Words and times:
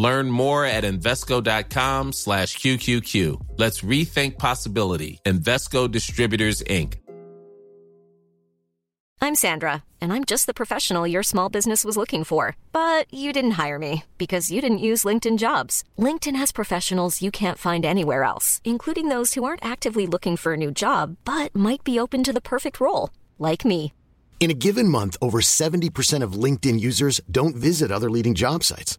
Learn 0.00 0.30
more 0.30 0.64
at 0.64 0.82
Invesco.com 0.82 2.12
slash 2.12 2.56
QQQ. 2.56 3.48
Let's 3.58 3.82
rethink 3.82 4.38
possibility. 4.38 5.20
Invesco 5.26 5.90
Distributors, 5.90 6.62
Inc. 6.62 6.94
I'm 9.20 9.34
Sandra, 9.34 9.84
and 10.00 10.14
I'm 10.14 10.24
just 10.24 10.46
the 10.46 10.54
professional 10.54 11.06
your 11.06 11.22
small 11.22 11.50
business 11.50 11.84
was 11.84 11.98
looking 11.98 12.24
for. 12.24 12.56
But 12.72 13.12
you 13.12 13.34
didn't 13.34 13.62
hire 13.62 13.78
me 13.78 14.04
because 14.16 14.50
you 14.50 14.62
didn't 14.62 14.86
use 14.88 15.04
LinkedIn 15.04 15.36
jobs. 15.36 15.84
LinkedIn 15.98 16.36
has 16.36 16.50
professionals 16.50 17.20
you 17.20 17.30
can't 17.30 17.58
find 17.58 17.84
anywhere 17.84 18.24
else, 18.24 18.62
including 18.64 19.08
those 19.08 19.34
who 19.34 19.44
aren't 19.44 19.64
actively 19.64 20.06
looking 20.06 20.38
for 20.38 20.54
a 20.54 20.62
new 20.64 20.70
job, 20.70 21.18
but 21.26 21.54
might 21.54 21.84
be 21.84 22.00
open 22.00 22.24
to 22.24 22.32
the 22.32 22.40
perfect 22.40 22.80
role, 22.80 23.10
like 23.38 23.66
me. 23.66 23.92
In 24.40 24.50
a 24.50 24.60
given 24.66 24.88
month, 24.88 25.18
over 25.20 25.42
70% 25.42 26.22
of 26.22 26.42
LinkedIn 26.44 26.80
users 26.80 27.20
don't 27.30 27.54
visit 27.54 27.92
other 27.92 28.08
leading 28.08 28.34
job 28.34 28.64
sites. 28.64 28.98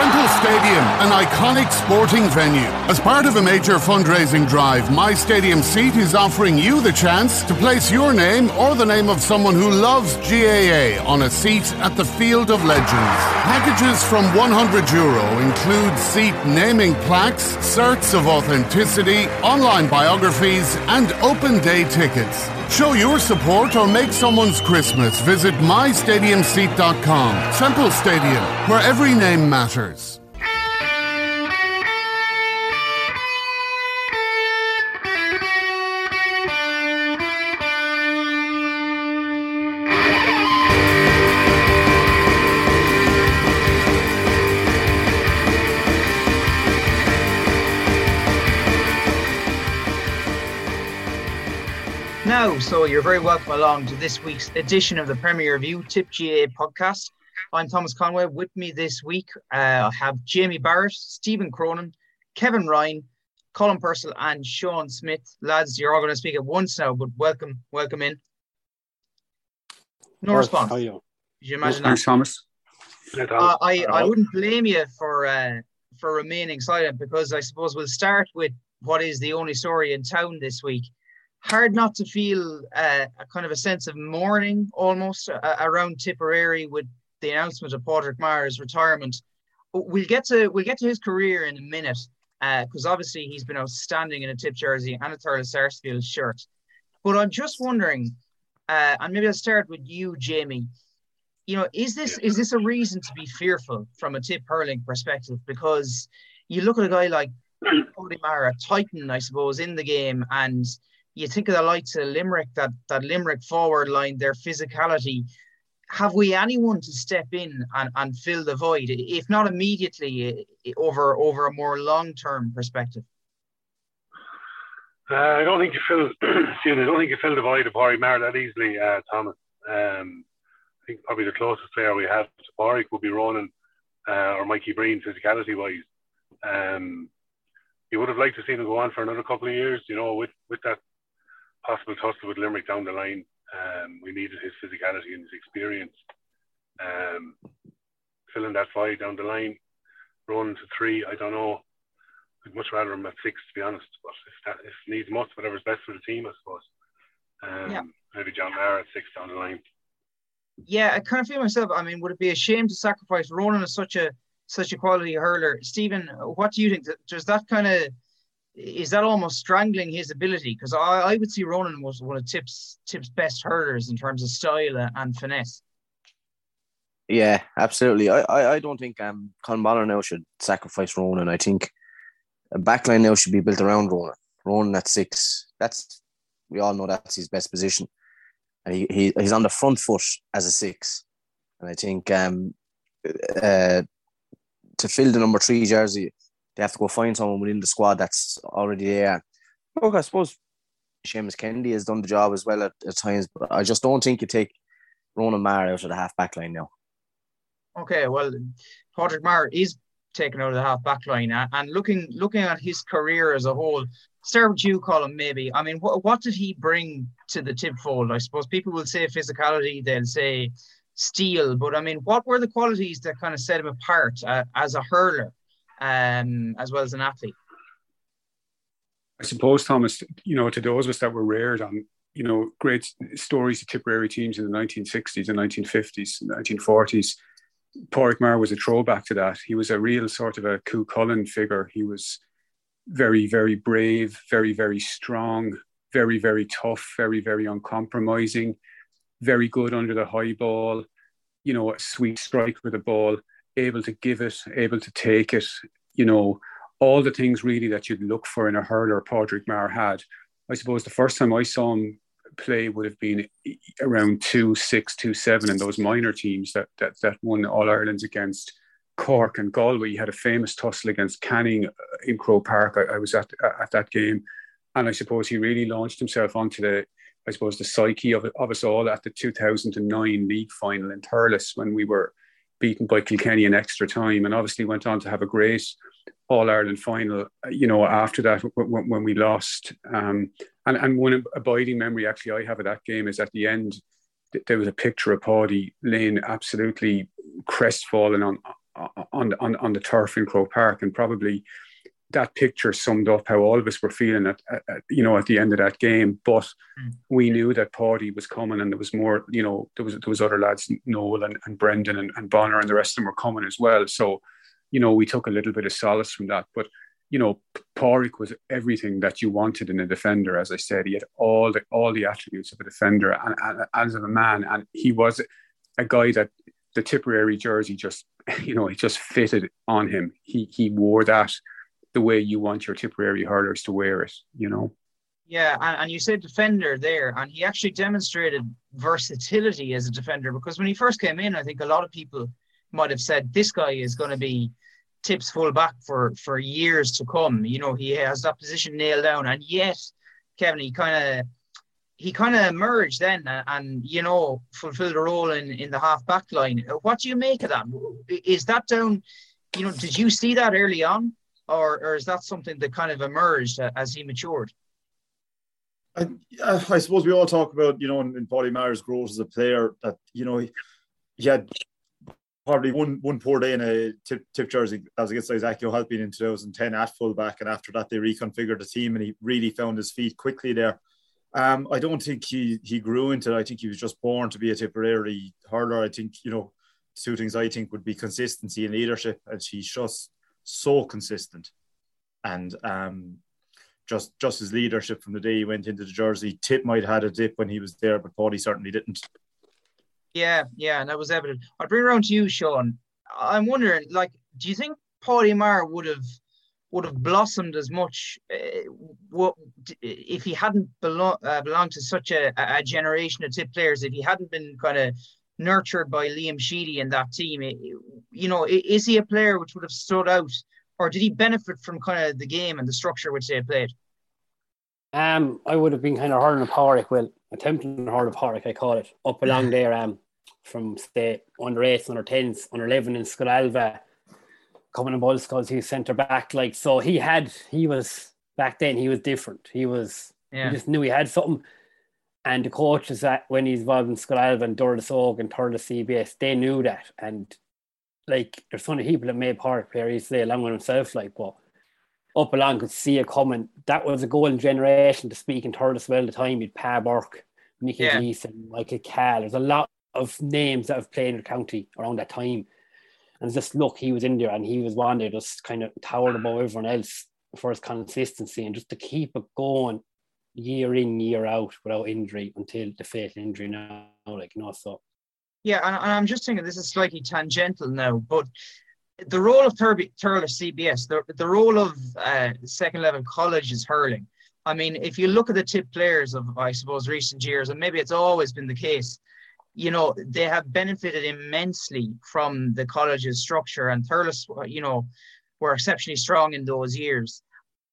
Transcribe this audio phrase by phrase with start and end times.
[0.00, 2.70] Semple Stadium, an iconic sporting venue.
[2.88, 7.42] As part of a major fundraising drive, My Stadium Seat is offering you the chance
[7.44, 11.70] to place your name or the name of someone who loves GAA on a seat
[11.84, 13.20] at the Field of Legends.
[13.44, 21.58] Packages from 100 euro include seat naming plaques, certs of authenticity, online biographies, and open
[21.58, 22.48] day tickets.
[22.70, 25.20] Show your support or make someone's Christmas.
[25.22, 27.52] Visit mystadiumseat.com.
[27.52, 29.89] Semple Stadium, where every name matters.
[52.30, 56.06] Now, so you're very welcome along to this week's edition of the Premier Review Tipp
[56.16, 57.10] GAA podcast.
[57.52, 58.26] I'm Thomas Conway.
[58.26, 61.92] With me this week, uh, I have Jamie Barrett, Stephen Cronin,
[62.34, 63.04] Kevin Ryan,
[63.54, 65.36] Colm Purcell, and Sean Smith.
[65.42, 68.20] Lads, you're all going to speak at once now, but welcome, welcome in.
[70.22, 70.68] No response.
[70.68, 71.02] How are you?
[71.40, 72.10] Did you imagine Thanks, that?
[72.10, 72.44] Thomas.
[73.18, 75.60] Uh, I, I wouldn't blame you for uh,
[75.98, 78.52] for remaining silent because I suppose we'll start with
[78.82, 80.84] what is the only story in town this week.
[81.40, 85.98] Hard not to feel uh, a kind of a sense of mourning almost uh, around
[85.98, 86.86] Tipperary with
[87.20, 89.16] the announcement of Patrick Maher's retirement.
[89.72, 91.98] We'll get to we'll get to his career in a minute
[92.40, 96.40] because obviously he's been outstanding in a tip jersey and a Thurles Sarsfield shirt.
[97.04, 98.16] But I'm just wondering,
[98.68, 100.66] uh, and maybe I'll start with you, Jamie
[101.50, 104.84] you know, is this is this a reason to be fearful from a tip hurling
[104.86, 105.36] perspective?
[105.46, 106.08] Because
[106.46, 107.30] you look at a guy like
[107.64, 110.64] Paudie Maher, Titan, I suppose, in the game, and
[111.16, 115.24] you think of the likes of Limerick, that that Limerick forward line, their physicality.
[115.90, 120.46] Have we anyone to step in and, and fill the void, if not immediately,
[120.76, 123.02] over over a more long term perspective?
[125.10, 126.06] Uh, I don't think you fill.
[126.52, 126.82] excuse me.
[126.82, 129.34] I don't think you fill the void of Barry Maher that easily, uh, Thomas.
[129.68, 130.24] Um,
[130.82, 133.50] I think probably the closest player we have to Barry would be Ronan
[134.08, 135.82] uh, or Mikey Breen, physicality wise.
[136.48, 137.08] Um,
[137.90, 139.96] you would have liked to see him go on for another couple of years, you
[139.96, 140.78] know, with with that
[141.66, 143.24] possible tussle with Limerick down the line.
[143.52, 145.92] Um, we needed his physicality and his experience.
[146.80, 147.34] Um,
[148.32, 149.56] filling that void down the line,
[150.28, 151.04] Ronan to three.
[151.04, 151.60] I don't know.
[152.46, 153.86] I'd much rather him at six, to be honest.
[154.02, 156.62] But if that if needs must, whatever's best for the team, I suppose.
[157.42, 157.82] Um, Yeah.
[158.14, 159.60] Maybe John Maher at six down the line.
[160.64, 161.70] Yeah, I kind of feel myself.
[161.74, 164.10] I mean, would it be a shame to sacrifice Ronan as such a
[164.46, 165.58] such a quality hurler?
[165.62, 166.86] Stephen, what do you think?
[167.06, 167.88] Does that kind of
[168.54, 170.54] is that almost strangling his ability?
[170.54, 174.22] Because I, I would see Ronan was one of Tip's Tip's best hurlers in terms
[174.22, 175.62] of style and, finesse.
[177.08, 178.08] Yeah, absolutely.
[178.08, 181.28] I, I, I don't think um Colm Bonnar now should sacrifice Ronan.
[181.28, 181.70] I think
[182.52, 184.14] a backline now should be built around Ronan.
[184.44, 185.46] Ronan at six.
[185.58, 186.02] That's
[186.48, 187.88] we all know that's his best position.
[188.66, 190.02] And he, he he's on the front foot
[190.34, 191.04] as a six.
[191.60, 192.54] And I think um
[193.42, 193.82] uh
[194.78, 196.12] to fill the number three jersey,
[196.56, 199.24] they have to go find someone within the squad that's already there.
[199.80, 200.36] Look, I suppose
[201.06, 204.02] Seamus Kennedy has done the job as well at, at times, but I just don't
[204.02, 204.52] think you take
[205.16, 206.70] Ronan Maher out of the half back line now.
[207.78, 208.32] Okay, well,
[208.96, 209.76] Patrick Maher is
[210.12, 213.54] taken out of the half back line, and looking looking at his career as a
[213.54, 213.86] whole,
[214.24, 215.14] start with you, Colm.
[215.14, 218.10] Maybe I mean, what what did he bring to the tip fold?
[218.12, 220.50] I suppose people will say physicality, they'll say
[220.94, 224.44] steel, but I mean, what were the qualities that kind of set him apart uh,
[224.54, 225.32] as a hurler,
[225.80, 227.34] um, as well as an athlete?
[229.20, 231.84] I suppose, Thomas, you know, to those of us that were reared on,
[232.14, 237.16] you know, great stories of Tipperary teams in the 1960s and 1950s, and 1940s,
[237.90, 239.38] Pádraig Maher was a throwback to that.
[239.46, 241.70] He was a real sort of a Cú Chulainn figure.
[241.72, 242.18] He was
[242.88, 245.56] very, very brave, very, very strong,
[245.92, 248.56] very, very tough, very, very uncompromising,
[249.20, 250.84] very good under the high ball,
[251.44, 253.18] you know, a sweet strike with the ball,
[253.60, 255.46] able to give it, able to take it,
[255.94, 256.40] you know,
[256.80, 260.02] all the things really that you'd look for in a hurler Pádraig Maher had.
[260.50, 262.00] I suppose the first time I saw him
[262.36, 263.28] play would have been
[263.80, 268.04] around two six, two seven in those minor teams that that that won All Ireland's
[268.04, 268.52] against
[268.96, 269.90] Cork and Galway.
[269.90, 271.70] He had a famous tussle against Canning uh,
[272.06, 272.76] in Croke Park.
[272.76, 273.30] I, I was at
[273.60, 274.24] at that game,
[274.74, 276.86] and I suppose he really launched himself onto the
[277.28, 281.52] I suppose the psyche of, of us all at the 2009 league final in Thurles
[281.54, 282.14] when we were
[282.60, 285.66] beaten by Kilkenny in extra time, and obviously went on to have a great
[286.28, 287.26] All Ireland final.
[287.50, 290.30] You know, after that when, when we lost, um,
[290.66, 293.80] and and one abiding memory actually I have of that game is at the end
[294.46, 297.08] there was a picture of Paddy laying absolutely
[297.46, 298.38] crestfallen on
[299.12, 301.42] on on on the turf in Croke Park, and probably
[302.12, 305.16] that picture summed up how all of us were feeling at, at, at you know
[305.16, 306.18] at the end of that game.
[306.24, 306.44] But
[306.80, 306.92] mm.
[307.08, 309.24] we knew that Paddy was coming, and there was more.
[309.30, 312.58] You know, there was there was other lads, Noel and, and Brendan and, and Bonner,
[312.58, 313.86] and the rest of them were coming as well.
[313.86, 314.20] So,
[314.70, 316.46] you know, we took a little bit of solace from that.
[316.54, 316.66] But
[317.10, 317.40] you know,
[317.76, 320.38] Pádraig was everything that you wanted in a defender.
[320.38, 323.66] As I said, he had all the all the attributes of a defender and, and
[323.74, 325.20] as of a man, and he was
[325.78, 326.30] a guy that
[326.74, 328.06] the Tipperary jersey just,
[328.42, 330.12] you know, it just fitted on him.
[330.22, 331.32] He he wore that
[331.94, 334.72] the way you want your Tipperary hurlers to wear it, you know.
[335.26, 338.42] Yeah, and, and you said defender there, and he actually demonstrated
[338.74, 341.92] versatility as a defender because when he first came in, I think a lot of
[341.92, 342.28] people
[342.72, 344.50] might have said this guy is going to be
[345.02, 347.44] tips full back for for years to come.
[347.44, 349.78] You know, he has that position nailed down, and yet,
[350.38, 351.26] Kevin, he kind of
[351.96, 355.78] he kind of emerged then and, and, you know fulfilled a role in in the
[355.78, 356.64] half back line.
[356.82, 357.66] What do you make of that?
[358.08, 359.02] Is that down?
[359.56, 361.12] You know, did you see that early on,
[361.50, 364.52] or or is that something that kind of emerged as he matured?
[365.96, 366.06] I,
[366.44, 369.74] I suppose we all talk about you know in, in Maher's growth as a player
[369.82, 370.50] that you know he,
[371.16, 371.48] he had
[372.46, 376.00] probably one one poor day in a tip, tip jersey as against Aisake Ó hAilpín
[376.00, 379.76] in 2010 at fullback, and after that they reconfigured the team, and he really found
[379.76, 380.80] his feet quickly there.
[381.34, 383.38] Um, I don't think he he grew into it.
[383.38, 385.82] I think he was just born to be a Tipperary hurler.
[385.82, 386.52] I think you know
[386.96, 390.10] two things I think would be consistency and leadership, and he's just
[390.50, 391.50] so consistent,
[392.24, 393.18] and um,
[393.88, 396.38] just just his leadership from the day he went into the jersey.
[396.42, 399.00] Tip might have had a dip when he was there, but Paddy certainly didn't.
[400.14, 401.40] Yeah, yeah, and that was evident.
[401.58, 402.78] I'll bring around to you, Sean.
[403.18, 406.04] I'm wondering, like, do you think Paddy Maher would have
[406.72, 408.70] would have blossomed as much uh,
[409.10, 409.34] what,
[409.82, 413.82] if he hadn't belo- uh, belonged to such a, a generation of tip players?
[413.82, 414.94] If he hadn't been kind of
[415.40, 417.42] nurtured by Liam Sheedy and that team,
[418.10, 420.30] you know, is he a player which would have stood out,
[420.78, 423.70] or did he benefit from kind of the game and the structure which they played?
[424.92, 428.46] Um, I would have been kind of hard on Pádraig, well, attempting hard of Pádraig,
[428.46, 429.98] I call it, up along there, um,
[430.42, 433.80] from say under eights, under tens, under eleven in Scoil Ailbhe,
[434.74, 436.34] coming in balls because he's centre back.
[436.34, 438.76] Like so, he had he was back then.
[438.76, 439.48] He was different.
[439.52, 440.12] He was.
[440.32, 440.48] Yeah.
[440.48, 441.42] He just knew he had something.
[442.24, 445.86] And the coaches that when he's involved in Scoil Ailbhe and Dúrlas Óg and Thurles
[445.86, 446.90] CBS, they knew that.
[446.98, 447.34] And
[448.06, 449.88] like there's so many people that made Pádraig player.
[449.88, 451.34] He's there along with himself, like but
[452.16, 453.48] up along could see it coming.
[453.66, 456.04] That was a golden generation to speak in as well.
[456.04, 457.24] The time you'd Pa Bourke,
[457.60, 458.00] Mickey yeah.
[458.48, 459.20] Michael Cahill.
[459.20, 462.46] There's a lot of names that have played in the county around that time.
[463.20, 465.70] And just look, he was in there and he was one that just kind of
[465.82, 469.80] towered above everyone else for his consistency and just to keep it going
[470.34, 474.80] year in, year out without injury until the fatal injury now, like you know, so
[475.42, 478.26] yeah, and, and I'm just thinking this is slightly tangential now, but
[479.08, 484.06] the role of Thurles CBS, the, the role of uh, second level college is hurling.
[484.44, 487.58] I mean, if you look at the tip players of, I suppose, recent years, and
[487.58, 488.98] maybe it's always been the case,
[489.54, 494.86] you know, they have benefited immensely from the college's structure, and Thurles, you know,
[495.40, 497.22] were exceptionally strong in those years.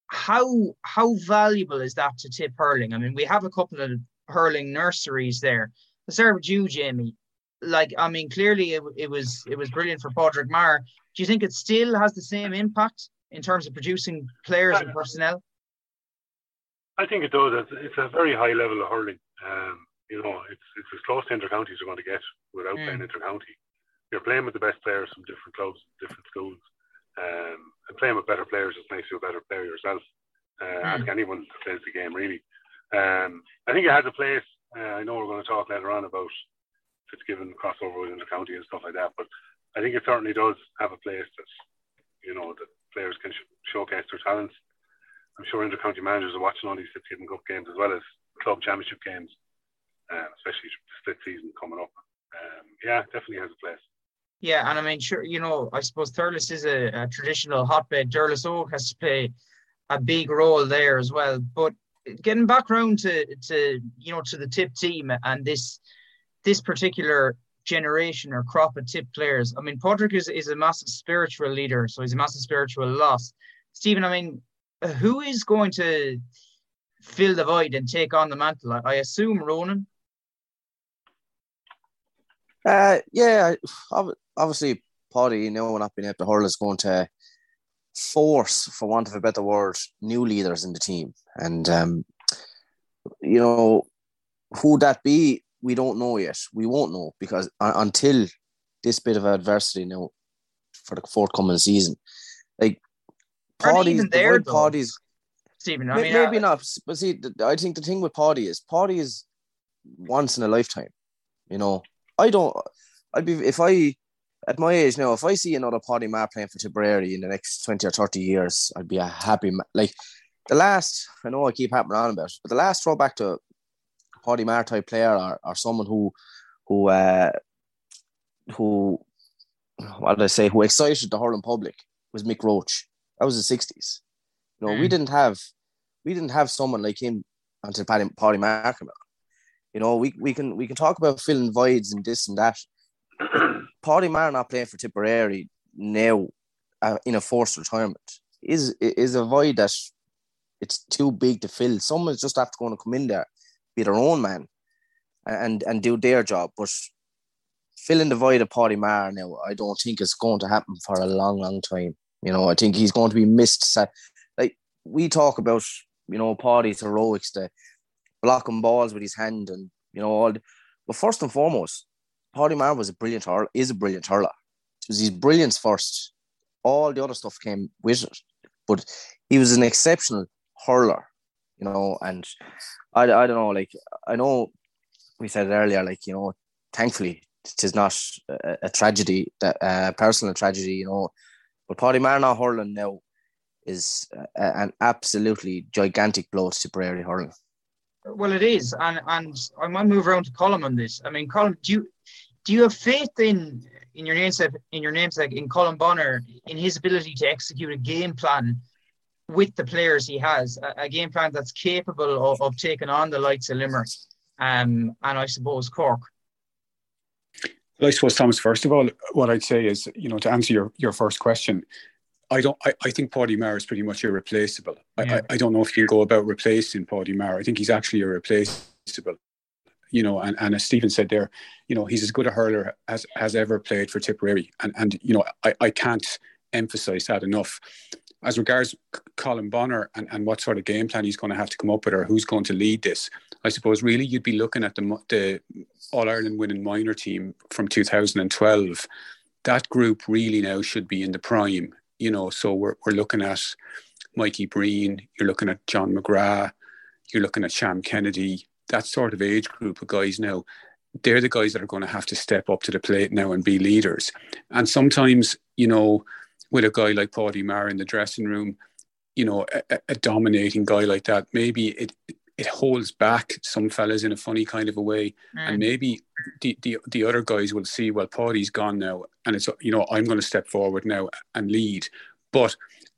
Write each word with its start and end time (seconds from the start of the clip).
How 0.07 0.73
how 0.83 1.15
valuable 1.25 1.81
is 1.81 1.93
that 1.95 2.17
to 2.19 2.29
tip 2.29 2.53
hurling? 2.57 2.93
I 2.93 2.97
mean, 2.97 3.13
we 3.13 3.25
have 3.25 3.43
a 3.43 3.49
couple 3.49 3.81
of 3.81 3.91
hurling 4.27 4.73
nurseries 4.73 5.39
there. 5.39 5.71
Let's 6.07 6.15
start 6.15 6.35
with 6.35 6.49
you, 6.49 6.67
Jamie. 6.67 7.15
Like, 7.61 7.93
I 7.97 8.09
mean, 8.09 8.29
clearly 8.29 8.73
it, 8.73 8.83
it 8.95 9.09
was 9.09 9.43
it 9.47 9.57
was 9.57 9.69
brilliant 9.69 10.01
for 10.01 10.11
Padraig 10.11 10.49
Maher. 10.49 10.79
Do 11.15 11.23
you 11.23 11.27
think 11.27 11.43
it 11.43 11.53
still 11.53 11.97
has 11.99 12.13
the 12.13 12.21
same 12.21 12.53
impact 12.53 13.09
in 13.31 13.41
terms 13.41 13.67
of 13.67 13.73
producing 13.73 14.27
players 14.45 14.79
and 14.79 14.93
personnel? 14.93 15.43
I 16.97 17.05
think 17.05 17.23
it 17.23 17.31
does. 17.31 17.53
It's, 17.53 17.71
it's 17.81 17.97
a 17.97 18.09
very 18.09 18.35
high 18.35 18.53
level 18.53 18.81
of 18.81 18.89
hurling. 18.89 19.19
Um, 19.45 19.85
you 20.09 20.21
know, 20.23 20.41
it's 20.49 20.67
it's 20.77 20.87
as 20.93 21.01
close 21.05 21.25
to 21.27 21.33
inter-counties 21.33 21.77
you're 21.79 21.87
going 21.87 21.97
to 21.97 22.09
get 22.09 22.21
without 22.53 22.77
mm. 22.77 22.85
playing 22.85 23.01
inter-county. 23.01 23.53
You're 24.11 24.21
playing 24.21 24.45
with 24.45 24.53
the 24.53 24.63
best 24.63 24.81
players 24.83 25.09
from 25.13 25.23
different 25.23 25.55
clubs, 25.55 25.79
different 25.99 26.25
schools. 26.27 26.57
Um, 27.17 27.73
and 27.89 27.97
playing 27.97 28.15
with 28.15 28.29
better 28.29 28.45
players 28.45 28.75
just 28.77 28.91
makes 28.91 29.09
you 29.09 29.17
a 29.17 29.25
better 29.25 29.41
player 29.49 29.65
yourself. 29.65 30.01
Uh, 30.61 30.81
mm. 30.81 30.85
Ask 30.85 31.07
anyone 31.09 31.45
that 31.45 31.63
plays 31.65 31.81
the 31.85 31.93
game, 31.93 32.13
really. 32.13 32.41
Um, 32.93 33.43
I 33.67 33.73
think 33.73 33.85
it 33.85 33.93
has 33.95 34.05
a 34.05 34.15
place. 34.15 34.45
Uh, 34.77 35.01
I 35.01 35.03
know 35.03 35.17
we're 35.17 35.31
going 35.31 35.41
to 35.41 35.47
talk 35.47 35.69
later 35.69 35.91
on 35.91 36.05
about 36.05 36.29
Fitzgibbon 37.09 37.55
crossover 37.55 38.01
within 38.03 38.19
the 38.19 38.29
county 38.29 38.55
and 38.55 38.65
stuff 38.67 38.83
like 38.83 38.95
that, 38.95 39.15
but 39.17 39.27
I 39.75 39.81
think 39.81 39.95
it 39.95 40.03
certainly 40.05 40.33
does 40.33 40.55
have 40.79 40.91
a 40.91 41.03
place 41.03 41.25
that 41.25 41.49
you 42.23 42.35
know 42.35 42.51
that 42.57 42.69
players 42.91 43.15
can 43.23 43.31
sh- 43.31 43.47
showcase 43.71 44.03
their 44.11 44.19
talents. 44.23 44.55
I'm 45.37 45.45
sure 45.47 45.63
inter-county 45.63 46.01
managers 46.01 46.33
are 46.33 46.41
watching 46.41 46.67
all 46.67 46.75
these 46.75 46.89
Fitzgibbon 46.91 47.29
Cup 47.29 47.45
games 47.47 47.69
as 47.69 47.77
well 47.77 47.93
as 47.93 48.01
club 48.41 48.57
championship 48.65 48.97
games, 49.05 49.29
uh, 50.09 50.27
especially 50.41 50.73
split 50.99 51.21
season 51.21 51.53
coming 51.53 51.77
up. 51.77 51.93
Um, 52.33 52.65
yeah, 52.81 53.05
definitely 53.13 53.45
has 53.45 53.53
a 53.53 53.61
place. 53.61 53.83
Yeah, 54.39 54.69
and 54.69 54.77
I 54.77 54.81
mean, 54.81 54.99
sure, 54.99 55.23
you 55.23 55.39
know, 55.39 55.69
I 55.73 55.79
suppose 55.79 56.11
Thurles 56.11 56.51
is 56.51 56.65
a, 56.65 56.87
a 56.87 57.07
traditional 57.07 57.65
hotbed. 57.65 58.11
Dúrlas 58.11 58.45
Óg 58.45 58.71
has 58.71 58.89
to 58.89 58.95
play 58.97 59.31
a 59.89 59.99
big 59.99 60.29
role 60.29 60.65
there 60.65 60.97
as 60.97 61.11
well. 61.11 61.39
But 61.39 61.73
getting 62.21 62.45
back 62.45 62.69
around 62.69 62.99
to 62.99 63.25
to 63.47 63.79
you 63.97 64.11
know 64.13 64.21
to 64.25 64.37
the 64.37 64.47
tip 64.47 64.73
team 64.75 65.11
and 65.23 65.43
this 65.43 65.79
this 66.43 66.61
particular 66.61 67.35
generation 67.65 68.31
or 68.31 68.43
crop 68.43 68.77
of 68.77 68.85
tip 68.85 69.07
players. 69.13 69.53
I 69.57 69.61
mean, 69.61 69.77
Padraig 69.77 70.13
is, 70.13 70.29
is 70.29 70.47
a 70.47 70.55
massive 70.55 70.87
spiritual 70.87 71.51
leader, 71.51 71.85
so 71.87 72.01
he's 72.01 72.13
a 72.13 72.17
massive 72.17 72.41
spiritual 72.41 72.87
loss. 72.87 73.33
Stephen, 73.73 74.05
I 74.05 74.11
mean, 74.11 74.41
who 74.99 75.19
is 75.19 75.43
going 75.43 75.71
to 75.71 76.17
fill 77.01 77.35
the 77.35 77.43
void 77.43 77.75
and 77.75 77.87
take 77.87 78.13
on 78.13 78.29
the 78.29 78.37
mantle? 78.37 78.71
I, 78.73 78.81
I 78.85 78.93
assume 78.95 79.39
Ronan. 79.39 79.85
Uh, 82.67 82.99
yeah, 83.13 83.55
obviously, 84.35 84.83
Paddy, 85.13 85.43
you 85.43 85.51
know, 85.51 85.77
not 85.77 85.95
being 85.95 86.07
able 86.07 86.15
to 86.25 86.25
hurl 86.25 86.45
is 86.45 86.57
going 86.57 86.75
to 86.77 87.07
force, 87.95 88.65
for 88.65 88.89
want 88.89 89.07
of 89.07 89.15
a 89.15 89.21
better 89.21 89.41
word, 89.41 89.77
new 90.01 90.25
leaders 90.25 90.65
in 90.65 90.73
the 90.73 90.79
team. 90.79 91.13
And, 91.37 91.69
um, 91.69 92.05
you 93.21 93.39
know, 93.39 93.87
who 94.61 94.77
that 94.79 95.01
be, 95.01 95.43
we 95.61 95.75
don't 95.75 95.97
know 95.97 96.17
yet. 96.17 96.37
We 96.53 96.65
won't 96.65 96.91
know 96.91 97.13
because 97.19 97.49
uh, 97.61 97.73
until 97.77 98.27
this 98.83 98.99
bit 98.99 99.15
of 99.15 99.25
adversity 99.25 99.81
you 99.81 99.85
now 99.85 100.09
for 100.85 100.95
the 100.95 101.01
forthcoming 101.07 101.57
season, 101.57 101.95
like 102.59 102.81
Paddy's 103.59 104.07
there, 104.09 104.41
Paddy's 104.41 104.99
Stephen. 105.57 105.89
I 105.89 106.01
mean, 106.01 106.13
maybe 106.13 106.39
not, 106.39 106.63
but 106.85 106.97
see, 106.97 107.19
I 107.43 107.55
think 107.55 107.75
the 107.75 107.81
thing 107.81 108.01
with 108.01 108.13
Paddy 108.13 108.47
is 108.47 108.59
Paddy 108.69 108.99
is 108.99 109.25
once 109.97 110.37
in 110.37 110.43
a 110.43 110.47
lifetime. 110.47 110.89
You 111.49 111.57
know, 111.57 111.83
I 112.17 112.29
don't. 112.29 112.55
I'd 113.13 113.25
be 113.25 113.33
if 113.33 113.59
I 113.59 113.95
at 114.47 114.59
my 114.59 114.73
age 114.73 114.97
now. 114.97 115.13
If 115.13 115.23
I 115.23 115.35
see 115.35 115.55
another 115.55 115.79
Paddy 115.87 116.07
Maher 116.07 116.29
playing 116.31 116.49
for 116.49 116.59
Tipperary 116.59 117.13
in 117.13 117.21
the 117.21 117.27
next 117.27 117.63
twenty 117.63 117.87
or 117.87 117.91
thirty 117.91 118.21
years, 118.21 118.71
I'd 118.75 118.87
be 118.87 118.97
a 118.97 119.05
happy 119.05 119.51
like 119.73 119.93
the 120.49 120.55
last. 120.55 121.07
I 121.25 121.29
know 121.29 121.47
I 121.47 121.51
keep 121.51 121.73
happening 121.73 121.97
on 121.97 122.11
about, 122.11 122.27
it, 122.27 122.39
but 122.43 122.49
the 122.49 122.55
last 122.55 122.83
throwback 122.83 123.15
to 123.17 123.37
Paddy 124.25 124.43
Maher 124.43 124.63
type 124.63 124.87
player 124.87 125.15
or, 125.15 125.39
or 125.43 125.55
someone 125.55 125.87
who 125.87 126.11
who 126.67 126.89
uh, 126.89 127.31
who 128.55 128.99
what 129.99 130.17
did 130.17 130.23
I 130.23 130.27
say 130.27 130.49
who 130.49 130.61
excited 130.63 131.11
the 131.11 131.19
hurling 131.19 131.41
public 131.41 131.75
was 132.13 132.23
Mick 132.23 132.43
Roche. 132.43 132.85
That 133.19 133.25
was 133.25 133.35
the 133.35 133.43
sixties. 133.43 134.01
You 134.59 134.67
know, 134.67 134.73
mm. 134.73 134.79
we 134.79 134.87
didn't 134.87 135.09
have 135.09 135.39
we 136.05 136.13
didn't 136.13 136.31
have 136.31 136.49
someone 136.49 136.81
like 136.81 137.01
him 137.01 137.23
until 137.63 137.85
Paddy, 137.85 138.09
Paddy 138.17 138.43
out. 138.43 138.75
You 139.77 139.81
know, 139.81 139.95
we, 139.95 140.11
we 140.19 140.33
can 140.33 140.57
we 140.57 140.65
can 140.65 140.75
talk 140.75 140.97
about 140.97 141.21
filling 141.21 141.53
voids 141.53 141.93
and 141.93 142.03
this 142.03 142.27
and 142.27 142.35
that. 142.39 142.57
Paddy 143.83 144.07
Maher 144.07 144.31
not 144.31 144.49
playing 144.49 144.65
for 144.65 144.75
Tipperary 144.75 145.49
now 145.75 146.29
uh, 146.81 146.97
in 147.05 147.13
a 147.13 147.21
forced 147.21 147.57
retirement 147.57 148.11
is 148.41 148.75
is 148.81 149.13
a 149.13 149.23
void 149.23 149.57
that 149.57 149.71
it's 150.61 150.83
too 150.85 151.11
big 151.11 151.41
to 151.41 151.47
fill. 151.47 151.79
Someone's 151.79 152.21
just 152.21 152.37
have 152.37 152.49
to 152.49 152.57
go 152.57 152.65
and 152.65 152.79
come 152.79 152.95
in 152.95 153.05
there, 153.05 153.27
be 153.75 153.83
their 153.83 153.93
own 153.93 154.19
man, 154.19 154.47
and 155.27 155.61
and 155.61 155.83
do 155.83 155.95
their 155.95 156.23
job. 156.23 156.49
But 156.57 156.71
filling 157.77 158.09
the 158.09 158.15
void 158.15 158.41
of 158.41 158.49
Paddy 158.49 158.77
Maher 158.77 159.11
now, 159.11 159.37
I 159.47 159.53
don't 159.53 159.79
think 159.79 160.01
it's 160.01 160.15
going 160.15 160.39
to 160.39 160.47
happen 160.47 160.73
for 160.87 160.99
a 160.99 161.05
long, 161.05 161.37
long 161.37 161.61
time. 161.61 161.95
You 162.23 162.33
know, 162.33 162.49
I 162.49 162.55
think 162.55 162.75
he's 162.75 162.91
going 162.91 163.11
to 163.11 163.15
be 163.15 163.25
missed. 163.25 163.77
Like 164.39 164.57
we 164.85 165.07
talk 165.07 165.37
about, 165.37 165.61
you 166.07 166.17
know, 166.17 166.33
Paddy's 166.33 166.79
heroics, 166.79 167.29
the 167.29 167.51
blocking 168.21 168.61
balls 168.61 168.93
with 168.93 169.01
his 169.01 169.15
hand 169.15 169.49
and 169.49 169.69
you 169.93 170.01
know 170.01 170.11
all. 170.11 170.33
The, 170.33 170.41
but 170.85 170.95
first 170.95 171.21
and 171.21 171.31
foremost, 171.31 171.85
Paddy 172.35 172.55
Maher 172.55 172.75
was 172.75 172.89
a 172.89 172.93
brilliant 172.93 173.25
hurler, 173.25 173.47
is 173.53 173.69
a 173.69 173.75
brilliant 173.75 174.05
hurler. 174.05 174.31
It 174.83 174.89
was 174.89 174.99
his 174.99 175.09
brilliance 175.09 175.57
first. 175.57 176.13
All 176.63 176.93
the 176.93 177.03
other 177.03 177.13
stuff 177.13 177.37
came 177.41 177.69
with 177.81 178.03
it, 178.03 178.17
but 178.67 178.85
he 179.29 179.37
was 179.37 179.55
an 179.55 179.63
exceptional 179.63 180.25
hurler, 180.65 181.05
you 181.57 181.65
know. 181.65 181.97
And 182.01 182.25
I, 182.93 183.03
I 183.03 183.27
don't 183.27 183.37
know, 183.37 183.49
like 183.49 183.71
I 184.07 184.15
know 184.15 184.51
we 185.19 185.27
said 185.27 185.49
earlier, 185.49 185.83
like 185.83 186.05
you 186.05 186.13
know, 186.13 186.33
thankfully 186.73 187.21
it 187.45 187.63
is 187.63 187.75
not 187.75 187.97
a, 188.29 188.57
a 188.63 188.69
tragedy, 188.69 189.31
that 189.41 189.57
uh, 189.61 189.91
personal 189.93 190.33
tragedy, 190.33 190.75
you 190.75 190.85
know. 190.85 191.09
But 191.67 191.77
Paddy 191.77 191.99
Maher 191.99 192.19
not 192.19 192.37
hurling 192.37 192.73
now 192.73 192.99
is 193.65 194.07
an 194.35 194.71
absolutely 194.79 195.67
gigantic 195.71 196.31
blow 196.31 196.49
to 196.49 196.59
Tipperary 196.59 197.03
hurling. 197.03 197.33
Well, 198.09 198.31
it 198.31 198.43
is, 198.43 198.73
and 198.79 199.01
and 199.07 199.35
I 199.61 199.67
might 199.67 199.85
move 199.87 200.07
around 200.07 200.25
to 200.25 200.31
Colm 200.31 200.63
on 200.63 200.75
this. 200.75 201.01
I 201.03 201.09
mean, 201.09 201.27
Colm, 201.27 201.57
do 201.61 201.73
you 201.73 201.89
do 202.45 202.53
you 202.53 202.63
have 202.63 202.73
faith 202.73 203.19
in 203.19 203.67
in 203.95 204.05
your 204.05 204.15
namesake 204.15 204.51
in 204.71 204.81
your 204.81 204.91
namesake 204.91 205.33
in 205.33 205.49
Colm 205.49 205.77
Bonnar 205.77 206.21
in 206.45 206.57
his 206.57 206.77
ability 206.77 207.13
to 207.15 207.27
execute 207.27 207.71
a 207.71 207.77
game 207.77 208.13
plan 208.13 208.59
with 209.29 209.55
the 209.55 209.63
players 209.65 210.07
he 210.07 210.17
has, 210.17 210.57
a, 210.63 210.83
a 210.83 210.89
game 210.89 211.09
plan 211.09 211.31
that's 211.33 211.51
capable 211.51 212.31
of, 212.31 212.41
of, 212.41 212.55
taking 212.55 212.89
on 212.89 213.09
the 213.09 213.19
likes 213.19 213.49
of 213.49 213.57
Limerick, 213.57 213.89
um, 214.39 214.95
and 215.03 215.17
I 215.17 215.25
suppose 215.25 215.67
Cork. 215.67 215.99
Well, 217.79 217.89
I 217.89 217.91
suppose 217.91 218.15
Thomas. 218.15 218.39
First 218.39 218.65
of 218.65 218.71
all, 218.71 218.89
what 219.11 219.29
I'd 219.29 219.43
say 219.43 219.65
is, 219.65 219.87
you 219.95 220.09
know, 220.09 220.17
to 220.19 220.31
answer 220.31 220.53
your, 220.53 220.71
your 220.77 220.93
first 220.93 221.19
question, 221.19 221.63
I 222.29 222.41
don't. 222.41 222.57
I, 222.65 222.73
I 222.83 222.91
think 222.91 223.11
Paddy 223.11 223.35
Maher 223.35 223.57
is 223.57 223.65
pretty 223.65 223.83
much 223.83 224.03
irreplaceable. 224.03 224.77
Yeah. 224.97 225.21
I, 225.29 225.33
I, 225.33 225.37
don't 225.37 225.53
know 225.53 225.61
if 225.61 225.77
you 225.77 225.87
can 225.87 225.95
go 225.95 226.01
about 226.01 226.25
replacing 226.25 226.85
Paddy 226.85 227.13
Maher. 227.13 227.39
I 227.39 227.43
think 227.43 227.57
he's 227.57 227.69
actually 227.69 228.01
irreplaceable. 228.01 229.15
You 229.91 230.03
know, 230.03 230.19
and, 230.19 230.35
and 230.39 230.53
as 230.53 230.65
Stephen 230.65 230.89
said 230.89 231.07
there, 231.07 231.29
you 231.69 231.75
know, 231.75 231.85
he's 231.85 232.03
as 232.03 232.11
good 232.11 232.27
a 232.27 232.31
hurler 232.31 232.75
as 232.89 233.05
has 233.15 233.35
ever 233.35 233.59
played 233.59 233.89
for 233.89 233.99
Tipperary, 233.99 234.51
and 234.61 234.73
and 234.77 234.99
you 235.01 235.13
know, 235.13 235.23
I, 235.43 235.53
I 235.61 235.69
can't 235.69 236.19
emphasize 236.51 237.05
that 237.05 237.23
enough. 237.23 237.59
As 238.23 238.37
regards 238.37 238.75
Colm 239.15 239.49
Bonnar 239.49 239.89
and, 239.95 240.07
and 240.11 240.25
what 240.25 240.41
sort 240.41 240.57
of 240.57 240.65
game 240.65 240.87
plan 240.87 241.05
he's 241.05 241.15
going 241.15 241.29
to 241.29 241.37
have 241.37 241.51
to 241.51 241.57
come 241.57 241.69
up 241.69 241.85
with, 241.85 241.93
or 241.93 242.03
who's 242.03 242.25
going 242.25 242.43
to 242.45 242.53
lead 242.53 242.81
this, 242.81 243.09
I 243.45 243.49
suppose 243.49 243.83
really 243.83 244.05
you'd 244.05 244.23
be 244.23 244.37
looking 244.37 244.65
at 244.65 244.75
the 244.75 244.97
the 245.07 245.39
All 245.93 246.09
Ireland 246.09 246.37
winning 246.37 246.63
minor 246.63 246.93
team 246.93 247.35
from 247.51 247.69
2012 247.69 248.87
that 249.43 249.69
group 249.69 250.01
really 250.09 250.41
now 250.41 250.61
should 250.61 250.89
be 250.89 251.03
in 251.03 251.13
the 251.13 251.19
prime 251.19 251.73
you 251.99 252.11
know, 252.11 252.29
so 252.29 252.53
we're, 252.53 252.75
we're 252.85 252.93
looking 252.93 253.21
at 253.21 253.41
Mikey 254.15 254.45
Breen, 254.45 255.07
you're 255.19 255.27
looking 255.27 255.49
at 255.49 255.65
John 255.67 255.93
McGrath, 255.93 256.51
you're 257.13 257.23
looking 257.23 257.43
at 257.43 257.51
Sham 257.51 257.81
Kennedy, 257.81 258.47
that 258.69 258.85
sort 258.85 259.13
of 259.13 259.21
age 259.21 259.47
group 259.49 259.81
of 259.81 259.87
guys 259.87 260.19
now. 260.19 260.43
They're 261.03 261.21
the 261.21 261.29
guys 261.29 261.53
that 261.53 261.61
are 261.61 261.67
going 261.67 261.83
to 261.83 261.87
have 261.87 262.05
to 262.07 262.15
step 262.15 262.49
up 262.49 262.63
to 262.63 262.71
the 262.71 262.79
plate 262.79 263.11
now 263.11 263.31
and 263.31 263.43
be 263.43 263.59
leaders. 263.59 264.11
And 264.49 264.67
sometimes, 264.67 265.37
you 265.55 265.67
know, 265.67 266.03
with 266.49 266.65
a 266.65 266.71
guy 266.71 266.93
like 266.93 267.13
Paddy 267.13 267.43
Maher 267.43 267.67
in 267.67 267.77
the 267.77 267.85
dressing 267.85 268.25
room, 268.25 268.57
you 269.15 269.25
know, 269.25 269.45
a, 269.69 269.79
a 269.89 269.95
dominating 269.95 270.65
guy 270.65 270.81
like 270.81 271.03
that, 271.05 271.27
maybe 271.33 271.69
it 271.69 271.93
it 272.37 272.47
holds 272.47 272.91
back 272.91 273.33
some 273.41 273.69
fellas 273.69 274.03
in 274.03 274.11
a 274.11 274.17
funny 274.17 274.45
kind 274.45 274.69
of 274.69 274.77
a 274.77 274.81
way, 274.81 275.09
mm. 275.35 275.49
and 275.49 275.59
maybe 275.59 276.01
the, 276.41 276.57
the 276.61 276.77
the 276.87 277.03
other 277.03 277.21
guys 277.21 277.53
will 277.53 277.65
see 277.65 277.91
well, 277.91 278.07
Paddy's 278.07 278.49
gone 278.49 278.77
now, 278.77 279.03
and 279.25 279.35
it's 279.35 279.49
you 279.61 279.71
know 279.71 279.85
I'm 279.91 280.05
going 280.05 280.19
to 280.19 280.25
step 280.25 280.47
forward 280.47 280.85
now 280.85 281.09
and 281.33 281.51
lead, 281.51 281.87
but 282.31 282.55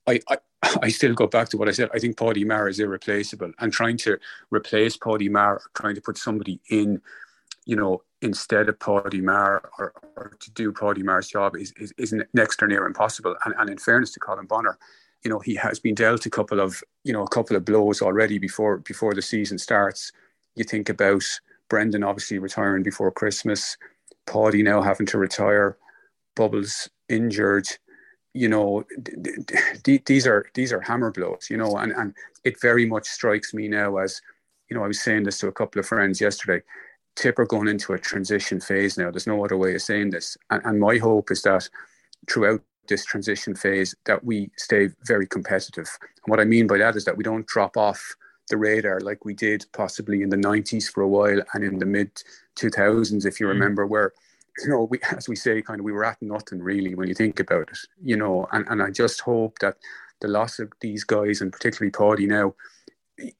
I, 0.08 0.19
I 0.27 0.38
I 0.81 0.89
still 0.89 1.13
go 1.13 1.27
back 1.27 1.50
to 1.50 1.58
what 1.58 1.69
I 1.69 1.72
said. 1.72 1.89
I 1.93 2.00
think 2.00 2.17
Paddy 2.17 2.43
Maher 2.43 2.67
is 2.67 2.79
irreplaceable, 2.79 3.51
and 3.60 3.72
trying 3.72 3.98
to 3.98 4.17
replace 4.51 4.98
Paddy 4.98 5.29
Maher, 5.29 5.62
trying 5.74 5.96
to 5.96 6.01
put 6.01 6.17
somebody 6.17 6.60
in, 6.69 7.01
you 7.65 7.75
know, 7.75 8.03
instead 8.22 8.67
of 8.67 8.79
Paddy 8.79 9.22
Maher 9.22 9.69
or, 9.77 9.93
or 10.17 10.38
to 10.39 10.51
do 10.51 10.74
Paddy 10.74 11.03
Maher's 11.03 11.29
job 11.29 11.55
is, 11.55 11.74
is, 11.77 11.93
is 11.98 12.13
next 12.34 12.62
or 12.62 12.67
near 12.67 12.86
impossible. 12.86 13.36
And, 13.46 13.53
and 13.58 13.69
in 13.69 13.77
fairness 13.77 14.12
to 14.13 14.19
Colm 14.19 14.48
Bonnar, 14.48 14.77
you 15.23 15.29
know, 15.29 15.39
he 15.39 15.55
has 15.55 15.79
been 15.79 15.95
dealt 15.95 16.25
a 16.25 16.29
couple 16.29 16.59
of, 16.59 16.81
you 17.03 17.13
know, 17.13 17.23
a 17.23 17.29
couple 17.29 17.55
of 17.55 17.65
blows 17.65 18.01
already 18.01 18.38
before 18.38 18.77
before 18.79 19.13
the 19.13 19.21
season 19.21 19.57
starts. 19.57 20.11
You 20.55 20.63
think 20.63 20.89
about 20.89 21.23
Brendan 21.69 22.03
obviously 22.03 22.39
retiring 22.39 22.83
before 22.83 23.11
Christmas, 23.11 23.77
Paddy 24.25 24.63
now 24.63 24.81
having 24.81 25.05
to 25.07 25.17
retire, 25.17 25.77
Bubbles 26.35 26.89
injured. 27.09 27.67
You 28.33 28.47
know, 28.47 28.85
d- 29.01 29.13
d- 29.83 30.03
these 30.05 30.27
are 30.27 30.45
these 30.53 30.71
are 30.71 30.81
hammer 30.81 31.11
blows. 31.11 31.47
You 31.49 31.57
know, 31.57 31.77
and 31.77 31.91
and 31.91 32.13
it 32.43 32.61
very 32.61 32.85
much 32.85 33.07
strikes 33.07 33.53
me 33.53 33.67
now 33.67 33.97
as, 33.97 34.21
you 34.69 34.77
know, 34.77 34.83
I 34.83 34.88
was 34.88 35.01
saying 35.01 35.23
this 35.23 35.39
to 35.39 35.47
a 35.47 35.51
couple 35.51 35.79
of 35.79 35.88
friends 35.88 36.21
yesterday. 36.21 36.63
Tipper 37.15 37.45
going 37.45 37.67
into 37.67 37.91
a 37.91 37.99
transition 37.99 38.61
phase 38.61 38.97
now. 38.97 39.11
There's 39.11 39.27
no 39.27 39.43
other 39.43 39.57
way 39.57 39.75
of 39.75 39.81
saying 39.81 40.11
this, 40.11 40.38
and, 40.49 40.61
and 40.63 40.79
my 40.79 40.97
hope 40.97 41.31
is 41.31 41.41
that 41.41 41.67
throughout 42.29 42.61
this 42.89 43.05
transition 43.05 43.55
phase 43.55 43.96
that 44.05 44.24
we 44.24 44.51
stay 44.58 44.89
very 45.05 45.27
competitive. 45.27 45.89
And 46.01 46.31
what 46.31 46.39
I 46.39 46.43
mean 46.46 46.67
by 46.67 46.77
that 46.79 46.96
is 46.96 47.05
that 47.05 47.15
we 47.15 47.24
don't 47.24 47.48
drop 47.48 47.77
off 47.77 48.15
the 48.50 48.58
radar 48.58 49.00
like 49.00 49.24
we 49.24 49.34
did 49.34 49.65
possibly 49.74 50.22
in 50.22 50.29
the 50.29 50.38
90s 50.38 50.91
for 50.91 51.01
a 51.01 51.08
while 51.08 51.41
and 51.53 51.63
in 51.63 51.79
the 51.79 51.86
mid 51.86 52.12
2000s, 52.58 53.25
if 53.25 53.39
you 53.39 53.46
mm. 53.46 53.50
remember, 53.50 53.86
where, 53.86 54.12
you 54.60 54.69
know, 54.69 54.88
we, 54.89 55.00
as 55.15 55.29
we 55.29 55.36
say, 55.36 55.62
kind 55.62 55.79
of, 55.79 55.86
we 55.86 55.91
were 55.91 56.05
at 56.05 56.22
nothing 56.22 56.60
really 56.60 56.96
when 56.96 57.08
you 57.08 57.13
think 57.13 57.39
about 57.39 57.69
it, 57.69 57.77
you 58.03 58.17
know, 58.17 58.48
and, 58.51 58.65
and 58.69 58.81
I 58.81 58.89
just 58.89 59.22
hope 59.22 59.60
that 59.60 59.77
the 60.19 60.27
loss 60.27 60.60
of 60.60 60.72
these 60.81 61.03
guys 61.03 61.41
and 61.41 61.51
particularly 61.51 61.91
Paddy 61.91 62.27
now, 62.27 62.55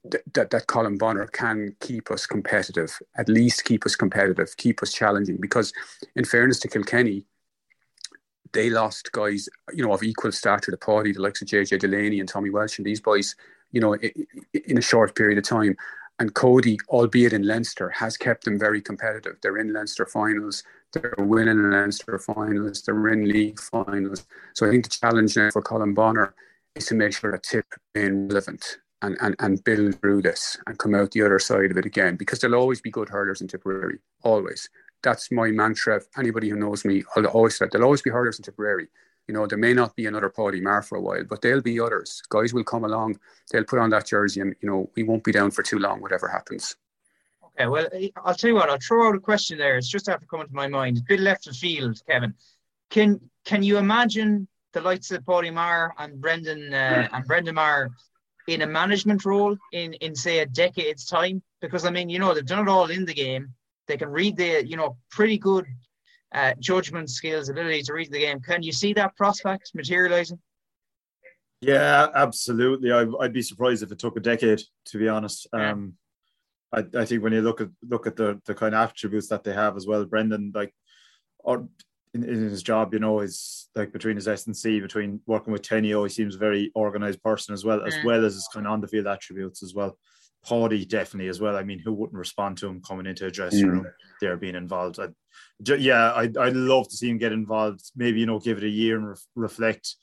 that, 0.04 0.50
that 0.50 0.66
Colm 0.66 0.98
Bonnar 0.98 1.26
can 1.26 1.74
keep 1.80 2.10
us 2.10 2.26
competitive, 2.26 2.98
at 3.16 3.28
least 3.28 3.64
keep 3.64 3.86
us 3.86 3.96
competitive, 3.96 4.56
keep 4.56 4.82
us 4.82 4.92
challenging. 4.92 5.38
Because, 5.38 5.72
in 6.16 6.24
fairness 6.24 6.60
to 6.60 6.68
Kilkenny, 6.68 7.24
they 8.52 8.70
lost 8.70 9.12
guys, 9.12 9.48
you 9.72 9.84
know, 9.84 9.92
of 9.92 10.02
equal 10.02 10.32
stature 10.32 10.70
to 10.70 10.76
Paddy, 10.76 11.12
the 11.12 11.20
likes 11.20 11.42
of 11.42 11.48
JJ 11.48 11.78
Delaney 11.80 12.20
and 12.20 12.28
Tommy 12.28 12.50
Walsh 12.50 12.78
and 12.78 12.86
these 12.86 13.00
boys, 13.00 13.36
you 13.72 13.80
know, 13.80 13.94
in 13.94 14.78
a 14.78 14.82
short 14.82 15.14
period 15.14 15.38
of 15.38 15.44
time. 15.44 15.76
And 16.18 16.34
Cody, 16.34 16.78
albeit 16.88 17.32
in 17.32 17.46
Leinster, 17.46 17.88
has 17.90 18.16
kept 18.16 18.44
them 18.44 18.58
very 18.58 18.82
competitive. 18.82 19.38
They're 19.40 19.56
in 19.56 19.72
Leinster 19.72 20.04
finals, 20.04 20.62
they're 20.92 21.14
winning 21.18 21.70
Leinster 21.70 22.18
finals, 22.18 22.82
they're 22.82 23.08
in 23.08 23.26
league 23.26 23.58
finals. 23.58 24.26
So 24.54 24.66
I 24.66 24.70
think 24.70 24.84
the 24.84 24.90
challenge 24.90 25.36
now 25.36 25.50
for 25.50 25.62
Colm 25.62 25.94
Bonnar 25.94 26.34
is 26.74 26.86
to 26.86 26.94
make 26.94 27.14
sure 27.14 27.32
that 27.32 27.42
Tip 27.42 27.64
remain 27.94 28.28
relevant 28.28 28.78
and, 29.02 29.16
and, 29.22 29.34
and 29.38 29.64
build 29.64 29.98
through 30.00 30.22
this 30.22 30.58
and 30.66 30.78
come 30.78 30.94
out 30.94 31.12
the 31.12 31.22
other 31.22 31.38
side 31.38 31.70
of 31.70 31.78
it 31.78 31.86
again 31.86 32.16
because 32.16 32.38
there'll 32.38 32.60
always 32.60 32.82
be 32.82 32.90
good 32.90 33.08
hurlers 33.08 33.40
in 33.40 33.48
Tipperary, 33.48 33.98
always 34.22 34.68
that's 35.02 35.30
my 35.30 35.50
mantra. 35.50 36.00
Anybody 36.16 36.48
who 36.48 36.56
knows 36.56 36.84
me, 36.84 37.02
I'll 37.16 37.26
always 37.26 37.56
say 37.56 37.66
there'll 37.70 37.86
always 37.86 38.02
be 38.02 38.10
hurlers 38.10 38.38
in 38.38 38.44
Tipperary. 38.44 38.88
You 39.28 39.34
know, 39.34 39.46
there 39.46 39.58
may 39.58 39.74
not 39.74 39.94
be 39.94 40.06
another 40.06 40.28
Paddy 40.28 40.60
Maher 40.60 40.82
for 40.82 40.98
a 40.98 41.00
while, 41.00 41.24
but 41.24 41.40
there'll 41.40 41.60
be 41.60 41.78
others. 41.78 42.22
Guys 42.30 42.52
will 42.52 42.64
come 42.64 42.84
along, 42.84 43.18
they'll 43.50 43.64
put 43.64 43.78
on 43.78 43.90
that 43.90 44.06
jersey, 44.06 44.40
and 44.40 44.54
you 44.60 44.68
know, 44.68 44.90
we 44.96 45.02
won't 45.02 45.24
be 45.24 45.32
down 45.32 45.50
for 45.50 45.62
too 45.62 45.78
long, 45.78 46.00
whatever 46.00 46.26
happens. 46.26 46.74
Okay, 47.44 47.66
well, 47.66 47.88
I'll 48.24 48.34
tell 48.34 48.48
you 48.48 48.56
what. 48.56 48.70
I'll 48.70 48.78
throw 48.78 49.08
out 49.08 49.14
a 49.14 49.20
question 49.20 49.58
there. 49.58 49.76
It's 49.76 49.88
just 49.88 50.08
after 50.08 50.26
coming 50.26 50.48
to 50.48 50.54
my 50.54 50.66
mind. 50.66 50.98
A 50.98 51.02
bit 51.02 51.20
left 51.20 51.46
of 51.46 51.56
field, 51.56 52.00
Kevin. 52.08 52.34
Can 52.90 53.20
can 53.44 53.62
you 53.62 53.78
imagine 53.78 54.48
the 54.72 54.80
likes 54.80 55.10
of 55.10 55.24
Paddy 55.26 55.50
Maher 55.50 55.92
and 55.98 56.20
Brendan 56.20 56.72
uh, 56.72 57.08
and 57.12 57.24
Brendan 57.24 57.54
Maher 57.54 57.90
in 58.48 58.62
a 58.62 58.66
management 58.66 59.24
role 59.24 59.56
in 59.72 59.94
in 59.94 60.14
say 60.14 60.40
a 60.40 60.46
decade's 60.46 61.06
time? 61.06 61.42
Because 61.60 61.84
I 61.84 61.90
mean, 61.90 62.08
you 62.08 62.18
know, 62.18 62.34
they've 62.34 62.44
done 62.44 62.66
it 62.66 62.70
all 62.70 62.90
in 62.90 63.04
the 63.04 63.14
game. 63.14 63.54
They 63.90 63.96
can 63.96 64.08
read 64.08 64.36
the, 64.36 64.64
you 64.64 64.76
know, 64.76 64.96
pretty 65.10 65.36
good 65.36 65.66
uh, 66.32 66.54
judgment 66.60 67.10
skills, 67.10 67.48
ability 67.48 67.82
to 67.82 67.92
read 67.92 68.12
the 68.12 68.20
game. 68.20 68.38
Can 68.38 68.62
you 68.62 68.70
see 68.70 68.92
that 68.92 69.16
prospect 69.16 69.72
materializing? 69.74 70.38
Yeah, 71.60 72.06
absolutely. 72.14 72.92
I, 72.92 73.02
would 73.02 73.32
be 73.32 73.42
surprised 73.42 73.82
if 73.82 73.90
it 73.90 73.98
took 73.98 74.16
a 74.16 74.20
decade, 74.20 74.62
to 74.86 74.98
be 74.98 75.08
honest. 75.08 75.48
Yeah. 75.52 75.72
Um, 75.72 75.94
I, 76.72 76.84
I 76.94 77.04
think 77.04 77.24
when 77.24 77.32
you 77.32 77.42
look 77.42 77.60
at 77.60 77.68
look 77.82 78.06
at 78.06 78.14
the 78.14 78.40
the 78.46 78.54
kind 78.54 78.76
of 78.76 78.88
attributes 78.88 79.26
that 79.30 79.42
they 79.42 79.52
have 79.52 79.76
as 79.76 79.88
well, 79.88 80.04
Brendan, 80.04 80.52
like, 80.54 80.72
or 81.40 81.68
in, 82.14 82.22
in 82.22 82.48
his 82.48 82.62
job, 82.62 82.94
you 82.94 83.00
know, 83.00 83.18
is 83.18 83.68
like 83.74 83.92
between 83.92 84.14
his 84.14 84.28
S 84.28 84.46
and 84.46 84.56
C, 84.56 84.78
between 84.78 85.20
working 85.26 85.52
with 85.52 85.62
Tenio, 85.62 86.04
he 86.04 86.08
seems 86.08 86.36
a 86.36 86.38
very 86.38 86.70
organized 86.76 87.20
person 87.24 87.54
as 87.54 87.64
well, 87.64 87.84
as 87.84 87.96
well 88.04 88.24
as 88.24 88.34
his 88.34 88.48
kind 88.54 88.66
of 88.66 88.72
on 88.72 88.80
the 88.80 88.86
field 88.86 89.08
attributes 89.08 89.64
as 89.64 89.74
well. 89.74 89.98
Paddy 90.46 90.84
definitely 90.84 91.28
as 91.28 91.40
well. 91.40 91.56
I 91.56 91.62
mean, 91.62 91.78
who 91.78 91.92
wouldn't 91.92 92.18
respond 92.18 92.58
to 92.58 92.68
him 92.68 92.80
coming 92.80 93.06
into 93.06 93.26
a 93.26 93.30
dressing 93.30 93.66
mm. 93.66 93.70
room 93.70 93.86
there 94.20 94.36
being 94.36 94.54
involved? 94.54 94.98
I'd, 94.98 95.14
yeah, 95.80 96.12
I'd, 96.14 96.36
I'd 96.36 96.56
love 96.56 96.88
to 96.88 96.96
see 96.96 97.10
him 97.10 97.18
get 97.18 97.32
involved. 97.32 97.90
Maybe 97.94 98.20
you 98.20 98.26
know, 98.26 98.38
give 98.38 98.58
it 98.58 98.64
a 98.64 98.68
year 98.68 98.96
and 98.96 99.08
re- 99.08 99.14
reflect. 99.34 99.96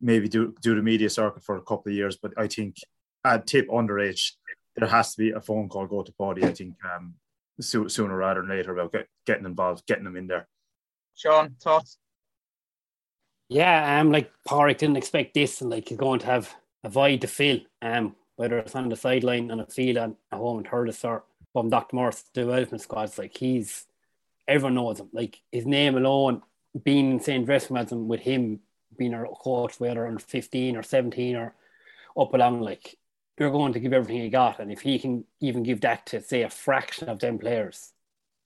Maybe 0.00 0.28
do 0.28 0.54
do 0.62 0.74
the 0.74 0.82
media 0.82 1.10
circuit 1.10 1.44
for 1.44 1.56
a 1.56 1.62
couple 1.62 1.90
of 1.90 1.96
years. 1.96 2.16
But 2.16 2.32
I 2.36 2.48
think 2.48 2.76
at 3.24 3.46
tip 3.46 3.68
underage, 3.68 4.32
there 4.76 4.88
has 4.88 5.14
to 5.14 5.18
be 5.18 5.30
a 5.30 5.40
phone 5.40 5.68
call 5.68 5.86
go 5.86 6.02
to 6.02 6.12
Paddy. 6.18 6.44
I 6.44 6.52
think 6.52 6.74
um, 6.84 7.14
sooner 7.60 8.16
rather 8.16 8.40
than 8.40 8.50
later 8.50 8.72
about 8.72 8.92
get, 8.92 9.06
getting 9.26 9.46
involved, 9.46 9.86
getting 9.86 10.04
them 10.04 10.16
in 10.16 10.26
there. 10.26 10.48
Sean, 11.14 11.54
thoughts? 11.60 11.98
Yeah, 13.48 14.00
um, 14.00 14.10
like 14.10 14.32
Pádraig 14.48 14.78
didn't 14.78 14.96
expect 14.96 15.34
this, 15.34 15.60
and 15.60 15.70
like 15.70 15.88
he's 15.88 15.98
going 15.98 16.20
to 16.20 16.26
have 16.26 16.54
a 16.84 16.88
void 16.88 17.20
to 17.20 17.26
fill. 17.26 17.60
Um, 17.82 18.16
whether 18.36 18.58
it's 18.58 18.74
on 18.74 18.88
the 18.88 18.96
sideline 18.96 19.50
on 19.50 19.60
a 19.60 19.66
field 19.66 19.96
and 19.96 20.16
at 20.30 20.38
home 20.38 20.58
in 20.58 20.64
Thurles 20.64 21.04
or 21.04 21.24
from 21.52 21.68
Dr. 21.68 21.96
Morris 21.96 22.24
development 22.32 22.82
squads, 22.82 23.18
like 23.18 23.36
he's 23.36 23.86
everyone 24.48 24.74
knows 24.74 25.00
him. 25.00 25.08
Like 25.12 25.40
his 25.50 25.66
name 25.66 25.96
alone, 25.96 26.42
being 26.82 27.12
in 27.12 27.20
St. 27.20 27.44
dressing 27.44 28.08
with 28.08 28.20
him 28.20 28.60
being 28.96 29.14
a 29.14 29.24
coach, 29.24 29.78
whether 29.78 30.06
under 30.06 30.18
15 30.18 30.76
or 30.76 30.82
17 30.82 31.36
or 31.36 31.54
up 32.18 32.34
along, 32.34 32.60
like 32.60 32.96
you're 33.38 33.50
going 33.50 33.72
to 33.72 33.80
give 33.80 33.92
everything 33.92 34.22
he 34.22 34.28
got. 34.28 34.60
And 34.60 34.70
if 34.70 34.80
he 34.80 34.98
can 34.98 35.24
even 35.40 35.62
give 35.62 35.80
that 35.82 36.06
to 36.06 36.20
say 36.20 36.42
a 36.42 36.50
fraction 36.50 37.08
of 37.08 37.18
them 37.18 37.38
players, 37.38 37.92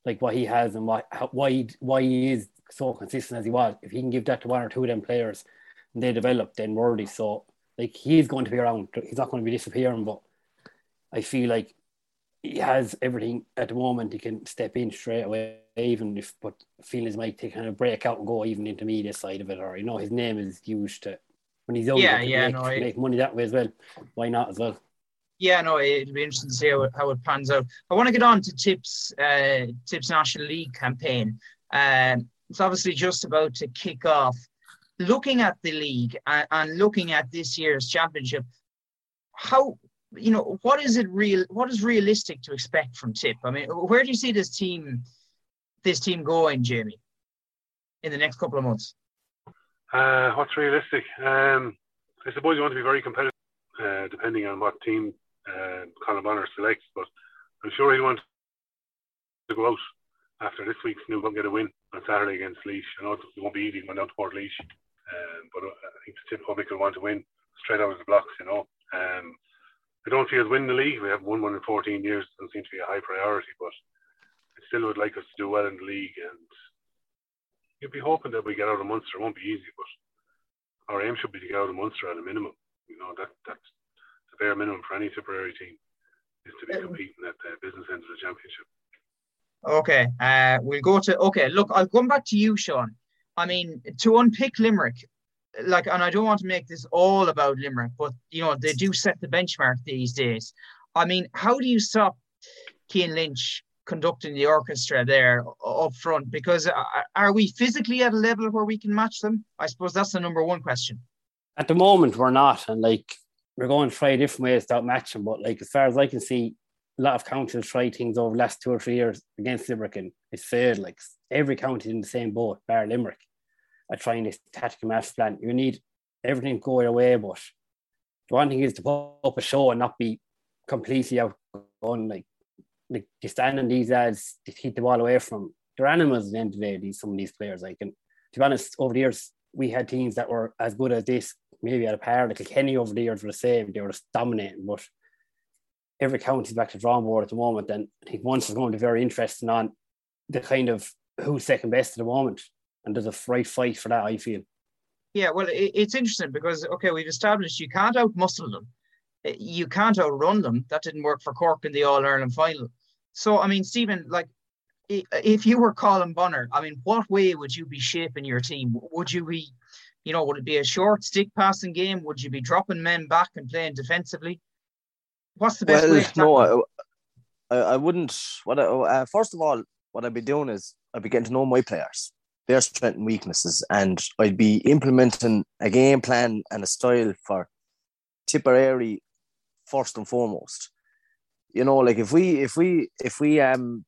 like 0.05 0.23
what 0.23 0.35
he 0.35 0.45
has 0.45 0.75
and 0.75 0.87
what 0.87 1.07
why 1.33 1.51
he, 1.51 1.71
why 1.81 2.03
he 2.03 2.33
is 2.33 2.49
so 2.71 2.95
consistent 2.95 3.39
as 3.39 3.45
he 3.45 3.51
was, 3.51 3.75
if 3.83 3.91
he 3.91 4.01
can 4.01 4.11
give 4.11 4.25
that 4.27 4.43
to 4.43 4.49
one 4.49 4.63
or 4.63 4.69
two 4.69 4.85
of 4.85 4.89
them 4.89 5.03
players 5.03 5.45
and 5.95 6.03
they 6.03 6.13
develop, 6.13 6.55
then 6.55 6.75
worthy. 6.75 7.07
So 7.07 7.45
like 7.79 7.95
he's 7.95 8.29
going 8.29 8.45
to 8.45 8.51
be 8.51 8.59
around. 8.59 8.89
He's 8.95 9.19
not 9.19 9.31
going 9.31 9.43
to 9.43 9.45
be 9.45 9.57
disappearing, 9.57 10.05
but 10.05 10.21
I 11.13 11.21
feel 11.21 11.49
like 11.49 11.75
he 12.43 12.59
has 12.59 12.95
everything 13.03 13.45
at 13.57 13.69
the 13.69 13.75
moment. 13.75 14.13
He 14.13 14.19
can 14.19 14.47
step 14.47 14.77
in 14.77 14.91
straight 14.91 15.23
away, 15.23 15.59
even 15.77 16.17
if 16.17 16.35
but 16.41 16.55
feelings 16.83 17.17
might 17.17 17.39
take 17.39 17.55
kind 17.55 17.67
of 17.67 17.77
break 17.77 18.07
out 18.07 18.19
and 18.19 18.27
go 18.27 18.45
even 18.45 18.67
into 18.67 18.85
media 18.85 19.13
side 19.13 19.41
of 19.41 19.51
it, 19.51 19.59
or 19.59 19.77
you 19.77 19.85
know, 19.85 19.99
his 19.99 20.11
name 20.11 20.39
is 20.39 20.61
used 20.65 21.03
to 21.05 21.19
when 21.67 21.77
he's 21.77 21.87
young. 21.87 21.99
Yeah, 21.99 22.21
yeah, 22.21 22.49
make, 22.49 22.55
no, 22.55 22.65
make 22.65 22.99
money 22.99 23.17
that 23.19 23.35
way 23.35 23.45
as 23.45 23.53
well. 23.53 23.69
Why 24.15 24.29
not 24.29 24.51
as 24.51 24.59
well? 24.59 24.79
Yeah, 25.39 25.61
no, 25.61 25.79
it'll 25.79 26.15
be 26.15 26.23
interesting 26.23 26.49
to 26.49 26.57
see 26.57 26.71
how 26.71 26.83
it, 26.83 26.93
how 26.97 27.11
it 27.11 27.23
pans 27.23 27.51
out. 27.51 27.67
I 27.91 27.95
want 27.95 28.07
to 28.07 28.13
get 28.13 28.23
on 28.23 28.41
to 28.41 28.55
Tips 28.55 29.13
uh, 29.19 29.67
Tips 29.85 30.09
National 30.09 30.47
League 30.47 30.73
campaign. 30.73 31.39
Um, 31.73 32.29
it's 32.49 32.61
obviously 32.61 32.95
just 32.95 33.25
about 33.25 33.55
to 33.57 33.69
kick 33.69 34.07
off 34.07 34.37
looking 34.99 35.41
at 35.41 35.57
the 35.63 35.73
league 35.73 36.17
and, 36.27 36.47
and 36.51 36.79
looking 36.79 37.13
at 37.13 37.31
this 37.31 37.59
year's 37.59 37.89
championship, 37.89 38.45
how 39.33 39.79
you 40.15 40.31
know 40.31 40.59
what 40.63 40.83
is 40.83 40.97
it 40.97 41.09
real? 41.11 41.45
What 41.51 41.71
is 41.71 41.83
realistic 41.83 42.43
to 42.43 42.53
expect 42.53 42.97
from 42.97 43.13
Tip? 43.13 43.37
I 43.45 43.51
mean, 43.51 43.69
where 43.69 44.03
do 44.03 44.09
you 44.09 44.15
see 44.15 44.33
this 44.33 44.57
team, 44.57 45.03
this 45.83 46.01
team 46.01 46.23
going, 46.23 46.63
Jamie, 46.63 46.99
in 48.03 48.13
the 48.13 48.19
next 48.19 48.37
couple 48.37 48.59
of 48.59 48.65
months? 48.65 48.95
Uh, 49.93 50.33
what's 50.33 50.57
realistic? 50.57 51.05
Um, 51.25 51.77
I 52.27 52.33
suppose 52.35 52.57
you 52.57 52.63
want 52.63 52.73
to 52.73 52.77
be 52.77 52.83
very 52.83 53.03
competitive, 53.03 53.33
uh, 53.83 54.09
depending 54.09 54.47
on 54.47 54.59
what 54.59 54.81
team 54.83 55.13
uh, 55.49 55.85
Colm 56.07 56.23
Bonnar 56.23 56.49
selects. 56.57 56.85
But 56.95 57.07
I'm 57.65 57.71
sure 57.77 57.95
he'll 57.95 58.05
want 58.05 58.21
to 59.49 59.55
go 59.55 59.69
out 59.69 59.79
after 60.41 60.65
this 60.65 60.77
week's 60.85 61.03
new 61.09 61.25
and 61.25 61.35
get 61.35 61.47
a 61.47 61.51
win 61.51 61.69
on 61.95 62.03
Saturday 62.07 62.37
against 62.37 62.61
Laois. 62.67 62.83
I 63.01 63.05
know 63.05 63.13
it 63.13 63.21
won't 63.37 63.55
be 63.55 63.61
easy 63.61 63.83
going 63.83 63.97
down 63.97 64.09
to 64.09 64.15
Portlaoise. 64.19 64.51
Um, 65.07 65.43
but 65.55 65.63
uh, 65.63 65.71
I 65.71 65.99
think 66.05 66.17
the 66.19 66.27
Tip 66.31 66.47
public 66.47 66.71
will 66.71 66.83
want 66.83 66.95
to 66.95 67.05
win 67.05 67.23
straight 67.63 67.81
out 67.81 67.93
of 67.93 67.99
the 67.99 68.09
blocks, 68.09 68.33
you 68.41 68.47
know. 68.47 68.67
Um, 68.95 69.35
I 70.07 70.11
don't 70.11 70.31
see 70.31 70.39
us 70.39 70.47
winning 70.47 70.71
the 70.71 70.79
league. 70.79 71.03
We 71.03 71.11
have 71.11 71.23
won 71.23 71.43
one 71.43 71.55
in 71.55 71.63
14 71.67 72.03
years. 72.03 72.23
It 72.23 72.35
Doesn't 72.39 72.53
seem 72.55 72.63
to 72.63 72.75
be 72.75 72.83
a 72.83 72.87
high 72.87 73.03
priority, 73.03 73.51
but 73.59 73.75
I 74.55 74.61
still 74.71 74.87
would 74.87 74.99
like 74.99 75.19
us 75.19 75.27
to 75.27 75.39
do 75.39 75.51
well 75.51 75.67
in 75.67 75.77
the 75.79 75.87
league. 75.87 76.15
And 76.19 76.47
you'd 77.81 77.95
be 77.95 78.03
hoping 78.03 78.31
that 78.33 78.45
we 78.45 78.55
get 78.55 78.69
out 78.71 78.81
of 78.81 78.87
Munster. 78.87 79.19
It 79.19 79.23
won't 79.23 79.35
be 79.35 79.51
easy, 79.51 79.67
but 79.75 79.91
our 80.95 81.03
aim 81.03 81.19
should 81.19 81.33
be 81.33 81.41
to 81.41 81.49
get 81.49 81.59
out 81.59 81.69
of 81.69 81.75
Munster 81.75 82.11
at 82.11 82.19
a 82.19 82.23
minimum. 82.23 82.55
You 82.87 82.99
know, 82.99 83.11
that 83.19 83.35
that's 83.47 83.67
the 84.31 84.39
bare 84.39 84.55
minimum 84.55 84.83
for 84.87 84.95
any 84.95 85.11
Tipperary 85.11 85.53
team 85.59 85.75
is 86.47 86.55
to 86.61 86.67
be 86.67 86.79
competing 86.79 87.27
at 87.27 87.35
the 87.43 87.59
business 87.59 87.87
end 87.91 88.03
of 88.03 88.11
the 88.11 88.23
championship. 88.23 88.67
Okay, 89.67 90.07
uh, 90.21 90.59
we'll 90.63 90.81
go 90.81 91.01
to 91.01 91.19
okay. 91.19 91.49
Look, 91.49 91.71
I'll 91.75 91.89
come 91.89 92.07
back 92.07 92.25
to 92.27 92.37
you, 92.37 92.57
Sean. 92.57 92.95
I 93.37 93.47
mean, 93.47 93.83
to 94.01 94.19
unpick 94.19 94.59
Limerick, 94.59 94.97
like, 95.65 95.87
and 95.87 96.03
I 96.03 96.11
don't 96.11 96.25
want 96.25 96.41
to 96.41 96.47
make 96.47 96.67
this 96.67 96.87
all 96.91 97.29
about 97.29 97.59
Limerick, 97.59 97.93
but 97.99 98.13
you 98.31 98.43
know, 98.43 98.57
they 98.59 98.73
do 98.73 98.93
set 98.93 99.21
the 99.21 99.29
benchmark 99.29 99.77
these 99.85 100.13
days. 100.13 100.53
I 100.95 101.05
mean, 101.05 101.29
how 101.35 101.59
do 101.59 101.67
you 101.67 101.79
stop 101.79 102.17
Cian 102.91 103.15
Lynch 103.15 103.63
conducting 103.87 104.35
the 104.35 104.47
orchestra 104.47 105.05
there 105.05 105.45
up 105.65 105.95
front? 105.95 106.31
Because 106.31 106.67
uh, 106.67 106.73
are 107.15 107.33
we 107.33 107.49
physically 107.49 108.03
at 108.03 108.13
a 108.13 108.17
level 108.17 108.51
where 108.51 108.65
we 108.65 108.79
can 108.79 108.95
match 108.95 109.21
them? 109.21 109.45
I 109.59 109.67
suppose 109.67 109.93
that's 109.93 110.13
the 110.13 110.21
number 110.21 110.43
one 110.43 110.63
question. 110.63 111.01
At 111.57 111.69
the 111.69 111.75
moment, 111.75 112.17
we're 112.17 112.31
not, 112.31 112.69
and 112.69 112.81
like 112.81 113.15
we're 113.57 113.69
going 113.69 113.91
to 113.91 113.97
try 113.97 114.17
different 114.17 114.45
ways 114.45 114.67
to 114.67 114.77
outmatch 114.77 115.13
them. 115.13 115.25
But 115.25 115.41
like 115.41 115.61
as 115.63 115.69
far 115.69 115.87
as 115.87 115.97
I 115.97 116.07
can 116.07 116.21
see, 116.21 116.55
a 116.99 117.03
lot 117.03 117.15
of 117.15 117.25
counties 117.25 117.67
tried 117.67 117.95
things 117.95 118.17
over 118.17 118.35
the 118.35 118.39
last 118.39 118.63
two 118.63 118.73
or 118.73 118.79
three 118.79 118.95
years 118.95 119.23
against 119.39 119.69
Limerick, 119.69 119.97
and 119.97 120.13
it's 120.33 120.45
failed. 120.45 120.79
Like 120.79 120.99
every 121.31 121.57
county 121.57 121.91
in 121.91 122.01
the 122.01 122.07
same 122.07 122.31
boat, 122.31 122.61
bar 122.67 122.87
Limerick, 122.87 123.21
are 123.91 123.97
trying 123.97 124.25
this 124.25 124.39
tactical 124.53 124.89
master 124.89 125.15
plan. 125.17 125.39
You 125.41 125.53
need 125.53 125.81
everything 126.25 126.59
go 126.59 126.81
your 126.81 126.93
way, 126.93 127.17
but 127.17 127.41
the 128.29 128.35
one 128.35 128.49
thing 128.49 128.61
is 128.61 128.73
to 128.75 128.83
put 128.83 129.17
up 129.25 129.39
a 129.39 129.41
show 129.41 129.71
and 129.71 129.79
not 129.79 129.99
be 129.99 130.21
completely 130.67 131.21
out 131.21 131.35
on 131.83 132.09
like 132.09 132.27
like 132.89 133.07
you 133.21 133.29
stand 133.29 133.59
on 133.59 133.69
these 133.69 133.91
ads 133.91 134.39
to 134.47 134.53
keep 134.53 134.75
the 134.75 134.83
ball 134.83 135.01
away 135.01 135.19
from 135.19 135.53
they're 135.77 135.87
animals 135.87 136.27
at 136.27 136.33
the 136.33 136.39
end 136.39 136.55
of 136.55 136.61
the 136.61 136.67
day, 136.67 136.77
these 136.79 137.01
some 137.01 137.11
of 137.11 137.17
these 137.19 137.33
players. 137.33 137.63
Like 137.63 137.77
and 137.81 137.93
to 138.33 138.41
be 138.41 138.45
honest, 138.45 138.75
over 138.79 138.95
the 138.95 139.01
years 139.01 139.33
we 139.53 139.71
had 139.71 139.89
teams 139.89 140.15
that 140.15 140.31
were 140.31 140.55
as 140.59 140.75
good 140.75 140.93
as 140.93 141.05
this, 141.05 141.35
maybe 141.63 141.87
at 141.87 141.95
a 141.95 141.99
par, 141.99 142.29
like 142.29 142.39
Kenny 142.49 142.77
over 142.77 142.93
the 142.93 143.03
years 143.03 143.23
were 143.23 143.31
the 143.31 143.37
same, 143.37 143.73
they 143.73 143.81
were 143.81 143.91
just 143.91 144.07
dominating, 144.13 144.65
but 144.67 144.85
every 146.01 146.19
county's 146.19 146.53
back 146.53 146.71
to 146.71 146.79
drawing 146.79 147.05
board 147.05 147.25
at 147.25 147.31
the 147.31 147.37
moment. 147.37 147.71
And 147.71 147.89
I 148.07 148.11
think 148.11 148.25
once 148.25 148.49
is 148.49 148.55
going 148.55 148.73
to 148.73 148.79
be 148.79 148.81
very 148.81 149.03
interesting 149.03 149.49
on 149.49 149.73
the 150.29 150.41
kind 150.41 150.69
of 150.69 150.91
who's 151.21 151.45
second 151.45 151.71
best 151.71 151.93
at 151.93 151.99
the 151.99 152.05
moment. 152.05 152.43
And 152.85 152.95
there's 152.95 153.07
a 153.07 153.15
right 153.29 153.47
fight 153.47 153.79
for 153.79 153.89
that, 153.89 154.05
I 154.05 154.17
feel. 154.17 154.43
Yeah, 155.15 155.31
well, 155.31 155.47
it's 155.51 155.95
interesting 155.95 156.31
because, 156.31 156.67
okay, 156.67 156.91
we've 156.91 157.07
established 157.07 157.59
you 157.59 157.69
can't 157.69 157.97
outmuscle 157.97 158.51
them. 158.51 158.67
You 159.25 159.67
can't 159.67 159.99
outrun 159.99 160.43
them. 160.43 160.67
That 160.69 160.83
didn't 160.83 161.03
work 161.03 161.23
for 161.23 161.33
Cork 161.33 161.65
in 161.65 161.73
the 161.73 161.85
All 161.85 162.05
Ireland 162.05 162.35
final. 162.35 162.69
So, 163.13 163.41
I 163.41 163.47
mean, 163.47 163.65
Stephen, 163.65 164.05
like, 164.09 164.29
if 164.89 165.47
you 165.47 165.59
were 165.59 165.75
Colm 165.75 166.15
Bonnar, 166.15 166.49
I 166.53 166.61
mean, 166.61 166.81
what 166.85 167.11
way 167.11 167.35
would 167.35 167.57
you 167.57 167.67
be 167.67 167.81
shaping 167.81 168.25
your 168.25 168.41
team? 168.41 168.77
Would 168.93 169.11
you 169.11 169.25
be, 169.25 169.49
you 170.05 170.13
know, 170.13 170.23
would 170.25 170.37
it 170.37 170.45
be 170.45 170.59
a 170.59 170.65
short 170.65 171.03
stick 171.03 171.29
passing 171.35 171.73
game? 171.73 172.05
Would 172.05 172.23
you 172.23 172.31
be 172.31 172.41
dropping 172.41 172.83
men 172.83 173.09
back 173.09 173.31
and 173.35 173.49
playing 173.49 173.75
defensively? 173.75 174.41
What's 175.37 175.59
the 175.59 175.67
best 175.67 175.85
well, 175.85 175.95
way? 175.95 176.07
no, 176.17 176.65
I, 177.51 177.57
I 177.57 177.77
wouldn't. 177.77 178.19
What 178.45 178.59
I, 178.59 178.65
uh, 178.65 179.07
first 179.07 179.35
of 179.35 179.41
all, 179.41 179.63
what 179.93 180.05
I'd 180.05 180.15
be 180.15 180.21
doing 180.21 180.49
is 180.49 180.75
I'd 180.95 181.03
be 181.03 181.09
getting 181.09 181.27
to 181.27 181.33
know 181.33 181.47
my 181.47 181.63
players 181.63 182.13
their 182.47 182.61
strengths 182.61 182.97
and 182.97 183.07
weaknesses, 183.07 183.65
and 183.71 184.03
I'd 184.19 184.37
be 184.37 184.57
implementing 184.59 185.45
a 185.61 185.71
game 185.71 186.01
plan 186.01 186.43
and 186.51 186.63
a 186.63 186.67
style 186.67 187.13
for 187.25 187.49
Tipperary 188.27 189.03
first 189.67 189.97
and 189.97 190.07
foremost. 190.07 190.71
You 191.53 191.65
know, 191.65 191.79
like 191.79 191.99
if 191.99 192.13
we 192.13 192.41
if 192.41 192.57
we 192.57 192.89
if 193.03 193.21
we 193.21 193.41
um 193.41 193.85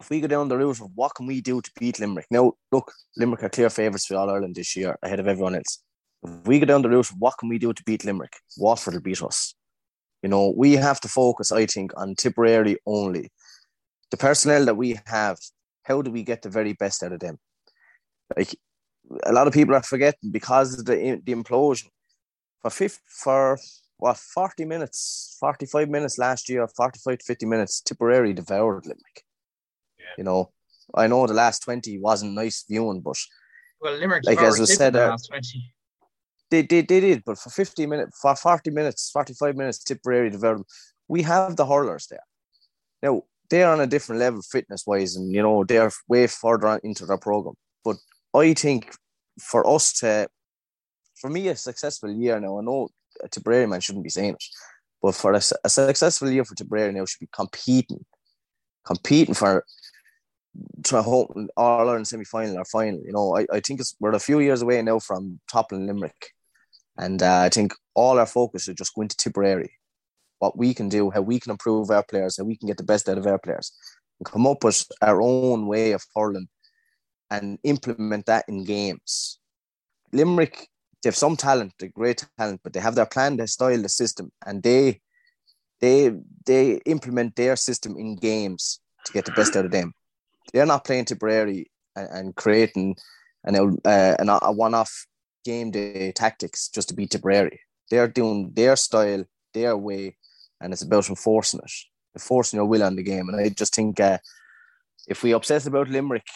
if 0.00 0.10
we 0.10 0.20
go 0.20 0.26
down 0.26 0.48
the 0.48 0.56
route 0.56 0.80
of 0.80 0.90
what 0.94 1.14
can 1.14 1.26
we 1.26 1.40
do 1.40 1.60
to 1.60 1.70
beat 1.78 2.00
Limerick? 2.00 2.26
Now, 2.30 2.54
look, 2.72 2.92
Limerick 3.16 3.44
are 3.44 3.48
clear 3.48 3.70
favourites 3.70 4.06
for 4.06 4.16
All 4.16 4.30
Ireland 4.30 4.56
this 4.56 4.74
year 4.74 4.96
ahead 5.02 5.20
of 5.20 5.28
everyone 5.28 5.54
else. 5.54 5.82
If 6.22 6.46
we 6.46 6.58
go 6.58 6.66
down 6.66 6.82
the 6.82 6.88
route 6.88 7.10
of 7.10 7.16
what 7.18 7.38
can 7.38 7.48
we 7.48 7.58
do 7.58 7.72
to 7.72 7.82
beat 7.84 8.04
Limerick, 8.04 8.36
Waterford 8.56 8.94
will 8.94 9.00
beat 9.02 9.22
us. 9.22 9.54
You 10.24 10.28
know, 10.28 10.54
we 10.56 10.72
have 10.72 11.00
to 11.02 11.08
focus, 11.08 11.52
I 11.52 11.66
think, 11.66 11.92
on 11.96 12.14
Tipperary 12.16 12.78
only. 12.86 13.30
The 14.10 14.16
personnel 14.16 14.64
that 14.64 14.76
we 14.76 14.98
have, 15.06 15.38
how 15.82 16.02
do 16.02 16.10
we 16.10 16.22
get 16.22 16.42
the 16.42 16.48
very 16.48 16.72
best 16.72 17.02
out 17.04 17.12
of 17.12 17.20
them? 17.20 17.38
like 18.36 18.56
a 19.24 19.32
lot 19.32 19.46
of 19.46 19.52
people 19.52 19.74
are 19.74 19.82
forgetting 19.82 20.30
because 20.30 20.78
of 20.78 20.84
the 20.86 21.20
the 21.24 21.34
implosion 21.34 21.88
for 22.62 22.70
50, 22.70 23.00
for 23.06 23.58
what 23.98 24.16
40 24.16 24.64
minutes 24.64 25.36
45 25.40 25.88
minutes 25.88 26.18
last 26.18 26.48
year 26.48 26.66
45 26.66 27.18
to 27.18 27.24
50 27.24 27.46
minutes 27.46 27.80
Tipperary 27.80 28.32
devoured 28.32 28.86
Limerick 28.86 29.22
yeah. 29.98 30.14
you 30.18 30.24
know 30.24 30.50
I 30.94 31.06
know 31.06 31.26
the 31.26 31.34
last 31.34 31.60
20 31.60 31.98
wasn't 31.98 32.32
nice 32.32 32.64
viewing 32.68 33.00
but 33.00 33.16
well 33.80 33.94
Limerick 33.94 34.24
like 34.24 34.40
as 34.40 34.60
I 34.60 34.64
said 34.64 34.96
uh, 34.96 35.16
they, 36.50 36.62
they, 36.62 36.82
they 36.82 37.00
did 37.00 37.22
but 37.24 37.38
for 37.38 37.50
50 37.50 37.86
minutes 37.86 38.18
for 38.20 38.34
40 38.34 38.70
minutes 38.70 39.10
45 39.10 39.56
minutes 39.56 39.78
Tipperary 39.78 40.30
devoured 40.30 40.62
we 41.08 41.22
have 41.22 41.56
the 41.56 41.66
hurlers 41.66 42.06
there. 42.06 42.24
Now 43.02 43.22
they're 43.50 43.68
on 43.68 43.80
a 43.80 43.86
different 43.86 44.20
level 44.20 44.42
fitness 44.42 44.84
wise 44.86 45.16
and 45.16 45.32
you 45.34 45.42
know 45.42 45.64
they're 45.64 45.90
way 46.08 46.26
further 46.26 46.80
into 46.82 47.06
their 47.06 47.18
program 47.18 47.54
but 47.84 47.96
I 48.34 48.54
think 48.54 48.92
for 49.40 49.68
us 49.68 49.92
to, 50.00 50.28
for 51.16 51.30
me, 51.30 51.48
a 51.48 51.56
successful 51.56 52.10
year 52.10 52.40
now, 52.40 52.58
I 52.58 52.62
know 52.62 52.88
Tipperary 53.30 53.66
man 53.66 53.80
shouldn't 53.80 54.04
be 54.04 54.10
saying 54.10 54.34
it, 54.34 54.44
but 55.00 55.14
for 55.14 55.32
a, 55.32 55.40
a 55.64 55.68
successful 55.68 56.30
year 56.30 56.44
for 56.44 56.54
Tipperary 56.54 56.92
now 56.92 57.04
should 57.04 57.20
be 57.20 57.28
competing, 57.32 58.04
competing 58.84 59.34
for 59.34 59.64
to 60.84 61.02
home 61.02 61.48
All 61.56 61.80
Ireland 61.80 62.08
semi 62.08 62.24
final 62.24 62.58
or 62.58 62.64
final. 62.64 63.00
You 63.04 63.12
know, 63.12 63.36
I, 63.36 63.46
I 63.52 63.60
think 63.60 63.80
it's, 63.80 63.96
we're 64.00 64.14
a 64.14 64.20
few 64.20 64.40
years 64.40 64.62
away 64.62 64.80
now 64.82 64.98
from 64.98 65.40
toppling 65.50 65.86
Limerick. 65.86 66.30
And 66.96 67.22
uh, 67.22 67.40
I 67.40 67.48
think 67.48 67.74
all 67.94 68.18
our 68.18 68.26
focus 68.26 68.68
is 68.68 68.76
just 68.76 68.94
going 68.94 69.08
to 69.08 69.16
Tipperary, 69.16 69.72
what 70.38 70.56
we 70.56 70.74
can 70.74 70.88
do, 70.88 71.10
how 71.10 71.22
we 71.22 71.40
can 71.40 71.50
improve 71.50 71.90
our 71.90 72.04
players, 72.04 72.36
how 72.36 72.44
we 72.44 72.56
can 72.56 72.68
get 72.68 72.76
the 72.76 72.84
best 72.84 73.08
out 73.08 73.18
of 73.18 73.26
our 73.26 73.38
players, 73.38 73.72
and 74.18 74.26
come 74.26 74.46
up 74.46 74.62
with 74.62 74.86
our 75.02 75.20
own 75.20 75.66
way 75.66 75.92
of 75.92 76.04
hurling 76.14 76.48
and 77.30 77.58
implement 77.64 78.26
that 78.26 78.44
in 78.48 78.64
games. 78.64 79.40
Limerick, 80.12 80.68
they 81.02 81.08
have 81.08 81.16
some 81.16 81.36
talent, 81.36 81.72
they're 81.78 81.88
great 81.88 82.24
talent, 82.38 82.60
but 82.62 82.72
they 82.72 82.80
have 82.80 82.94
their 82.94 83.06
plan, 83.06 83.36
their 83.36 83.48
style, 83.48 83.82
the 83.82 83.88
system, 83.88 84.30
and 84.46 84.62
they 84.62 85.00
they 85.80 86.12
they 86.46 86.74
implement 86.86 87.34
their 87.36 87.56
system 87.56 87.96
in 87.96 88.16
games 88.16 88.80
to 89.04 89.12
get 89.12 89.24
the 89.24 89.32
best 89.32 89.56
out 89.56 89.64
of 89.64 89.72
them. 89.72 89.92
They're 90.52 90.66
not 90.66 90.84
playing 90.84 91.06
Tipperary 91.06 91.70
and, 91.96 92.08
and 92.10 92.36
creating 92.36 92.96
an, 93.44 93.78
uh, 93.84 94.16
an, 94.18 94.28
a 94.28 94.52
one-off 94.52 95.06
game 95.44 95.70
day 95.70 96.12
tactics 96.12 96.68
just 96.68 96.88
to 96.88 96.94
beat 96.94 97.10
Tipperary. 97.10 97.60
They're 97.90 98.08
doing 98.08 98.52
their 98.54 98.76
style, 98.76 99.24
their 99.52 99.76
way, 99.76 100.16
and 100.60 100.72
it's 100.72 100.82
about 100.82 101.08
enforcing 101.08 101.60
it, 101.60 101.72
enforcing 102.14 102.58
your 102.58 102.66
will 102.66 102.82
on 102.82 102.96
the 102.96 103.02
game. 103.02 103.28
And 103.28 103.40
I 103.40 103.48
just 103.50 103.74
think 103.74 104.00
uh, 104.00 104.18
if 105.06 105.22
we 105.22 105.32
obsess 105.32 105.66
about 105.66 105.88
Limerick 105.88 106.26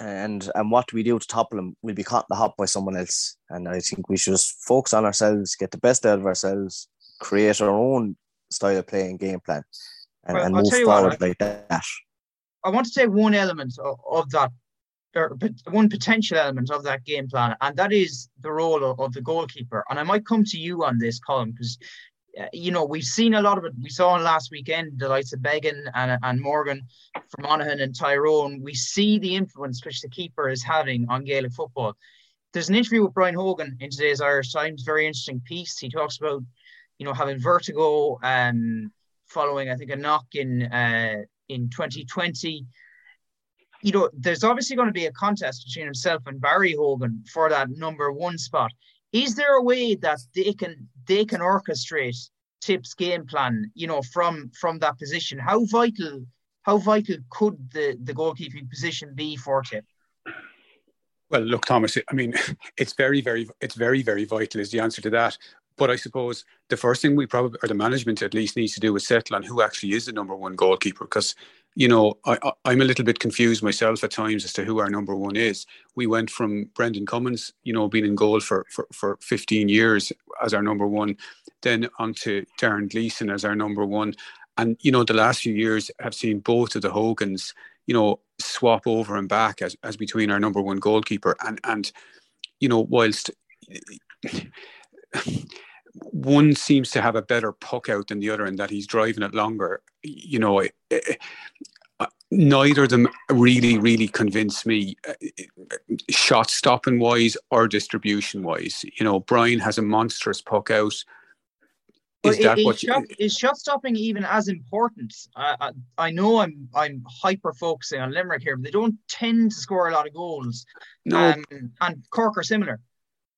and 0.00 0.48
and 0.54 0.70
what 0.70 0.92
we 0.92 1.02
do 1.02 1.18
to 1.18 1.26
topple 1.26 1.56
them 1.56 1.76
we'll 1.82 1.94
be 1.94 2.04
caught 2.04 2.24
in 2.24 2.26
the 2.30 2.36
hop 2.36 2.56
by 2.56 2.64
someone 2.66 2.96
else. 2.96 3.36
And 3.50 3.68
I 3.68 3.80
think 3.80 4.08
we 4.08 4.16
should 4.16 4.32
just 4.32 4.64
focus 4.64 4.94
on 4.94 5.04
ourselves, 5.04 5.56
get 5.56 5.70
the 5.70 5.78
best 5.78 6.06
out 6.06 6.18
of 6.18 6.26
ourselves, 6.26 6.88
create 7.20 7.60
our 7.60 7.70
own 7.70 8.16
style 8.50 8.78
of 8.78 8.86
play 8.86 9.10
and 9.10 9.18
game 9.18 9.40
plan, 9.40 9.62
and, 10.24 10.36
well, 10.36 10.46
and 10.46 10.54
move 10.54 10.84
forward 10.84 11.10
what, 11.10 11.20
like 11.20 11.38
that. 11.38 11.84
I 12.68 12.70
want 12.70 12.86
to 12.86 12.92
say 12.92 13.06
one 13.06 13.34
element 13.34 13.78
of, 13.78 13.98
of 14.10 14.30
that, 14.30 14.52
or 15.16 15.36
one 15.70 15.88
potential 15.88 16.36
element 16.36 16.70
of 16.70 16.82
that 16.84 17.02
game 17.04 17.26
plan, 17.26 17.56
and 17.62 17.74
that 17.76 17.94
is 17.94 18.28
the 18.42 18.52
role 18.52 18.84
of, 18.84 19.00
of 19.00 19.14
the 19.14 19.22
goalkeeper. 19.22 19.82
And 19.88 19.98
I 19.98 20.02
might 20.02 20.26
come 20.26 20.44
to 20.44 20.58
you 20.58 20.84
on 20.84 20.98
this, 20.98 21.18
Colm, 21.18 21.52
because 21.52 21.78
uh, 22.38 22.44
you 22.52 22.70
know, 22.70 22.84
we've 22.84 23.04
seen 23.04 23.32
a 23.34 23.40
lot 23.40 23.56
of 23.56 23.64
it. 23.64 23.72
We 23.82 23.88
saw 23.88 24.16
in 24.16 24.22
last 24.22 24.50
weekend 24.50 24.98
the 24.98 25.08
likes 25.08 25.32
of 25.32 25.40
Beggan 25.40 25.90
and, 25.94 26.18
and 26.22 26.40
Morgan 26.40 26.82
from 27.30 27.44
Monaghan 27.44 27.80
and 27.80 27.98
Tyrone. 27.98 28.60
We 28.62 28.74
see 28.74 29.18
the 29.18 29.34
influence 29.34 29.82
which 29.84 30.02
the 30.02 30.10
keeper 30.10 30.50
is 30.50 30.62
having 30.62 31.06
on 31.08 31.24
Gaelic 31.24 31.54
football. 31.54 31.94
There's 32.52 32.68
an 32.68 32.76
interview 32.76 33.02
with 33.02 33.14
Brian 33.14 33.34
Hogan 33.34 33.78
in 33.80 33.88
today's 33.88 34.20
Irish 34.20 34.52
Times, 34.52 34.82
very 34.82 35.06
interesting 35.06 35.40
piece. 35.40 35.78
He 35.78 35.88
talks 35.88 36.18
about, 36.18 36.42
you 36.98 37.06
know, 37.06 37.14
having 37.14 37.40
vertigo 37.40 38.18
um, 38.22 38.92
following, 39.26 39.70
I 39.70 39.76
think, 39.76 39.90
a 39.90 39.96
knock 39.96 40.26
in 40.34 40.62
uh, 40.64 41.22
in 41.48 41.70
2020. 41.70 42.66
You 43.82 43.92
know, 43.92 44.10
there's 44.12 44.44
obviously 44.44 44.76
going 44.76 44.88
to 44.88 44.92
be 44.92 45.06
a 45.06 45.12
contest 45.12 45.66
between 45.66 45.86
himself 45.86 46.22
and 46.26 46.40
Barry 46.40 46.74
Hogan 46.74 47.24
for 47.32 47.48
that 47.48 47.70
number 47.70 48.12
one 48.12 48.38
spot. 48.38 48.72
Is 49.12 49.34
there 49.36 49.56
a 49.56 49.62
way 49.62 49.94
that 49.96 50.18
they 50.34 50.52
can 50.52 50.88
they 51.06 51.24
can 51.24 51.40
orchestrate 51.40 52.28
Tip's 52.60 52.94
game 52.94 53.24
plan, 53.26 53.70
you 53.74 53.86
know, 53.86 54.02
from 54.02 54.50
from 54.60 54.78
that 54.80 54.98
position? 54.98 55.38
How 55.38 55.64
vital 55.64 56.26
how 56.62 56.78
vital 56.78 57.16
could 57.30 57.70
the 57.72 57.96
the 58.02 58.12
goalkeeping 58.12 58.68
position 58.68 59.14
be 59.14 59.36
for 59.36 59.62
Tip? 59.62 59.84
Well, 61.30 61.42
look, 61.42 61.66
Thomas. 61.66 61.98
I 62.08 62.14
mean, 62.14 62.34
it's 62.76 62.94
very, 62.94 63.20
very, 63.20 63.48
it's 63.60 63.74
very, 63.74 64.02
very 64.02 64.24
vital. 64.24 64.60
Is 64.60 64.70
the 64.70 64.80
answer 64.80 65.02
to 65.02 65.10
that? 65.10 65.36
But 65.78 65.90
I 65.90 65.96
suppose 65.96 66.44
the 66.68 66.76
first 66.76 67.00
thing 67.00 67.16
we 67.16 67.26
probably, 67.26 67.58
or 67.62 67.68
the 67.68 67.74
management 67.74 68.22
at 68.22 68.34
least, 68.34 68.56
needs 68.56 68.74
to 68.74 68.80
do 68.80 68.94
is 68.96 69.06
settle 69.06 69.36
on 69.36 69.42
who 69.42 69.62
actually 69.62 69.92
is 69.92 70.06
the 70.06 70.12
number 70.12 70.34
one 70.34 70.56
goalkeeper. 70.56 71.04
Because 71.04 71.34
you 71.78 71.86
know, 71.86 72.18
I, 72.24 72.36
am 72.64 72.80
a 72.80 72.84
little 72.84 73.04
bit 73.04 73.20
confused 73.20 73.62
myself 73.62 74.02
at 74.02 74.10
times 74.10 74.44
as 74.44 74.52
to 74.54 74.64
who 74.64 74.78
our 74.78 74.90
number 74.90 75.14
one 75.14 75.36
is. 75.36 75.64
We 75.94 76.08
went 76.08 76.28
from 76.28 76.64
Brendan 76.74 77.06
Cummins, 77.06 77.52
you 77.62 77.72
know, 77.72 77.86
being 77.86 78.04
in 78.04 78.16
goal 78.16 78.40
for, 78.40 78.66
for, 78.68 78.88
for 78.92 79.16
15 79.22 79.68
years 79.68 80.12
as 80.42 80.52
our 80.52 80.62
number 80.62 80.88
one, 80.88 81.16
then 81.62 81.88
on 82.00 82.14
to 82.14 82.44
Darren 82.60 82.90
Gleeson 82.90 83.30
as 83.30 83.44
our 83.44 83.54
number 83.54 83.86
one. 83.86 84.14
And, 84.56 84.76
you 84.80 84.90
know, 84.90 85.04
the 85.04 85.14
last 85.14 85.42
few 85.42 85.54
years 85.54 85.88
have 86.00 86.14
seen 86.14 86.40
both 86.40 86.74
of 86.74 86.82
the 86.82 86.90
Hogans, 86.90 87.54
you 87.86 87.94
know, 87.94 88.18
swap 88.40 88.88
over 88.88 89.16
and 89.16 89.28
back 89.28 89.62
as, 89.62 89.76
as 89.84 89.96
between 89.96 90.32
our 90.32 90.40
number 90.40 90.60
one 90.60 90.78
goalkeeper. 90.78 91.36
And, 91.46 91.60
and 91.62 91.92
you 92.58 92.68
know, 92.68 92.80
whilst 92.80 93.30
one 96.10 96.54
seems 96.54 96.90
to 96.90 97.02
have 97.02 97.16
a 97.16 97.22
better 97.22 97.52
puck 97.52 97.88
out 97.88 98.08
than 98.08 98.20
the 98.20 98.30
other 98.30 98.44
and 98.44 98.58
that 98.58 98.70
he's 98.70 98.86
driving 98.86 99.22
it 99.22 99.34
longer, 99.34 99.82
you 100.02 100.38
know, 100.38 100.60
eh, 100.60 100.68
eh, 100.90 101.00
eh, 102.00 102.06
neither 102.30 102.84
of 102.84 102.90
them 102.90 103.08
really, 103.30 103.78
really 103.78 104.08
convince 104.08 104.66
me, 104.66 104.96
shot 106.10 106.50
stopping 106.50 106.98
wise 106.98 107.36
or 107.50 107.68
distribution 107.68 108.42
wise. 108.42 108.84
You 108.98 109.04
know, 109.04 109.20
Brian 109.20 109.58
has 109.60 109.78
a 109.78 109.82
monstrous 109.82 110.40
puck 110.40 110.70
out. 110.70 110.94
Is 112.24 112.36
but 112.36 112.42
that 112.42 112.58
is, 112.58 112.64
what 112.64 112.78
shot, 112.80 113.02
you, 113.08 113.16
is 113.20 113.36
shot 113.36 113.56
stopping 113.56 113.94
even 113.94 114.24
as 114.24 114.48
important? 114.48 115.14
I, 115.36 115.56
I, 115.60 115.70
I 116.06 116.10
know 116.10 116.38
I'm 116.38 116.68
I'm 116.74 117.04
hyper 117.22 117.52
focusing 117.52 118.00
on 118.00 118.10
Limerick 118.12 118.42
here, 118.42 118.56
but 118.56 118.64
they 118.64 118.72
don't 118.72 118.96
tend 119.08 119.52
to 119.52 119.56
score 119.56 119.88
a 119.88 119.92
lot 119.92 120.06
of 120.06 120.14
goals. 120.14 120.66
No, 121.04 121.30
um, 121.30 121.44
and 121.80 122.04
Cork 122.10 122.36
are 122.36 122.42
similar. 122.42 122.80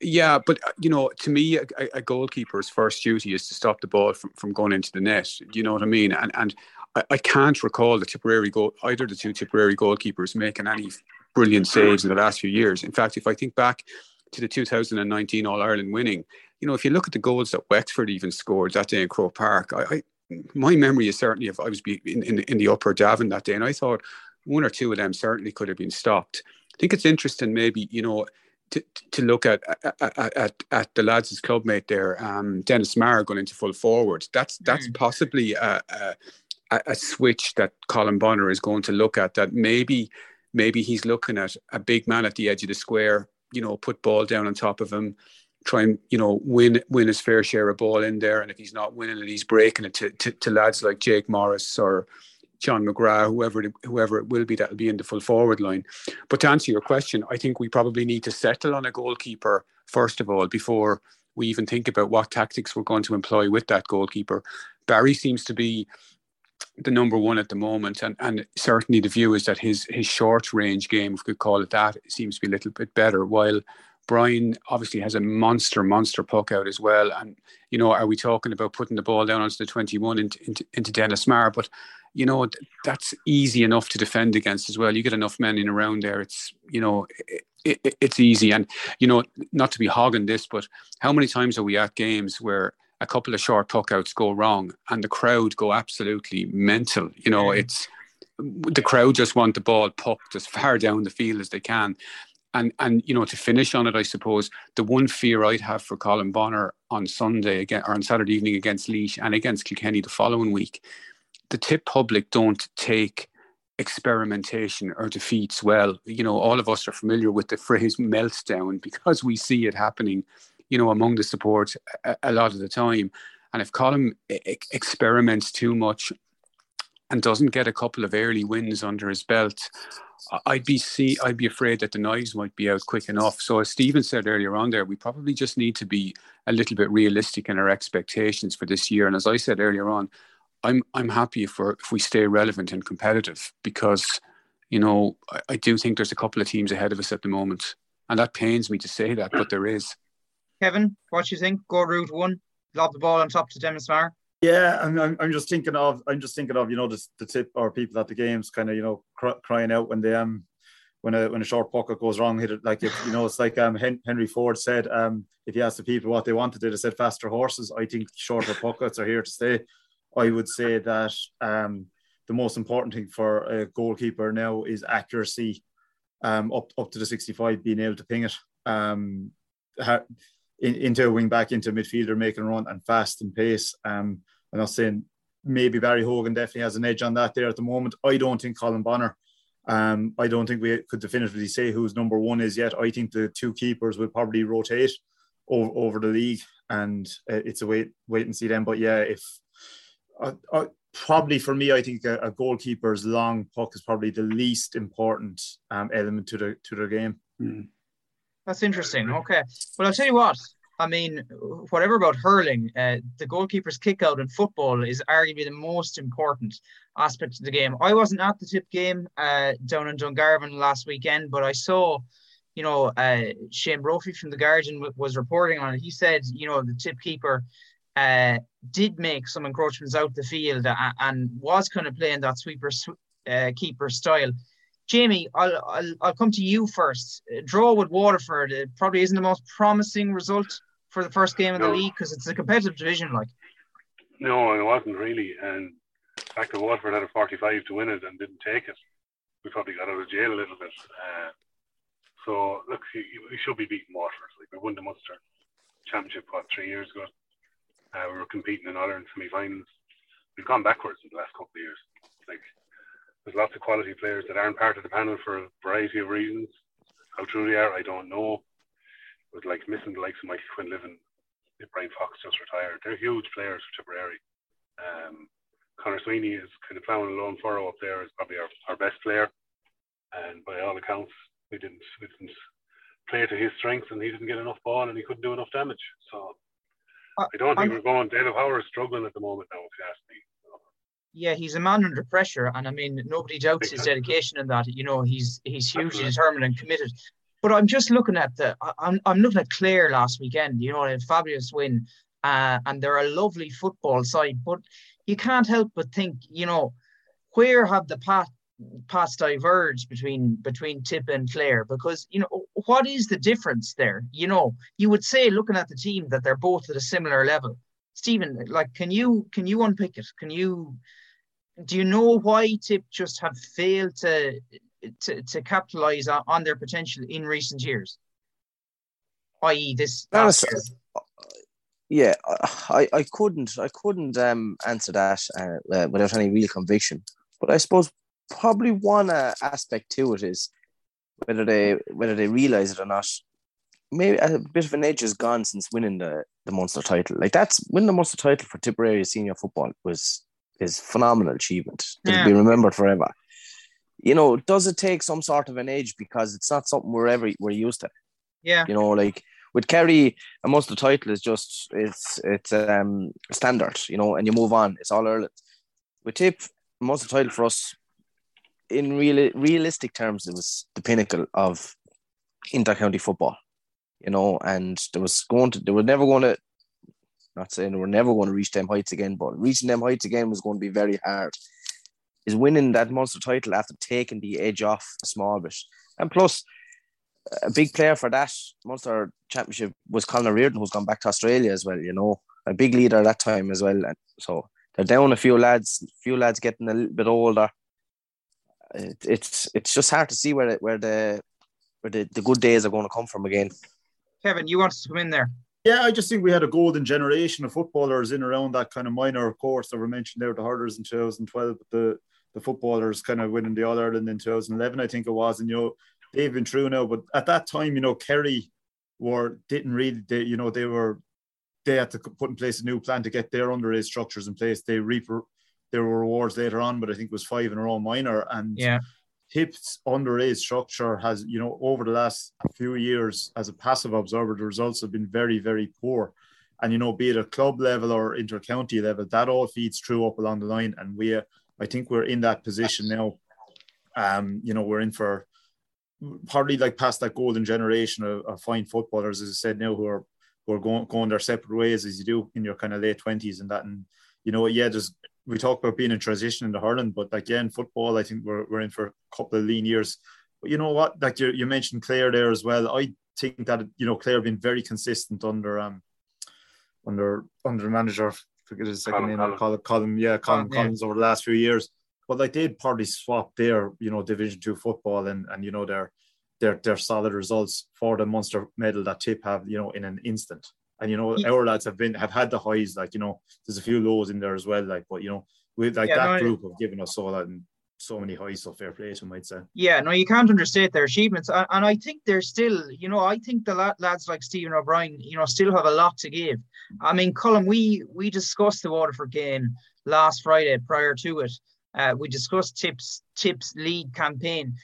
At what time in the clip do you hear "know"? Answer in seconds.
0.88-1.10, 5.62-5.74, 16.68-16.74, 28.00-28.26, 43.62-43.76, 46.18-46.40, 77.79-77.92, 82.27-82.49, 86.81-87.07, 89.07-89.23, 97.31-97.53, 103.14-103.25, 116.22-116.38, 120.78-120.90, 144.79-145.16, 156.77-156.88, 158.83-159.05, 163.12-163.27, 222.62-222.92, 226.48-226.62, 268.09-268.42, 294.85-295.03, 300.73-300.85, 306.46-306.73, 312.20-312.44, 314.27-314.55, 321.85-322.18, 354.14-354.36, 358.74-358.90, 363.96-364.14, 374.11-374.38, 391.92-392.20, 415.56-415.74, 417.80-417.94, 420.37-420.50, 431.38-431.56, 436.78-436.92, 444.52-444.62, 454.33-454.46, 460.59-460.72, 463.87-463.96, 473.90-474.02, 475.52-475.66, 479.59-479.70, 480.96-481.16, 483.00-483.20, 485.10-485.26, 492.88-493.00, 495.16-495.24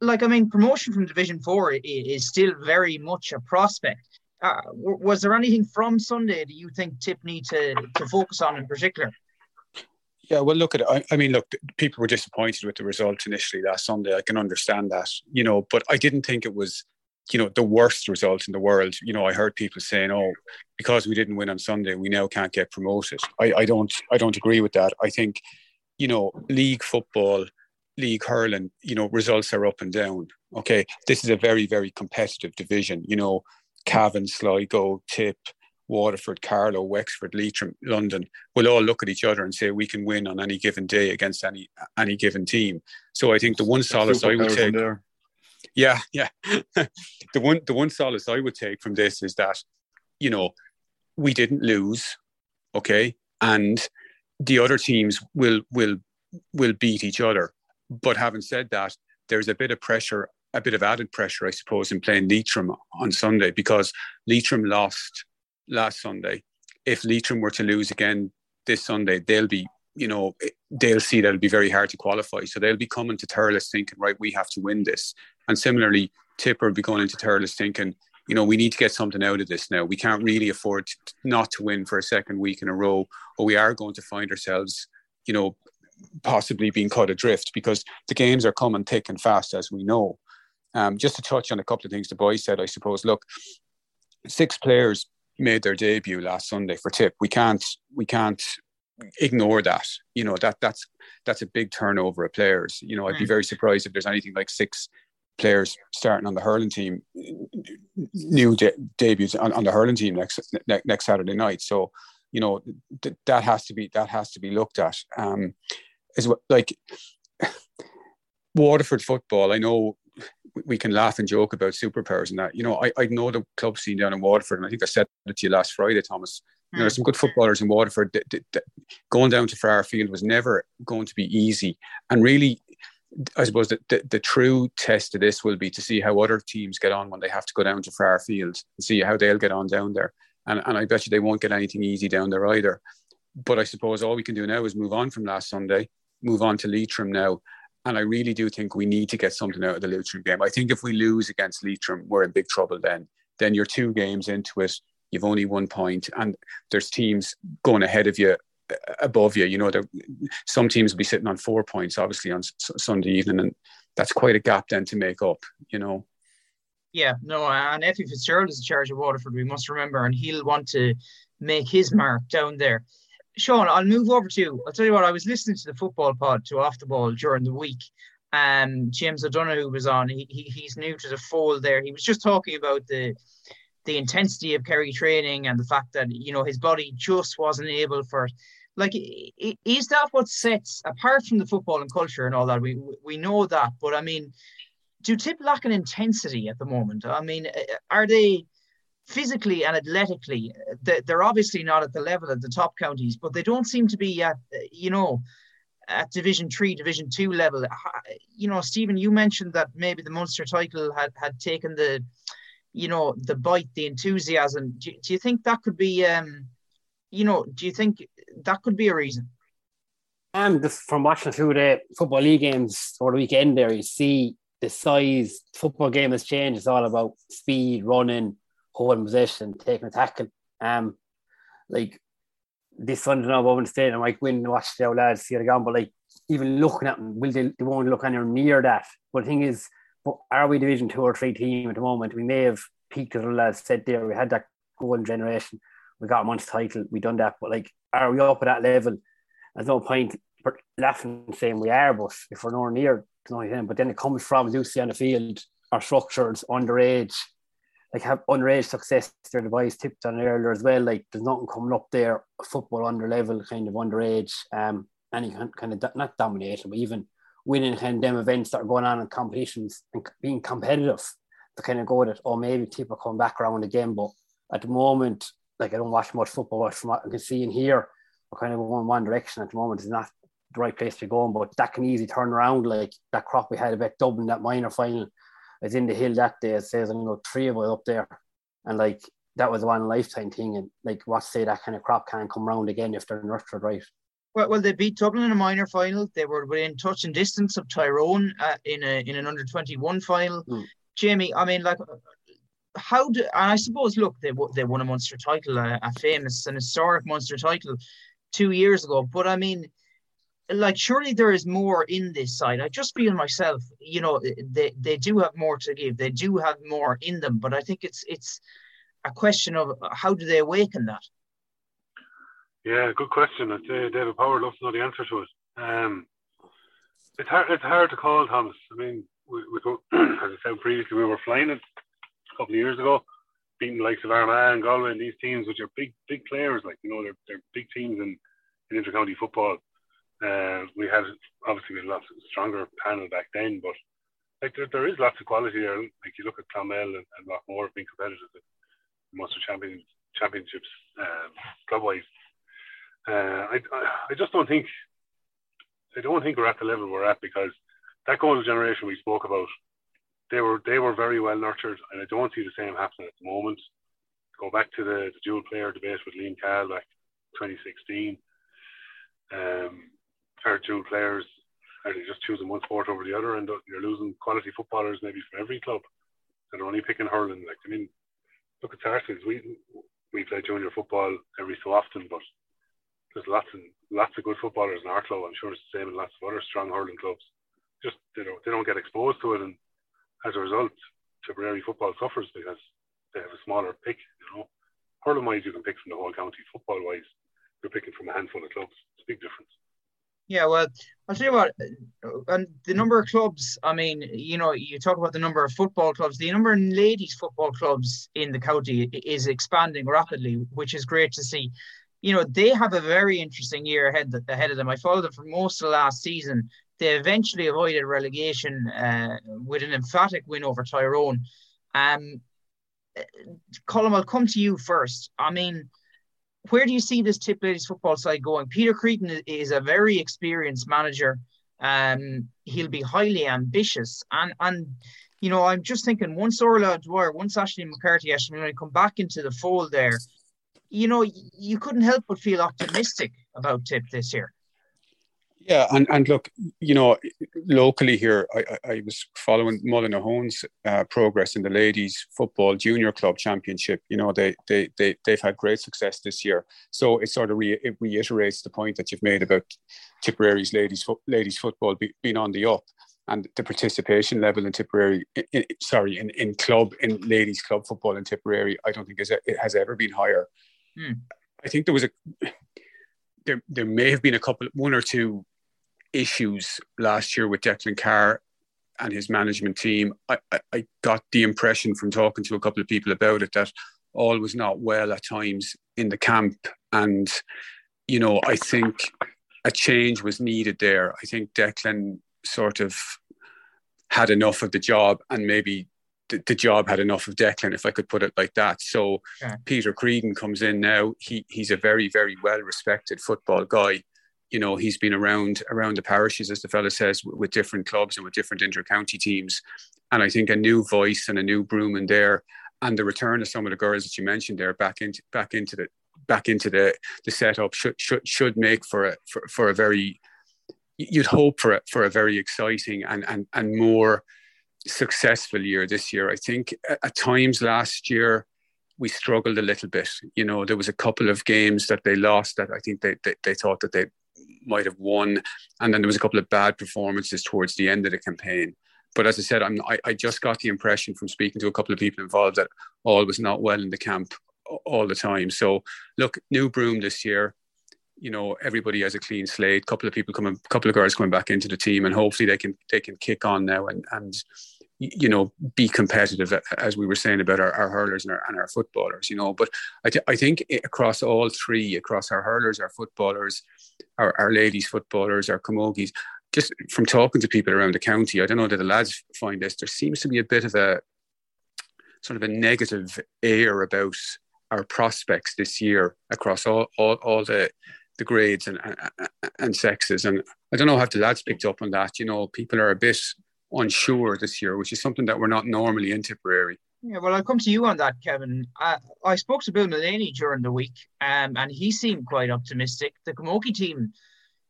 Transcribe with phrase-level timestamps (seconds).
[0.00, 5.22] Like I mean, promotion from Division Four is still very much a prospect uh, was
[5.22, 9.10] there anything from Sunday that you think Tipp need to, to focus on in particular?
[10.30, 10.86] Yeah, well, look at it.
[10.88, 14.14] I, I, mean, look, people were disappointed with the result initially last Sunday.
[14.14, 16.84] I can understand that, you know, but I didn't think it was,
[17.32, 18.94] you know, the worst result in the world.
[19.02, 20.32] You know, I heard people saying, "Oh,
[20.76, 24.16] because we didn't win on Sunday, we now can't get promoted." I, I don't, I
[24.16, 24.92] don't agree with that.
[25.02, 25.40] I think,
[25.98, 27.46] you know, league football,
[27.96, 30.28] league hurling, you know, results are up and down.
[30.56, 33.04] Okay, this is a very, very competitive division.
[33.06, 33.42] You know,
[33.84, 35.36] Cavan, Sligo, Tipp,
[35.88, 38.24] Waterford, Carlow, Wexford, Leitrim, London
[38.54, 41.10] will all look at each other and say we can win on any given day
[41.10, 41.68] against any
[41.98, 42.82] any given team.
[43.12, 44.74] So I think the one solace I would take,
[45.74, 46.28] yeah, yeah,
[46.74, 49.62] the one the one solace I would take from this is that
[50.18, 50.50] you know
[51.16, 52.16] we didn't lose,
[52.74, 53.86] okay, and
[54.40, 55.96] the other teams will will
[56.54, 57.52] will beat each other.
[57.90, 58.96] But having said that,
[59.28, 62.72] there's a bit of pressure a bit of added pressure, I suppose, in playing Leitrim
[63.00, 63.92] on Sunday because
[64.26, 65.24] Leitrim lost
[65.68, 66.42] last Sunday.
[66.84, 68.32] If Leitrim were to lose again
[68.66, 70.34] this Sunday, they'll be you know,
[70.70, 72.44] they'll see that it'll be very hard to qualify.
[72.44, 75.14] So they'll be coming to Thurles thinking, right, we have to win this.
[75.48, 77.94] And similarly, Tipper will be going into Thurles thinking,
[78.28, 79.84] you know, we need to get something out of this now.
[79.84, 83.06] We can't really afford to, not to win for a second week in a row,
[83.36, 84.86] or we are going to find ourselves,
[85.26, 85.56] you know,
[86.22, 90.18] possibly being cut adrift because the games are coming thick and fast, as we know.
[90.74, 93.04] Um, just to touch on a couple of things the boys said, I suppose.
[93.04, 93.24] Look,
[94.26, 95.06] six players
[95.38, 97.14] made their debut last Sunday for Tipp.
[97.20, 97.64] We can't
[97.94, 98.42] we can't
[99.20, 99.86] ignore that.
[100.14, 100.86] You know that that's
[101.26, 102.78] that's a big turnover of players.
[102.82, 103.28] You know, I'd be hmm.
[103.28, 104.88] very surprised if there's anything like six
[105.38, 107.02] players starting on the hurling team,
[108.14, 111.60] new de- debuts on, on, the hurling team next ne- next Saturday night.
[111.60, 111.90] So,
[112.32, 112.60] you know,
[113.00, 114.96] th- that has to be that has to be looked at.
[115.16, 115.54] Um,
[116.16, 116.76] as well, like
[118.54, 119.96] Waterford football, I know
[120.66, 122.54] we can laugh and joke about superpowers and that.
[122.54, 124.86] You know, I, I know the club scene down in Waterford, and I think I
[124.86, 126.42] said it to you last Friday, Thomas.
[126.72, 126.82] You know, hmm.
[126.82, 128.16] there's some good footballers in Waterford.
[129.10, 131.78] going down to Fraher Field was never going to be easy.
[132.10, 132.60] And really,
[133.36, 136.40] I suppose the, the, the, true test of this will be to see how other
[136.46, 139.16] teams get on when they have to go down to Fraher Field and see how
[139.16, 140.12] they'll get on down there.
[140.46, 142.80] And, and I bet you they won't get anything easy down there either.
[143.36, 145.88] But I suppose all we can do now is move on from last Sunday,
[146.22, 147.40] move on to Leitrim now,
[147.84, 150.42] and I really do think we need to get something out of the Leitrim game.
[150.42, 153.08] I think if we lose against Leitrim, we're in big trouble then.
[153.38, 154.72] Then you're two games into it,
[155.10, 156.36] you've only one point, and
[156.70, 158.36] there's teams going ahead of you,
[159.00, 159.46] above you.
[159.46, 159.70] You know,
[160.46, 163.54] some teams will be sitting on four points, obviously, on S- Sunday evening, and
[163.96, 166.06] that's quite a gap then to make up, you know.
[166.92, 170.44] Yeah, no, and Ephie Fitzgerald is in charge of Waterford, we must remember, and he'll
[170.44, 170.94] want to
[171.40, 172.84] make his mark down there.
[173.36, 174.62] Sean, I'll move over to you.
[174.66, 177.12] I'll tell you what, I was listening to the football pod to Off the Ball
[177.12, 177.82] during the week.
[178.32, 180.08] Um, James O'Donoghue was on.
[180.08, 181.82] He, he he's new to the fold there.
[181.82, 183.14] He was just talking about the
[183.84, 187.68] the intensity of Kerry training and the fact that you know his body just wasn't
[187.68, 188.28] able for
[188.76, 192.80] like is that what sets apart from the football and culture and all that we
[193.04, 194.32] we know that but i mean
[195.02, 197.48] do Tipp lack an intensity at the moment i mean
[197.90, 198.46] are they
[199.06, 203.42] physically and athletically, they're obviously not at the level of the top counties, but they
[203.42, 204.36] don't seem to be at,
[204.70, 205.22] you know,
[205.88, 207.64] at Division Three, Division Two level.
[208.34, 212.04] You know, Stephen, you mentioned that maybe the Munster title had had taken the,
[212.72, 214.74] you know, the bite, the enthusiasm.
[214.78, 216.46] Do, do you think that could be, um,
[217.10, 218.06] you know, do you think
[218.44, 219.28] that could be a reason?
[220.34, 224.36] Um, just from watching through the football league games over the weekend, there you see
[224.62, 225.40] the size.
[225.54, 226.58] Football game has changed.
[226.58, 228.36] It's all about speed, running,
[228.72, 230.28] holding possession, taking a tackle.
[230.60, 230.96] Um,
[231.68, 232.00] like
[232.76, 235.40] this Sunday now, Bowen State, I might go in and watch the lads see it
[235.40, 235.90] again, but like
[236.28, 238.86] even looking at them, will they, they won't look anywhere near that.
[239.12, 239.66] But the thing is,
[240.30, 242.14] are we Division two or three team at the moment?
[242.14, 242.60] We may have
[242.90, 244.06] peaked, as the lads said there.
[244.06, 244.46] We had that
[244.78, 245.60] golden generation.
[246.00, 246.84] We got month's title.
[246.90, 248.96] We done that, but like, are we up at that level?
[249.54, 250.16] There's no point
[250.78, 253.66] laughing and saying we are, but if we're nowhere near, to anything.
[253.66, 255.38] but then it comes from Lucy on the field,
[255.70, 257.14] our structures, underage,
[257.92, 260.82] like have underage success their device tipped on earlier as well.
[260.82, 265.72] Like there's nothing coming up there, football under level, kind of underage, um, any kind
[265.72, 267.06] of not dominating, but even
[267.44, 271.02] winning kind of them events that are going on in competitions and being competitive
[271.56, 272.20] to kind of go with it.
[272.24, 273.94] Or maybe people come back around again.
[273.94, 274.10] But
[274.54, 275.26] at the moment,
[275.58, 277.88] like I don't watch much football, but from what I can see and hear,
[278.30, 279.80] we're kind of going one direction at the moment.
[279.80, 280.08] It's not
[280.54, 282.64] the right place to go, but that can easily turn around.
[282.66, 285.08] Like that crop we had about Dublin, that minor final
[285.62, 286.54] I was in the hill that day.
[286.54, 288.08] It says I know three of us up there,
[288.64, 289.00] and like
[289.36, 290.56] that was one lifetime thing.
[290.56, 293.62] And like what say that kind of crop can't come round again if they're nurtured
[293.62, 293.82] right.
[294.34, 296.10] Well, well, they beat Dublin in a minor final.
[296.14, 299.76] They were within touch and distance of Tyrone uh, in a in an under twenty
[299.76, 300.42] one final.
[300.44, 300.64] Mm.
[300.96, 301.78] Jamie, I mean, like,
[302.76, 303.96] how do And I suppose?
[303.96, 307.76] Look, they they won a Munster title, a, a famous and historic Munster title,
[308.32, 309.02] two years ago.
[309.02, 309.66] But I mean,
[310.50, 312.60] like surely there is more in this side.
[312.60, 314.20] I just feel myself, you know,
[314.50, 315.96] they, they do have more to give.
[315.96, 318.40] They do have more in them, but I think it's it's
[319.04, 321.02] a question of how do they awaken that.
[322.64, 323.50] Yeah, good question.
[323.50, 325.28] I'd say David Power loves to know the answer to it.
[325.56, 326.06] Um,
[327.18, 327.50] it's hard.
[327.50, 328.56] It's hard to call, Thomas.
[328.72, 329.60] I mean, we, we
[329.92, 333.02] as I said previously, we were flying it a couple of years ago,
[333.58, 336.62] beating the likes of Armagh and Galway and these teams, which are big, big players.
[336.64, 338.16] Like you know, they're they're big teams in
[338.70, 339.58] in intercounty football.
[340.22, 341.02] Uh, we had
[341.48, 343.74] obviously we had lots stronger panel back then, but
[344.40, 345.78] like there, there is lots of quality there.
[345.78, 349.82] Like you look at Clonmel and, and Loughmore being competitive in Munster Champions
[350.14, 350.68] Championships
[351.00, 351.30] um,
[351.68, 352.06] club wise.
[353.08, 353.58] Uh, I,
[354.10, 354.66] I just don't think
[355.96, 357.50] I don't think we're at the level we're at because
[358.06, 359.48] that golden generation we spoke about,
[360.30, 363.18] they were they were very well nurtured, and I don't see the same happening at
[363.20, 363.58] the moment.
[364.38, 366.86] Go back to the, the dual player debate with Liam Cahill back
[367.38, 368.18] 2016
[369.32, 369.90] um,
[370.44, 371.24] hard to players
[371.84, 375.18] are they just choosing one sport over the other, and you're losing quality footballers maybe
[375.30, 375.80] from every club
[376.50, 377.42] that are only picking hurling.
[377.46, 377.88] Like I mean,
[378.62, 379.26] look at Sarsfields.
[379.26, 379.42] We
[380.12, 382.22] we play junior football every so often, but
[383.14, 385.24] there's lots and lots of good footballers in our club.
[385.26, 387.24] I'm sure it's the same in lots of other strong hurling clubs.
[387.82, 389.54] Just you know, they don't get exposed to it, and
[390.24, 390.72] as a result,
[391.26, 392.58] Tipperary football suffers because
[393.14, 393.98] they have a smaller pick.
[393.98, 394.48] You know,
[395.02, 396.38] hurling wise, you can pick from the whole county.
[396.52, 397.06] Football wise,
[397.62, 398.74] you're picking from a handful of clubs.
[398.94, 399.50] It's a big difference.
[400.28, 400.66] Yeah, well,
[401.08, 401.52] I'll tell you what,
[402.28, 405.52] and the number of clubs, I mean, you know, you talk about the number of
[405.52, 410.74] football clubs, the number of ladies' football clubs in the county is expanding rapidly, which
[410.74, 411.50] is great to see.
[412.00, 414.68] You know, they have a very interesting year ahead ahead of them.
[414.68, 416.48] I followed them for most of the last season.
[416.78, 421.20] They eventually avoided relegation uh, with an emphatic win over Tyrone.
[421.74, 422.20] Um,
[423.66, 425.10] Colm, I'll come to you first.
[425.18, 425.68] I mean,
[426.50, 428.46] where do you see this Tipp Ladies football side going?
[428.46, 431.18] Peter Creedon is a very experienced manager.
[431.60, 434.66] Um, he'll be highly ambitious, and and
[435.20, 438.98] you know, I'm just thinking once Orla Dwyer, once Aishling McCarthy when I come back
[438.98, 439.96] into the fold there,
[440.68, 444.32] you know, you couldn't help but feel optimistic about Tipp this year.
[445.48, 446.30] Yeah, and, and look,
[446.60, 446.96] you know,
[447.46, 453.18] locally here, I, I was following Mullinahone's uh, progress in the ladies football junior club
[453.18, 453.82] championship.
[453.88, 456.44] You know, they they they they've had great success this year.
[456.70, 459.44] So it sort of re- it reiterates the point that you've made about
[460.02, 462.64] Tipperary's ladies fo- ladies football be, being on the up
[463.08, 467.66] and the participation level in Tipperary, in, in, sorry, in, in club in ladies club
[467.66, 470.28] football in Tipperary, I don't think is, it has ever been higher.
[470.76, 470.92] Hmm.
[471.44, 471.90] I think there was a
[473.26, 475.24] there there may have been a couple one or two
[475.92, 478.20] issues last year with Declan Carr
[478.78, 479.94] and his management team.
[480.08, 483.32] I, I, I, got the impression from talking to a couple of people about it
[483.32, 483.52] that
[483.92, 486.48] all was not well at times in the camp.
[486.72, 487.12] And,
[487.86, 488.76] you know, I think
[489.44, 490.94] a change was needed there.
[490.94, 492.76] I think Declan sort of
[493.90, 495.68] had enough of the job and maybe
[496.08, 498.62] the, the job had enough of Declan, if I could put it like that.
[498.62, 499.36] So yeah.
[499.44, 500.94] Peter Creedon comes in now.
[500.98, 503.82] He he's a very, very well respected football guy
[504.32, 507.96] you know he's been around around the parishes as the fella says with different clubs
[507.96, 509.42] and with different inter-county teams
[509.92, 512.22] and i think a new voice and a new broom in there
[512.62, 515.34] and the return of some of the girls that you mentioned there back into back
[515.34, 515.66] into the
[516.06, 516.74] back into the
[517.04, 520.00] the setup should should should make for a for, for a very
[520.78, 524.02] you'd hope for a, for a very exciting and and and more
[524.66, 528.26] successful year this year i think at times last year
[528.78, 529.88] we struggled a little bit.
[530.16, 532.96] You know, there was a couple of games that they lost that I think they,
[533.04, 533.86] they, they thought that they
[534.46, 535.22] might have won.
[535.60, 538.54] And then there was a couple of bad performances towards the end of the campaign.
[538.94, 541.52] But as I said, I'm, I, I just got the impression from speaking to a
[541.52, 542.48] couple of people involved that
[542.84, 544.12] all was not well in the camp
[544.64, 545.30] all the time.
[545.30, 545.62] So
[545.96, 547.34] look, new broom this year.
[547.96, 549.64] You know, everybody has a clean slate.
[549.66, 552.36] Couple of people coming, couple of guys coming back into the team, and hopefully they
[552.36, 554.14] can they can kick on now and and
[554.96, 558.36] you know be competitive as we were saying about our, our hurlers and our, and
[558.38, 559.48] our footballers you know but
[559.84, 563.42] I, th- I think across all three across our hurlers our footballers
[563.98, 565.92] our, our ladies footballers, our camogies,
[566.32, 569.40] just from talking to people around the county, I don't know that the lads find
[569.40, 569.56] this.
[569.56, 570.80] There seems to be a bit of a
[572.02, 573.94] sort of a negative air about
[574.50, 577.50] our prospects this year across all all, all the
[577.98, 578.76] the grades and, and,
[579.38, 580.06] and sexes.
[580.06, 580.22] And
[580.52, 581.98] I don't know how the lads picked up on that.
[581.98, 582.98] You know, people are a bit
[583.52, 586.58] unsure this year, which is something that we're not normally in Tipperary.
[586.82, 588.46] Yeah, well, I'll come to you on that, Kevin.
[588.60, 592.94] Uh, I spoke to Bill Mullaney during the week, um, and he seemed quite optimistic.
[593.06, 593.92] The Camogie team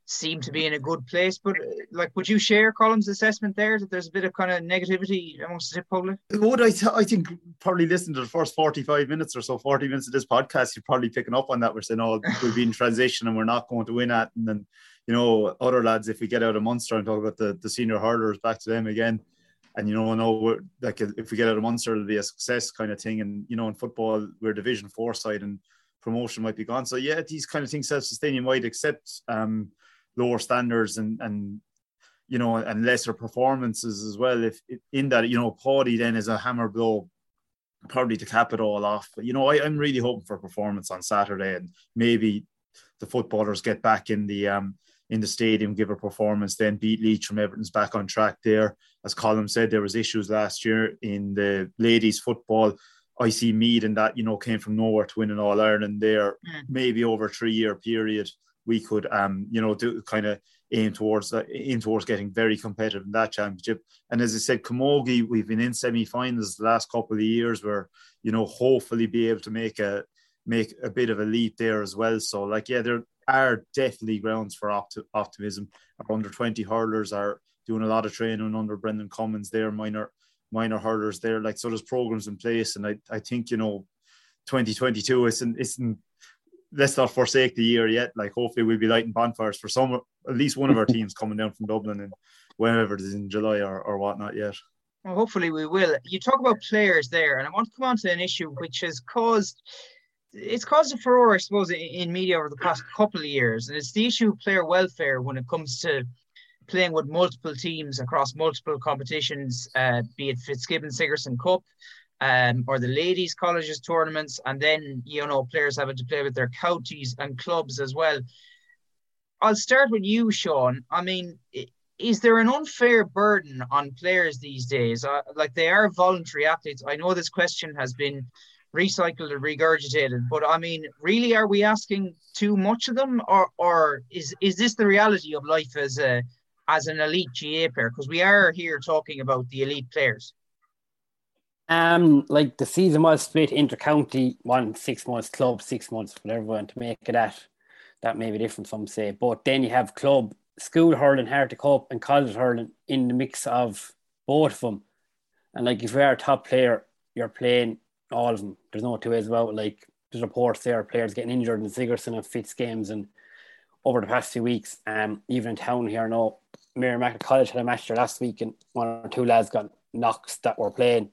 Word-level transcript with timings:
seemed 0.07 0.43
to 0.45 0.53
be 0.53 0.67
in 0.67 0.73
a 0.73 0.79
good 0.79 1.07
place, 1.07 1.39
but 1.39 1.57
uh, 1.57 1.65
like, 1.91 2.11
would 2.17 2.29
you 2.29 2.39
share 2.39 2.73
Colm's 2.73 3.09
assessment 3.09 3.55
there 3.55 3.79
that 3.79 3.91
there's 3.91 4.09
a 4.09 4.11
bit 4.11 4.25
of 4.25 4.33
kind 4.33 4.51
of 4.51 4.63
negativity 4.63 5.45
amongst 5.45 5.75
the 5.75 5.83
public? 5.83 6.19
Would 6.33 6.63
I? 6.63 6.71
Th- 6.71 6.93
I 6.93 7.05
think 7.05 7.29
probably 7.61 7.87
listen 7.87 8.15
to 8.15 8.21
the 8.21 8.27
first 8.27 8.55
forty-five 8.55 9.09
minutes 9.09 9.37
or 9.37 9.43
so, 9.43 9.59
forty 9.59 9.87
minutes 9.87 10.07
of 10.07 10.15
this 10.15 10.27
podcast, 10.27 10.75
you're 10.75 10.85
probably 10.87 11.11
picking 11.11 11.35
up 11.35 11.51
on 11.51 11.61
that. 11.61 11.75
We're 11.75 11.83
saying, 11.83 12.01
"Oh, 12.01 12.21
we'll 12.43 12.55
be 12.55 12.63
in 12.63 12.73
transition, 12.73 13.29
and 13.29 13.37
we're 13.37 13.45
not 13.45 13.69
going 13.69 13.87
to 13.87 13.93
win 13.93 14.11
at," 14.11 14.31
and 14.37 14.49
then 14.49 14.67
you 15.07 15.15
know, 15.15 15.57
other 15.61 15.83
lads, 15.83 16.09
if 16.09 16.21
we 16.21 16.29
get 16.29 16.43
out 16.43 16.57
of 16.57 16.63
Munster 16.63 16.97
and 16.97 17.07
talk 17.07 17.19
about 17.19 17.37
the 17.37 17.59
the 17.61 17.71
senior 17.71 17.99
hurlers, 17.99 18.39
back 18.39 18.59
to 18.61 18.71
them 18.71 18.87
again 18.87 19.21
and 19.77 19.89
you 19.89 19.95
know, 19.95 20.13
I 20.13 20.15
know 20.15 20.59
like 20.81 21.01
if 21.01 21.31
we 21.31 21.37
get 21.37 21.49
out 21.49 21.57
of 21.57 21.63
Munster, 21.63 21.93
it'll 21.93 22.07
be 22.07 22.19
a 22.19 22.23
success 22.23 22.71
kind 22.71 22.93
of 22.93 23.01
thing. 23.01 23.21
And 23.21 23.45
you 23.49 23.57
know, 23.57 23.69
in 23.69 23.75
football, 23.75 24.29
we're 24.41 24.53
Division 24.53 24.89
Four 24.89 25.15
side, 25.15 25.43
and 25.43 25.59
promotion 26.03 26.43
might 26.43 26.57
be 26.57 26.65
gone. 26.65 26.85
So 26.85 26.97
yeah, 26.97 27.23
these 27.27 27.47
kind 27.47 27.65
of 27.65 27.71
things 27.71 27.89
self-sustain. 27.89 28.35
You 28.35 28.43
might 28.43 28.65
accept 28.65 29.23
um, 29.29 29.69
lower 30.17 30.39
standards 30.39 30.99
and 30.99 31.21
and 31.23 31.61
you 32.29 32.39
know 32.39 32.57
and 32.57 32.85
lesser 32.85 33.15
performances 33.15 34.05
as 34.05 34.19
well. 34.19 34.45
If 34.45 34.61
in 34.93 35.09
that, 35.09 35.29
you 35.29 35.39
know, 35.39 35.53
Paddy 35.53 35.97
then 35.97 36.17
is 36.17 36.29
a 36.29 36.37
hammer 36.37 36.69
blow, 36.69 37.09
probably 37.89 38.19
to 38.19 38.27
cap 38.27 38.53
it 38.53 38.61
all 38.61 38.85
off. 38.85 39.09
But 39.17 39.25
you 39.25 39.33
know, 39.33 39.49
I, 39.49 39.65
I'm 39.65 39.79
really 39.79 40.01
hoping 40.01 40.27
for 40.27 40.37
performance 40.37 40.91
on 40.91 41.03
Saturday, 41.03 41.57
and 41.57 41.71
maybe 41.97 42.45
the 43.01 43.07
footballers 43.07 43.63
get 43.63 43.81
back 43.81 44.11
in 44.11 44.27
the 44.27 44.49
um 44.49 44.75
in 45.13 45.21
the 45.21 45.27
stadium, 45.27 45.75
give 45.75 45.91
a 45.91 45.97
performance, 45.97 46.57
then 46.57 46.77
beat 46.77 47.03
Laois 47.03 47.23
from 47.23 47.39
Everton's 47.39 47.71
back 47.71 47.95
on 47.95 48.07
track 48.07 48.39
there. 48.43 48.77
As 49.05 49.15
Colm 49.15 49.49
said, 49.49 49.71
there 49.71 49.83
was 49.83 49.95
issues 49.95 50.31
last 50.31 50.65
year 50.65 50.97
in 51.03 51.35
the 51.35 51.71
ladies 51.79 52.19
football. 52.19 52.73
I 53.21 53.29
see 53.29 53.53
Meath 53.53 53.85
and 53.85 53.95
that, 53.99 54.17
you 54.17 54.25
know, 54.25 54.39
came 54.39 54.59
from 54.59 54.75
nowhere 54.75 55.05
to 55.05 55.19
win 55.19 55.31
an 55.31 55.39
All 55.39 55.61
Ireland 55.61 56.01
there. 56.01 56.31
Mm. 56.33 56.63
Maybe 56.71 57.05
over 57.05 57.27
a 57.27 57.29
three 57.29 57.53
year 57.53 57.75
period, 57.75 58.31
we 58.65 58.81
could, 58.81 59.07
um, 59.13 59.47
you 59.51 59.61
know, 59.61 59.75
do 59.75 60.01
kind 60.01 60.25
of 60.25 60.41
aim 60.73 60.95
towards 60.95 61.29
that, 61.29 61.47
aim 61.53 61.81
towards 61.81 62.07
getting 62.07 62.33
very 62.33 62.57
competitive 62.57 63.05
in 63.05 63.13
that 63.13 63.33
championship. 63.33 63.83
And 64.11 64.23
as 64.23 64.35
I 64.35 64.39
said, 64.39 64.63
Camogie, 64.63 65.29
we've 65.29 65.47
been 65.47 65.61
in 65.61 65.75
semi-finals 65.75 66.57
the 66.57 66.65
last 66.65 66.91
couple 66.91 67.17
of 67.17 67.23
years, 67.23 67.63
where 67.63 67.91
you 68.23 68.33
know, 68.33 68.47
hopefully 68.47 69.07
be 69.07 69.29
able 69.29 69.41
to 69.41 69.51
make 69.51 69.79
a 69.79 70.05
make 70.47 70.75
a 70.83 70.89
bit 70.89 71.11
of 71.11 71.21
a 71.21 71.25
leap 71.25 71.57
there 71.59 71.83
as 71.83 71.95
well. 71.95 72.19
So, 72.19 72.45
like, 72.45 72.69
yeah, 72.71 72.81
there 72.83 73.05
are 73.29 73.64
definitely 73.75 74.18
grounds 74.18 74.55
for 74.55 74.70
opt- 74.70 74.99
optimism. 75.14 75.68
Our 76.01 76.14
under 76.14 76.31
20 76.31 76.62
hurlers 76.62 77.12
are 77.12 77.41
doing 77.66 77.83
a 77.83 77.87
lot 77.87 78.07
of 78.07 78.12
training 78.12 78.55
under 78.55 78.77
Brendan 78.77 79.09
Cummins 79.09 79.51
there, 79.51 79.70
minor 79.70 80.11
minor 80.51 80.79
hurlers 80.79 81.20
there. 81.20 81.41
Like 81.41 81.59
so 81.59 81.68
there's 81.68 81.83
programs 81.83 82.29
in 82.29 82.37
place. 82.37 82.77
And 82.77 82.87
I, 82.87 82.99
I 83.11 83.20
think, 83.20 83.51
you 83.51 83.57
know, 83.57 83.87
2022 84.47 85.27
isn't 85.27 85.59
isn't 85.59 85.99
let's 86.73 86.97
not 86.97 87.11
forsake 87.11 87.55
the 87.55 87.64
year 87.64 87.87
yet. 87.89 88.12
Like 88.16 88.33
hopefully 88.33 88.64
we'll 88.64 88.79
be 88.79 88.87
lighting 88.87 89.12
bonfires 89.12 89.59
for 89.59 89.68
some 89.68 90.01
at 90.29 90.37
least 90.37 90.57
one 90.57 90.70
of 90.70 90.79
our 90.79 90.87
teams 90.95 91.14
coming 91.14 91.37
down 91.37 91.53
from 91.53 91.66
Dublin 91.66 92.01
and 92.01 92.12
whenever 92.57 92.95
it 92.95 93.01
is 93.01 93.14
in 93.14 93.31
July 93.31 93.59
or, 93.59 93.81
or 93.81 93.99
whatnot 93.99 94.37
yet. 94.37 94.55
Well, 95.05 95.16
hopefully 95.16 95.51
we 95.51 95.66
will. 95.66 95.97
You 96.05 96.20
talk 96.20 96.39
about 96.39 96.62
players 96.68 97.09
there, 97.09 97.39
and 97.39 97.47
I 97.47 97.51
want 97.51 97.66
to 97.66 97.73
come 97.77 97.89
on 97.89 97.97
to 97.99 98.12
an 98.12 98.20
issue 98.20 98.51
which 98.51 98.81
has 98.81 99.01
caused 99.01 99.61
it's 100.33 100.64
caused 100.64 100.95
a 100.95 100.99
furore, 100.99 101.35
I 101.35 101.39
suppose, 101.39 101.70
in 101.70 102.12
media 102.12 102.39
over 102.39 102.49
the 102.49 102.57
past 102.57 102.83
couple 102.97 103.20
of 103.20 103.26
years, 103.26 103.68
and 103.68 103.76
it's 103.76 103.93
the 103.93 104.07
issue 104.07 104.30
of 104.30 104.39
player 104.41 104.64
welfare 104.64 105.20
when 105.20 105.37
it 105.37 105.49
comes 105.49 105.80
to 105.80 106.05
playing 106.68 106.93
with 106.93 107.07
multiple 107.07 107.55
teams 107.55 108.01
across 108.01 108.35
multiple 108.35 108.78
competitions, 108.78 109.68
uh, 109.74 110.03
be 110.16 110.30
it 110.30 110.39
Fitzgibbon 110.39 110.91
Sigerson 110.91 111.37
Cup 111.37 111.62
um, 112.22 112.64
or 112.68 112.78
the 112.78 112.89
ladies' 112.89 113.35
colleges 113.35 113.80
tournaments, 113.80 114.39
and 114.47 114.61
then 114.61 115.03
you 115.05 115.26
know 115.26 115.45
players 115.45 115.76
having 115.76 115.97
to 115.97 116.05
play 116.05 116.22
with 116.22 116.35
their 116.35 116.51
counties 116.51 117.16
and 117.18 117.37
clubs 117.37 117.80
as 117.80 117.95
well. 117.95 118.20
I'll 119.41 119.57
start 119.57 119.91
with 119.91 120.05
you, 120.05 120.30
Sean. 120.30 120.85
I 120.89 121.03
mean, 121.03 121.37
is 121.99 122.20
there 122.20 122.39
an 122.39 122.49
unfair 122.49 123.05
burden 123.05 123.64
on 123.72 123.91
players 123.99 124.39
these 124.39 124.66
days? 124.66 125.05
Uh, 125.05 125.22
like 125.35 125.53
they 125.55 125.68
are 125.68 125.91
voluntary 125.91 126.47
athletes. 126.47 126.85
I 126.87 126.95
know 126.95 127.12
this 127.12 127.28
question 127.28 127.74
has 127.74 127.93
been 127.93 128.26
recycled 128.75 129.33
and 129.33 129.43
regurgitated, 129.43 130.27
but 130.31 130.43
I 130.47 130.59
mean, 130.59 130.85
really, 131.01 131.35
are 131.37 131.47
we 131.47 131.62
asking 131.62 132.14
too 132.35 132.57
much 132.57 132.89
of 132.89 132.97
them, 132.97 133.20
or 133.29 133.49
or 133.59 134.03
is 134.11 134.35
is 134.41 134.57
this 134.57 134.75
the 134.75 134.87
reality 134.87 135.35
of 135.35 135.45
life 135.45 135.77
as 135.77 135.99
a 135.99 136.23
as 136.68 136.87
an 136.87 137.01
elite 137.01 137.29
GA 137.35 137.68
player? 137.68 137.91
Because 137.91 138.09
we 138.09 138.23
are 138.23 138.53
here 138.53 138.81
talking 138.81 139.20
about 139.20 139.49
the 139.51 139.62
elite 139.62 139.91
players. 139.91 140.33
Um, 141.68 142.27
like 142.29 142.57
the 142.57 142.66
season 142.66 143.03
was 143.03 143.23
split 143.23 143.53
inter 143.53 143.77
county, 143.77 144.37
one 144.43 144.75
six 144.75 145.07
months 145.07 145.29
club, 145.29 145.62
six 145.62 145.91
months 145.91 146.14
whatever 146.23 146.45
one 146.45 146.66
to 146.66 146.79
make 146.79 146.99
it 147.07 147.12
that. 147.12 147.47
That 148.03 148.18
may 148.18 148.33
be 148.33 148.39
different, 148.39 148.66
some 148.66 148.89
say. 148.89 149.12
But 149.12 149.45
then 149.45 149.62
you 149.62 149.70
have 149.70 149.95
club, 149.95 150.35
school 150.59 150.97
hurling, 150.97 151.27
Harty 151.27 151.55
Cup, 151.55 151.87
and 151.91 152.03
college 152.03 152.35
hurling 152.35 152.73
in 152.89 153.07
the 153.07 153.14
mix 153.14 153.47
of 153.47 153.93
both 154.27 154.55
of 154.55 154.61
them. 154.61 154.83
And 155.55 155.64
like 155.64 155.83
if 155.83 155.93
you 155.93 156.01
are 156.01 156.12
a 156.12 156.16
top 156.16 156.49
player, 156.49 156.85
you're 157.14 157.29
playing 157.29 157.79
all 158.13 158.33
of 158.33 158.41
them. 158.41 158.57
There's 158.71 158.83
no 158.83 158.97
two 158.97 159.11
ways 159.11 159.27
about 159.27 159.51
it. 159.51 159.57
Like 159.57 159.87
there's 160.11 160.23
reports 160.23 160.63
there, 160.63 160.83
players 160.85 161.15
getting 161.15 161.31
injured 161.31 161.63
in 161.63 161.69
Sigerson 161.69 162.15
and 162.15 162.27
Fitz 162.27 162.55
games 162.55 162.91
and 162.91 163.09
over 163.85 164.01
the 164.01 164.07
past 164.07 164.33
few 164.33 164.43
weeks. 164.43 164.79
Um, 164.87 165.23
even 165.29 165.51
in 165.51 165.57
town 165.57 165.87
here, 165.87 166.05
I 166.05 166.09
no, 166.09 166.39
Merrimack 166.75 167.19
College 167.19 167.51
had 167.51 167.61
a 167.61 167.65
match 167.65 167.89
there 167.89 167.97
last 167.97 168.21
week, 168.21 168.41
and 168.41 168.55
one 168.73 168.87
or 168.87 169.09
two 169.09 169.25
lads 169.25 169.51
got 169.51 169.71
knocks 169.93 170.37
that 170.39 170.59
were 170.59 170.71
playing, 170.71 171.11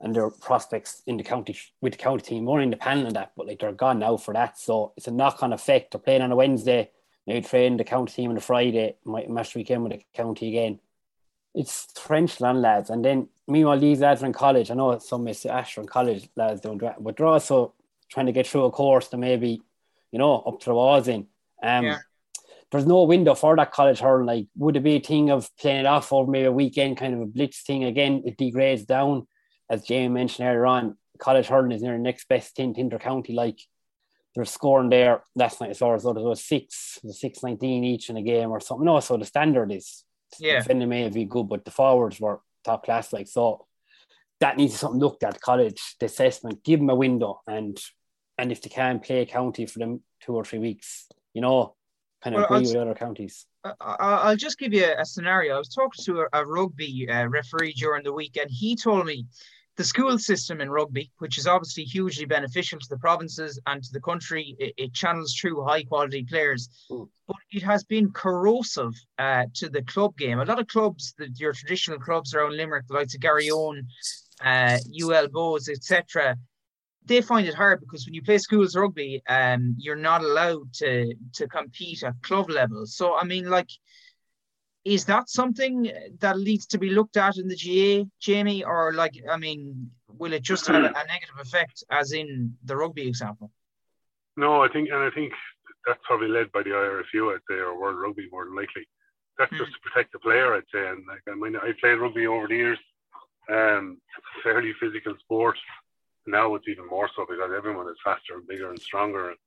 and 0.00 0.14
their 0.14 0.30
prospects 0.30 1.02
in 1.06 1.16
the 1.16 1.24
county 1.24 1.56
with 1.80 1.92
the 1.92 1.98
county 1.98 2.22
team 2.22 2.44
more 2.44 2.60
independent 2.60 3.08
of 3.08 3.14
that, 3.14 3.32
but 3.36 3.46
like 3.46 3.58
they're 3.58 3.72
gone 3.72 3.98
now 3.98 4.16
for 4.16 4.34
that. 4.34 4.58
So 4.58 4.92
it's 4.96 5.08
a 5.08 5.10
knock-on 5.10 5.52
effect. 5.52 5.92
They're 5.92 6.00
playing 6.00 6.22
on 6.22 6.32
a 6.32 6.36
Wednesday, 6.36 6.90
maybe 7.26 7.46
train 7.46 7.76
the 7.76 7.84
county 7.84 8.12
team 8.12 8.30
on 8.30 8.36
a 8.36 8.40
Friday, 8.40 8.96
might 9.04 9.28
match 9.28 9.54
weekend 9.54 9.82
with 9.82 9.92
the 9.92 10.02
county 10.14 10.48
again. 10.48 10.80
It's 11.54 11.86
French 11.98 12.40
land 12.40 12.62
lads, 12.62 12.88
and 12.88 13.04
then 13.04 13.28
meanwhile 13.48 13.78
these 13.78 14.00
lads 14.00 14.22
are 14.22 14.26
in 14.26 14.32
college. 14.32 14.70
I 14.70 14.74
know 14.74 14.98
some 14.98 15.24
may 15.24 15.32
say 15.32 15.50
Ashton 15.50 15.86
college 15.86 16.28
lads 16.36 16.60
don't, 16.60 16.78
but 16.78 17.16
they're 17.16 17.26
also 17.26 17.74
trying 18.10 18.26
to 18.26 18.32
get 18.32 18.46
through 18.46 18.64
a 18.64 18.70
course 18.70 19.08
that 19.08 19.18
maybe 19.18 19.60
you 20.10 20.18
know 20.18 20.40
up 20.40 20.60
to 20.60 20.66
the 20.66 20.74
walls 20.74 21.08
in. 21.08 21.26
Um, 21.62 21.84
yeah. 21.84 21.98
There's 22.70 22.86
no 22.86 23.02
window 23.02 23.34
for 23.34 23.54
that 23.56 23.70
college 23.70 24.00
hurling. 24.00 24.26
Like, 24.26 24.46
would 24.56 24.76
it 24.76 24.82
be 24.82 24.96
a 24.96 25.00
thing 25.00 25.30
of 25.30 25.48
playing 25.58 25.80
it 25.80 25.86
off 25.86 26.10
over 26.10 26.30
maybe 26.30 26.46
a 26.46 26.52
weekend, 26.52 26.96
kind 26.96 27.12
of 27.12 27.20
a 27.20 27.26
blitz 27.26 27.60
thing 27.60 27.84
again? 27.84 28.22
It 28.24 28.38
degrades 28.38 28.84
down, 28.84 29.26
as 29.68 29.84
Jamie 29.84 30.14
mentioned 30.14 30.48
earlier 30.48 30.64
on. 30.64 30.96
College 31.18 31.48
hurling 31.48 31.72
is 31.72 31.82
near 31.82 31.92
the 31.92 31.98
next 31.98 32.28
best 32.28 32.56
thing 32.56 32.72
to 32.72 32.80
inter-county. 32.80 33.34
Like, 33.34 33.58
they're 34.34 34.46
scoring 34.46 34.88
there 34.88 35.22
last 35.34 35.60
night 35.60 35.68
as 35.68 35.78
far 35.78 35.94
as 35.94 36.04
there 36.04 36.14
was 36.14 36.42
six, 36.42 36.98
six 37.10 37.42
nineteen 37.42 37.84
each 37.84 38.08
in 38.08 38.16
a 38.16 38.22
game 38.22 38.50
or 38.50 38.60
something. 38.60 38.86
No, 38.86 39.00
so 39.00 39.18
the 39.18 39.26
standard 39.26 39.70
is 39.70 40.04
yeah. 40.40 40.60
defending 40.60 40.88
may 40.88 41.10
be 41.10 41.26
good, 41.26 41.50
but 41.50 41.66
the 41.66 41.70
forwards 41.70 42.18
were 42.18 42.40
top 42.64 42.84
class. 42.84 43.12
Like 43.12 43.28
so, 43.28 43.66
that 44.40 44.56
needs 44.56 44.78
something 44.78 45.00
looked 45.00 45.24
at. 45.24 45.40
College 45.40 45.96
the 46.00 46.06
assessment, 46.06 46.64
give 46.64 46.80
them 46.80 46.90
a 46.90 46.94
window, 46.94 47.40
and 47.46 47.80
and 48.38 48.50
if 48.50 48.62
they 48.62 48.70
can 48.70 49.00
play 49.00 49.20
a 49.20 49.26
county 49.26 49.66
for 49.66 49.78
them 49.78 50.00
two 50.20 50.34
or 50.34 50.44
three 50.44 50.58
weeks, 50.58 51.08
you 51.34 51.40
know, 51.40 51.74
kind 52.22 52.36
of 52.36 52.46
well, 52.48 52.58
agree 52.58 52.68
with 52.68 52.76
other 52.76 52.94
counties. 52.94 53.46
I'll 53.80 54.36
just 54.36 54.58
give 54.58 54.72
you 54.72 54.92
a 54.98 55.04
scenario. 55.04 55.54
I 55.54 55.58
was 55.58 55.68
talking 55.68 56.04
to 56.06 56.26
a, 56.32 56.44
rugby 56.44 57.08
uh, 57.08 57.26
referee 57.26 57.74
during 57.74 58.02
the 58.02 58.12
week, 58.12 58.36
and 58.36 58.50
he 58.50 58.74
told 58.74 59.06
me 59.06 59.26
the 59.76 59.84
school 59.84 60.18
system 60.18 60.60
in 60.60 60.70
rugby, 60.70 61.10
which 61.18 61.38
is 61.38 61.46
obviously 61.46 61.84
hugely 61.84 62.26
beneficial 62.26 62.78
to 62.78 62.86
the 62.90 62.98
provinces 62.98 63.58
and 63.66 63.82
to 63.82 63.92
the 63.92 64.00
country, 64.00 64.54
it, 64.58 64.74
it 64.76 64.94
channels 64.94 65.34
through 65.34 65.64
high 65.64 65.82
quality 65.82 66.24
players, 66.24 66.68
mm. 66.90 67.08
but 67.26 67.36
it 67.50 67.62
has 67.62 67.82
been 67.84 68.12
corrosive 68.12 68.92
uh, 69.18 69.44
to 69.54 69.70
the 69.70 69.82
club 69.82 70.16
game. 70.18 70.40
A 70.40 70.44
lot 70.44 70.60
of 70.60 70.66
clubs, 70.66 71.14
the, 71.16 71.28
your 71.36 71.54
traditional 71.54 71.98
clubs 71.98 72.34
around 72.34 72.56
Limerick, 72.56 72.86
the 72.86 72.94
likes 72.94 73.14
of 73.14 73.20
Garryowen, 73.20 73.84
uh, 74.44 74.78
UL 75.02 75.28
Bohs, 75.28 75.68
etc., 75.70 76.36
they 77.04 77.20
find 77.20 77.48
it 77.48 77.54
hard 77.54 77.80
because 77.80 78.06
when 78.06 78.14
you 78.14 78.22
play 78.22 78.38
schools 78.38 78.76
rugby, 78.76 79.22
um, 79.28 79.74
you're 79.78 79.96
not 79.96 80.22
allowed 80.22 80.72
to 80.74 81.12
to 81.34 81.48
compete 81.48 82.04
at 82.04 82.14
club 82.22 82.48
level. 82.48 82.86
So 82.86 83.16
I 83.16 83.24
mean, 83.24 83.50
like, 83.50 83.68
is 84.84 85.04
that 85.06 85.28
something 85.28 85.90
that 86.18 86.38
needs 86.38 86.66
to 86.66 86.78
be 86.78 86.90
looked 86.90 87.16
at 87.16 87.36
in 87.36 87.48
the 87.48 87.56
GA, 87.56 88.06
Jamie, 88.20 88.64
or 88.64 88.92
like, 88.94 89.14
I 89.30 89.36
mean, 89.36 89.90
will 90.18 90.32
it 90.32 90.42
just 90.42 90.66
have 90.66 90.82
a, 90.82 90.88
a 90.88 91.06
negative 91.06 91.38
effect, 91.40 91.84
as 91.90 92.12
in 92.12 92.54
the 92.64 92.76
rugby 92.76 93.06
example? 93.06 93.50
No, 94.36 94.62
I 94.62 94.68
think, 94.68 94.88
and 94.90 94.98
I 94.98 95.10
think 95.10 95.32
that's 95.86 96.00
probably 96.04 96.28
led 96.28 96.50
by 96.52 96.62
the 96.62 96.70
IRFU, 96.70 97.34
I'd 97.34 97.40
say, 97.48 97.56
or 97.56 97.78
World 97.78 98.00
Rugby 98.00 98.28
more 98.30 98.44
than 98.44 98.56
likely. 98.56 98.88
That's 99.38 99.52
mm. 99.52 99.58
just 99.58 99.72
to 99.72 99.78
protect 99.80 100.12
the 100.12 100.18
player, 100.18 100.54
I'd 100.54 100.62
say. 100.72 100.86
And 100.88 101.04
like, 101.06 101.22
I 101.28 101.34
mean, 101.34 101.56
I 101.56 101.72
played 101.80 101.98
rugby 101.98 102.26
over 102.26 102.48
the 102.48 102.56
years. 102.56 102.78
Um, 103.50 103.98
fairly 104.42 104.72
physical 104.80 105.14
sport 105.18 105.58
now 106.26 106.54
it's 106.54 106.68
even 106.68 106.86
more 106.86 107.08
so 107.14 107.26
because 107.28 107.50
everyone 107.56 107.88
is 107.88 107.96
faster 108.04 108.34
and 108.34 108.46
bigger 108.46 108.70
and 108.70 108.80
stronger. 108.80 109.30
And 109.30 109.38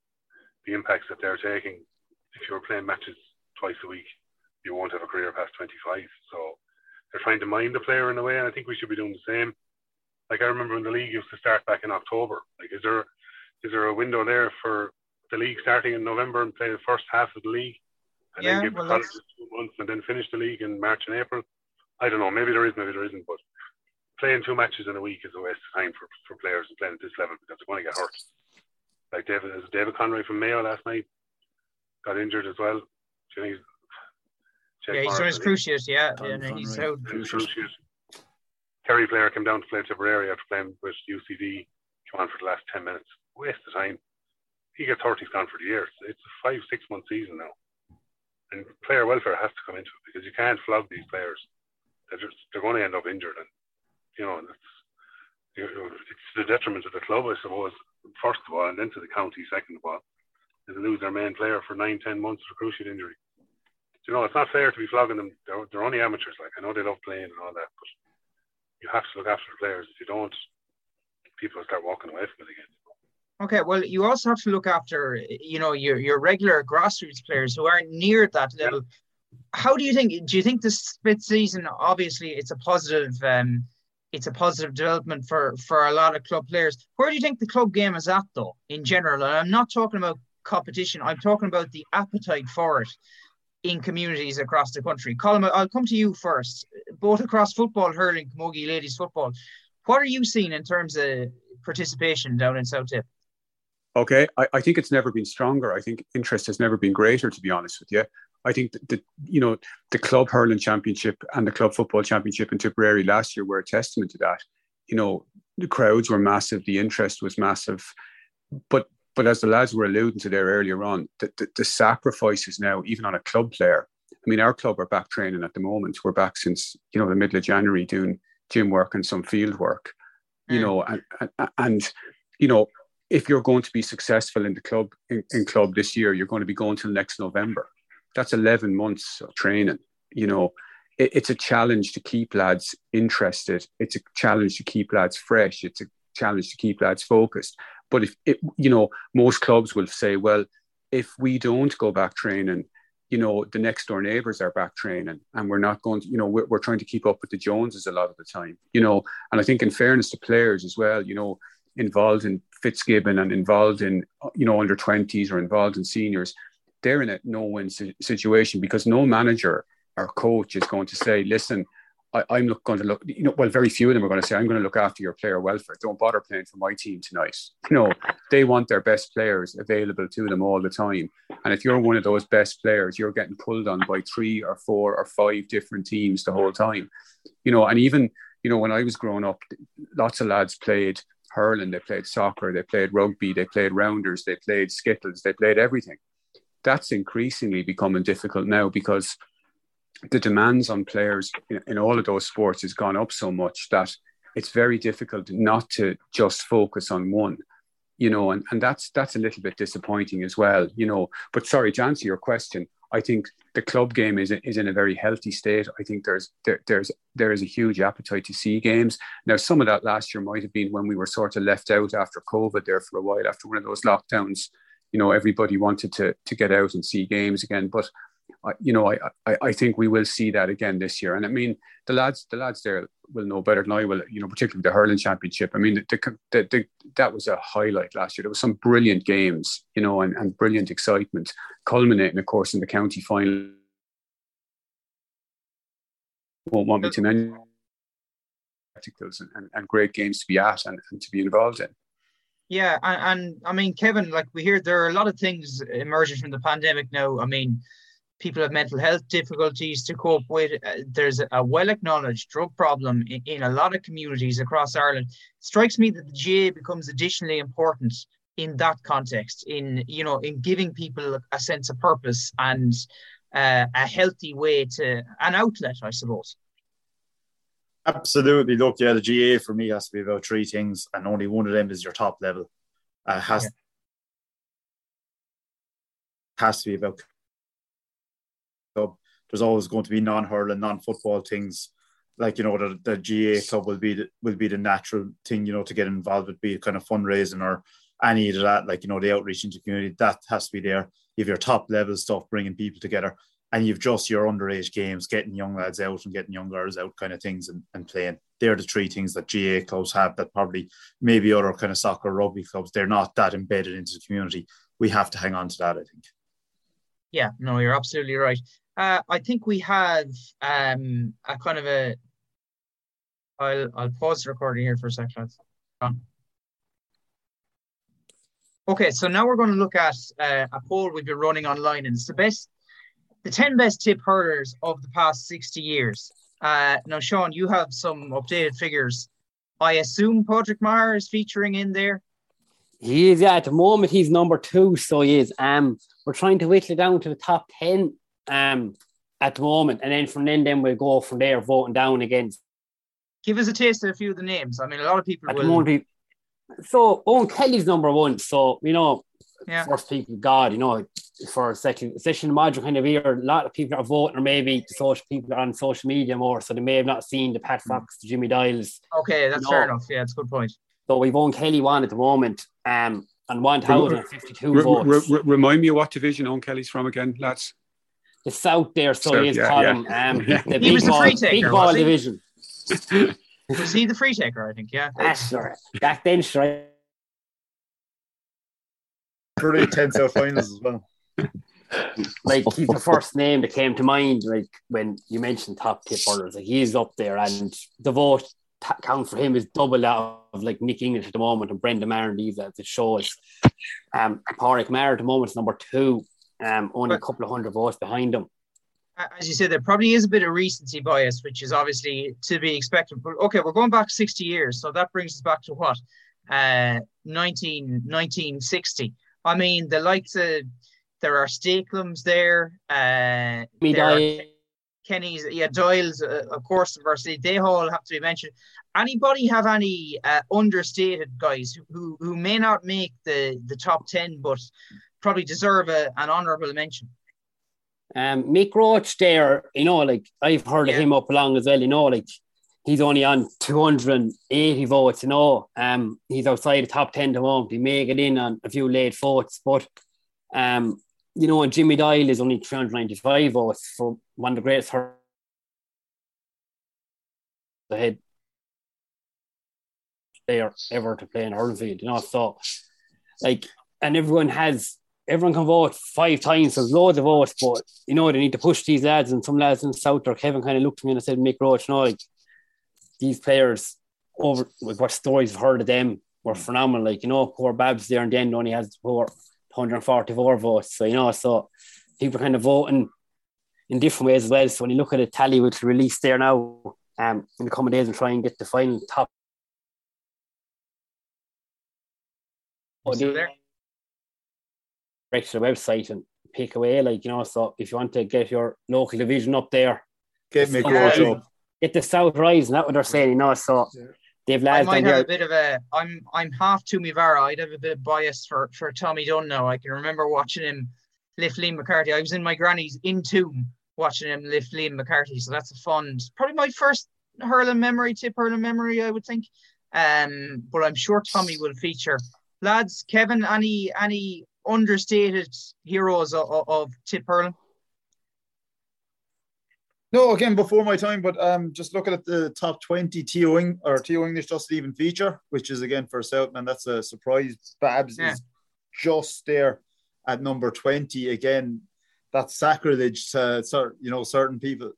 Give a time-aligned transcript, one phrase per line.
[0.66, 1.80] the impacts that they're taking,
[2.34, 3.16] if you were playing matches
[3.60, 4.06] twice a week,
[4.66, 6.04] you won't have a career past 25.
[6.32, 6.58] So
[7.12, 8.96] they're trying to mind the player in a way, and I think we should be
[8.96, 9.54] doing the same.
[10.30, 12.42] Like I remember when the league used to start back in October.
[12.60, 13.06] Like, is there
[13.64, 14.92] is there a window there for
[15.32, 17.76] the league starting in November and play the first half of the league,
[18.36, 20.80] and yeah, then give well, the colleges two months and then finish the league in
[20.80, 21.42] March and April?
[22.02, 22.32] I don't know.
[22.32, 23.38] Maybe there is, maybe there isn't, but
[24.20, 26.96] playing two matches in a week is a waste of time for, for players playing
[26.96, 28.16] at this level because they're going to get hurt.
[29.14, 31.06] Like David, David Conroy from Mayo last night
[32.04, 32.82] got injured as well.
[33.36, 33.58] He's,
[34.94, 37.02] yeah, he's on his cruciate, yeah, and he's out.
[37.04, 37.48] Cruciate.
[38.86, 41.66] Kerry player came down to play Tipperary after playing with UCD,
[42.12, 43.10] Come on for the last 10 minutes.
[43.36, 43.98] Waste of time.
[44.78, 45.88] He gets hurt, he's gone for the year.
[46.08, 47.52] It's a five, six month season now.
[48.52, 51.40] And player welfare has to come into it because you can't flog these players.
[52.10, 53.36] They're, just, they're going to end up injured.
[53.36, 53.50] And
[54.20, 54.72] you know, it's,
[55.58, 57.72] you know, it's the detriment of the club, I suppose,
[58.22, 60.04] first of all, and then to the county, second of all,
[60.68, 63.16] is to lose their main player for nine, ten months with a cruciate injury.
[64.08, 65.32] You know, it's not fair to be flogging them.
[65.48, 66.36] They're, they're only amateurs.
[66.40, 67.90] Like I know they love playing and all that, but
[68.82, 69.88] you have to look after the players.
[69.94, 70.34] If you don't,
[71.40, 72.70] people start walking away from it again.
[73.42, 77.56] Okay, well, you also have to look after, you know, your your regular grassroots players
[77.56, 78.82] who aren't near that level.
[78.82, 79.40] Yeah.
[79.54, 80.28] How do you think?
[80.28, 81.68] Do you think this split season?
[81.68, 83.66] Obviously, it's a positive um,
[84.14, 86.78] it's a positive development for for a lot of club players.
[86.96, 89.24] Where do you think the club game is at though, in general?
[89.24, 91.02] And I'm not talking about competition.
[91.02, 92.90] I'm talking about the appetite for it
[93.66, 95.16] in communities across the country.
[95.16, 96.68] Colm, I'll come to you first.
[97.00, 99.32] Both across football, hurling, camogie, ladies football.
[99.86, 101.32] What are you seeing in terms of
[101.64, 103.06] participation down in South Tipp?
[103.96, 105.74] Okay, I, I think it's never been stronger.
[105.74, 108.04] I think interest has never been greater, to be honest with you.
[108.44, 109.58] I think that you know
[109.90, 113.66] the club hurling championship and the club football championship in Tipperary last year were a
[113.66, 114.40] testament to that.
[114.88, 115.26] You know,
[115.58, 117.84] the crowds were massive, the interest was massive,
[118.70, 122.60] but but as the lads were alluding to there earlier on, the, the, the sacrifices
[122.60, 123.88] now, even on a club player.
[124.12, 126.00] I mean, our club are back training at the moment.
[126.04, 129.60] We're back since you know the middle of January doing gym work and some field
[129.60, 129.94] work.
[130.50, 130.62] You mm.
[130.62, 131.94] know, and, and, and
[132.40, 132.68] you know
[133.10, 136.26] if you're going to be successful in the club in, in, club this year, you're
[136.26, 137.70] going to be going till next November.
[138.16, 139.80] That's 11 months of training.
[140.12, 140.54] You know,
[140.98, 143.68] it, it's a challenge to keep lads interested.
[143.80, 145.64] It's a challenge to keep lads fresh.
[145.64, 145.86] It's a
[146.16, 147.58] challenge to keep lads focused.
[147.96, 150.44] But if it, you know, most clubs will say, well,
[150.92, 152.66] if we don't go back training,
[153.10, 156.18] you know, the next door neighbors are back training and we're not going to, you
[156.18, 158.58] know, we're, we're trying to keep up with the Joneses a lot of the time,
[158.74, 159.02] you know.
[159.32, 161.40] And I think, in fairness to players as well, you know,
[161.78, 164.04] involved in Fitzgibbon and involved in
[164.36, 166.34] you know under 20s or involved in seniors,
[166.84, 167.70] they're in a no-win
[168.02, 169.64] situation because no manager
[169.96, 171.66] or coach is going to say, listen,
[172.30, 174.22] I, am not going to look, you know, well, very few of them are going
[174.22, 175.76] to say, I'm going to look after your player welfare.
[175.82, 177.36] Don't bother playing for my team tonight.
[177.70, 177.92] You know,
[178.32, 181.10] they want their best players available to them all the time.
[181.44, 184.56] And if you're one of those best players, you're getting pulled on by three or
[184.56, 186.90] four or five different teams the whole time.
[187.44, 188.10] You know, and even,
[188.44, 189.40] you know, when I was growing up,
[189.98, 191.02] lots of lads played
[191.32, 195.58] hurling, they played soccer, they played rugby, they played rounders, they played skittles, they played
[195.58, 195.98] everything.
[196.64, 199.18] That's increasingly becoming difficult now because
[200.12, 203.68] the demands on players in, in all of those sports has gone up so much
[203.70, 203.96] that
[204.36, 207.38] it's very difficult not to just focus on one
[207.98, 211.48] you know and, and that's that's a little bit disappointing as well you know but
[211.48, 214.96] sorry to answer your question I think the club game is is in a very
[214.96, 215.68] healthy state.
[215.80, 218.98] I think there's there, there's there is a huge appetite to see games.
[219.26, 221.72] Now, some of that last year might have been when we were sort of left
[221.72, 224.50] out after COVID there for a while, after one of those lockdowns.
[224.94, 227.90] You know, everybody wanted to to get out and see games again, but
[228.60, 231.16] you know, I, I, I think we will see that again this year.
[231.16, 234.02] And I mean, the lads, the lads there will know better than I will.
[234.10, 235.52] You know, particularly the hurling championship.
[235.54, 236.66] I mean, the, the, the,
[236.96, 238.24] that was a highlight last year.
[238.24, 241.34] There was some brilliant games, you know, and, and brilliant excitement,
[241.66, 243.52] culminating, of course, in the county final.
[246.48, 247.38] Won't want me to mention
[248.76, 251.70] spectacles and, and, and, great games to be at and, and to be involved in.
[252.50, 255.62] Yeah, and, and I mean, Kevin, like we hear there are a lot of things
[255.74, 257.20] emerging from the pandemic now.
[257.20, 257.62] I mean,
[258.20, 260.52] people have mental health difficulties to cope with.
[260.66, 265.08] Uh, there's a well acknowledged drug problem in, in, a lot of communities across Ireland.
[265.10, 267.94] It strikes me that the GA becomes additionally important
[268.38, 272.74] in that context, in you know, in giving people a sense of purpose and
[273.34, 276.38] uh, a healthy way to an outlet, I suppose.
[277.86, 278.58] Absolutely.
[278.58, 281.46] Look, yeah, the GA for me has to be about three things, and only one
[281.46, 282.50] of them is your top level.
[283.06, 283.50] Uh, has yeah.
[286.46, 287.00] has to be about
[288.76, 288.96] club.
[289.30, 291.70] There's always going to be non-hurling, non-football things.
[292.18, 295.46] Like you know, the, the GAA club will be the, will be the natural thing,
[295.46, 297.64] you know, to get involved with, be kind of fundraising or
[298.04, 299.96] any of that, like you know, the outreach into community.
[299.98, 300.90] That has to be there.
[301.16, 303.16] You have your top level stuff, bringing people together,
[303.52, 306.96] and you've just your underage games, getting young lads out and getting young girls out,
[306.98, 308.18] kind of things, and, and playing.
[308.40, 310.70] They're the three things that GA clubs have that probably
[311.02, 312.72] maybe other kind of soccer, rugby clubs.
[312.72, 314.48] They're not that embedded into the community.
[314.78, 316.04] We have to hang on to that, I think.
[317.12, 318.40] Yeah, no, you're absolutely right.
[318.78, 320.10] Uh, I think we have
[320.42, 321.96] um, a kind of a.
[323.40, 325.32] I'll I'll pause the recording here for a second.
[328.68, 331.86] Okay, so now we're going to look at uh, a poll we've been running online,
[331.86, 332.50] and it's the best,
[333.24, 336.12] the ten best Tipp hurlers of the past sixty years.
[336.42, 339.08] Uh, now, Sean, you have some updated figures.
[339.60, 342.02] I assume Patrick Maher is featuring in there.
[342.80, 343.36] He is, yeah.
[343.36, 345.32] At the moment, he's number two, so he is.
[345.40, 347.96] Um, we're trying to whittle it down to the top ten
[348.28, 348.76] um,
[349.22, 352.32] at the moment, and then from then, then we'll go from there, voting down again.
[353.24, 354.60] Give us a taste of a few of the names.
[354.60, 355.44] I mean, a lot of people at will.
[355.44, 355.88] The moment,
[356.64, 358.20] so Eoin Kelly's number one.
[358.20, 359.04] So you know,
[359.48, 359.66] yeah.
[359.66, 360.86] first people, God, you know,
[361.32, 364.22] for a second session module kind of year, a lot of people are voting, or
[364.22, 367.34] maybe the social people are on social media more, so they may have not seen
[367.34, 368.80] the Pat Fox, the Jimmy Doyles.
[369.00, 369.58] Okay, that's you know.
[369.58, 369.86] fair enough.
[369.90, 370.52] Yeah, that's a good point.
[370.88, 372.46] So we've Eoin Kelly one at the moment.
[372.66, 375.10] Um, and 1,052 votes.
[375.10, 377.56] remind me of what division Eoin Kelly's from again, lads
[378.26, 379.86] the south there, so south, he is yeah, column.
[379.88, 380.10] Yeah.
[380.10, 382.20] Um, the he big ball, taker, big ball division.
[383.50, 384.50] was he the free taker?
[384.50, 384.90] I think, yeah.
[384.98, 385.56] That's right.
[385.80, 386.66] Back then, right.
[389.38, 390.88] pretty tense out finals as well.
[392.24, 394.22] Like he's the first name that came to mind.
[394.24, 398.24] Like when you mentioned top Tipp hurlers, like he's up there, and the vote
[398.82, 401.90] count for him is double that of like Nick English at the moment and Brendan
[401.90, 403.18] Maher and these as it shows.
[403.94, 406.06] Um, Padraig Maher at the moment is number two,
[406.46, 408.30] um, only a couple of hundred votes behind them.
[409.18, 412.40] as you said, there probably is a bit of recency bias, which is obviously to
[412.40, 413.02] be expected.
[413.04, 414.62] But okay, we're going back 60 years.
[414.62, 415.78] So that brings us back to what?
[416.30, 418.94] Uh, 19, 1960.
[419.26, 420.44] I mean, the likes of,
[421.02, 422.54] there are Stakelums there.
[422.70, 424.22] Uh, there
[424.88, 427.18] Kenny's, yeah, Doyle's, uh, of course, Varsity.
[427.18, 428.34] They all have to be mentioned.
[428.78, 434.20] Anybody have any uh, understated guys who, who may not make the, the top 10,
[434.22, 434.40] but
[435.06, 436.90] probably deserve a, an honourable mention?
[437.96, 440.74] Um, Mick Roche, there, you know, like I've heard yeah.
[440.74, 442.08] of him up along as well, you know, like
[442.66, 445.48] he's only on 280 votes, you know.
[445.56, 447.52] Um, he's outside the top 10 to moment.
[447.52, 449.68] He may get in on a few late votes, but
[450.34, 450.82] um,
[451.14, 454.74] you know, and Jimmy Doyle is only 395 votes for one of the greatest
[457.70, 458.00] ahead
[460.28, 462.00] player ever to play in hurling you know.
[462.00, 462.38] So
[463.22, 463.46] like
[463.82, 464.78] and everyone has
[465.08, 466.56] everyone can vote five times.
[466.56, 469.12] There's loads of votes, but you know they need to push these lads.
[469.12, 471.02] And some lads in the south or Kevin kind of looked at me and I
[471.02, 472.00] said, "Mick Roche, you know, like
[473.00, 473.76] these players
[474.18, 476.86] over with what stories I've heard of them were phenomenal.
[476.86, 479.08] Like you know, poor Babs there and then only has poor
[479.54, 480.76] 144 votes.
[480.76, 481.50] So you know, so
[482.00, 482.90] people kind of voting
[483.70, 484.50] in different ways as well.
[484.50, 487.72] So when you look at a tally which released there now, um, in the coming
[487.72, 489.10] days and try and get the final top.
[493.14, 493.30] there?
[495.16, 496.04] Direct to the website and
[496.34, 496.82] pick away.
[496.82, 499.82] Like, you know, so if you want to get your local division up there,
[500.30, 501.24] get me up.
[501.62, 503.34] Get the South Rise, and that's what they're saying, you know.
[503.34, 503.86] So yeah.
[504.28, 504.68] they've lads.
[504.68, 505.04] I might have here.
[505.04, 507.22] a bit of a I'm I'm half Toomevara.
[507.22, 509.48] I'd have a bit of bias for for Tommy Dunne now.
[509.48, 510.68] I can remember watching him
[511.18, 511.94] lift Liam McCarthy.
[511.94, 513.48] I was in my granny's in tomb
[513.78, 515.18] watching him lift Liam McCarthy.
[515.20, 516.90] So that's a fun probably my first
[517.22, 519.26] hurling memory, Tipp hurling memory, I would think.
[519.74, 522.00] Um, but I'm sure Tommy will feature.
[522.42, 525.34] Lads, Kevin, any any understated
[525.64, 527.34] heroes of, of Tipp hurling?
[529.92, 533.60] No, again, before my time, but um, just looking at the top 20 Theo Eng-
[533.64, 537.56] or Theo English Just Even feature, which is again for Southman, that's a surprise.
[537.62, 538.12] Babs yeah.
[538.12, 538.22] is
[538.78, 539.62] just there
[540.06, 541.10] at number 20.
[541.10, 541.62] Again,
[542.12, 543.44] that's sacrilege to
[543.80, 544.74] you know, certain people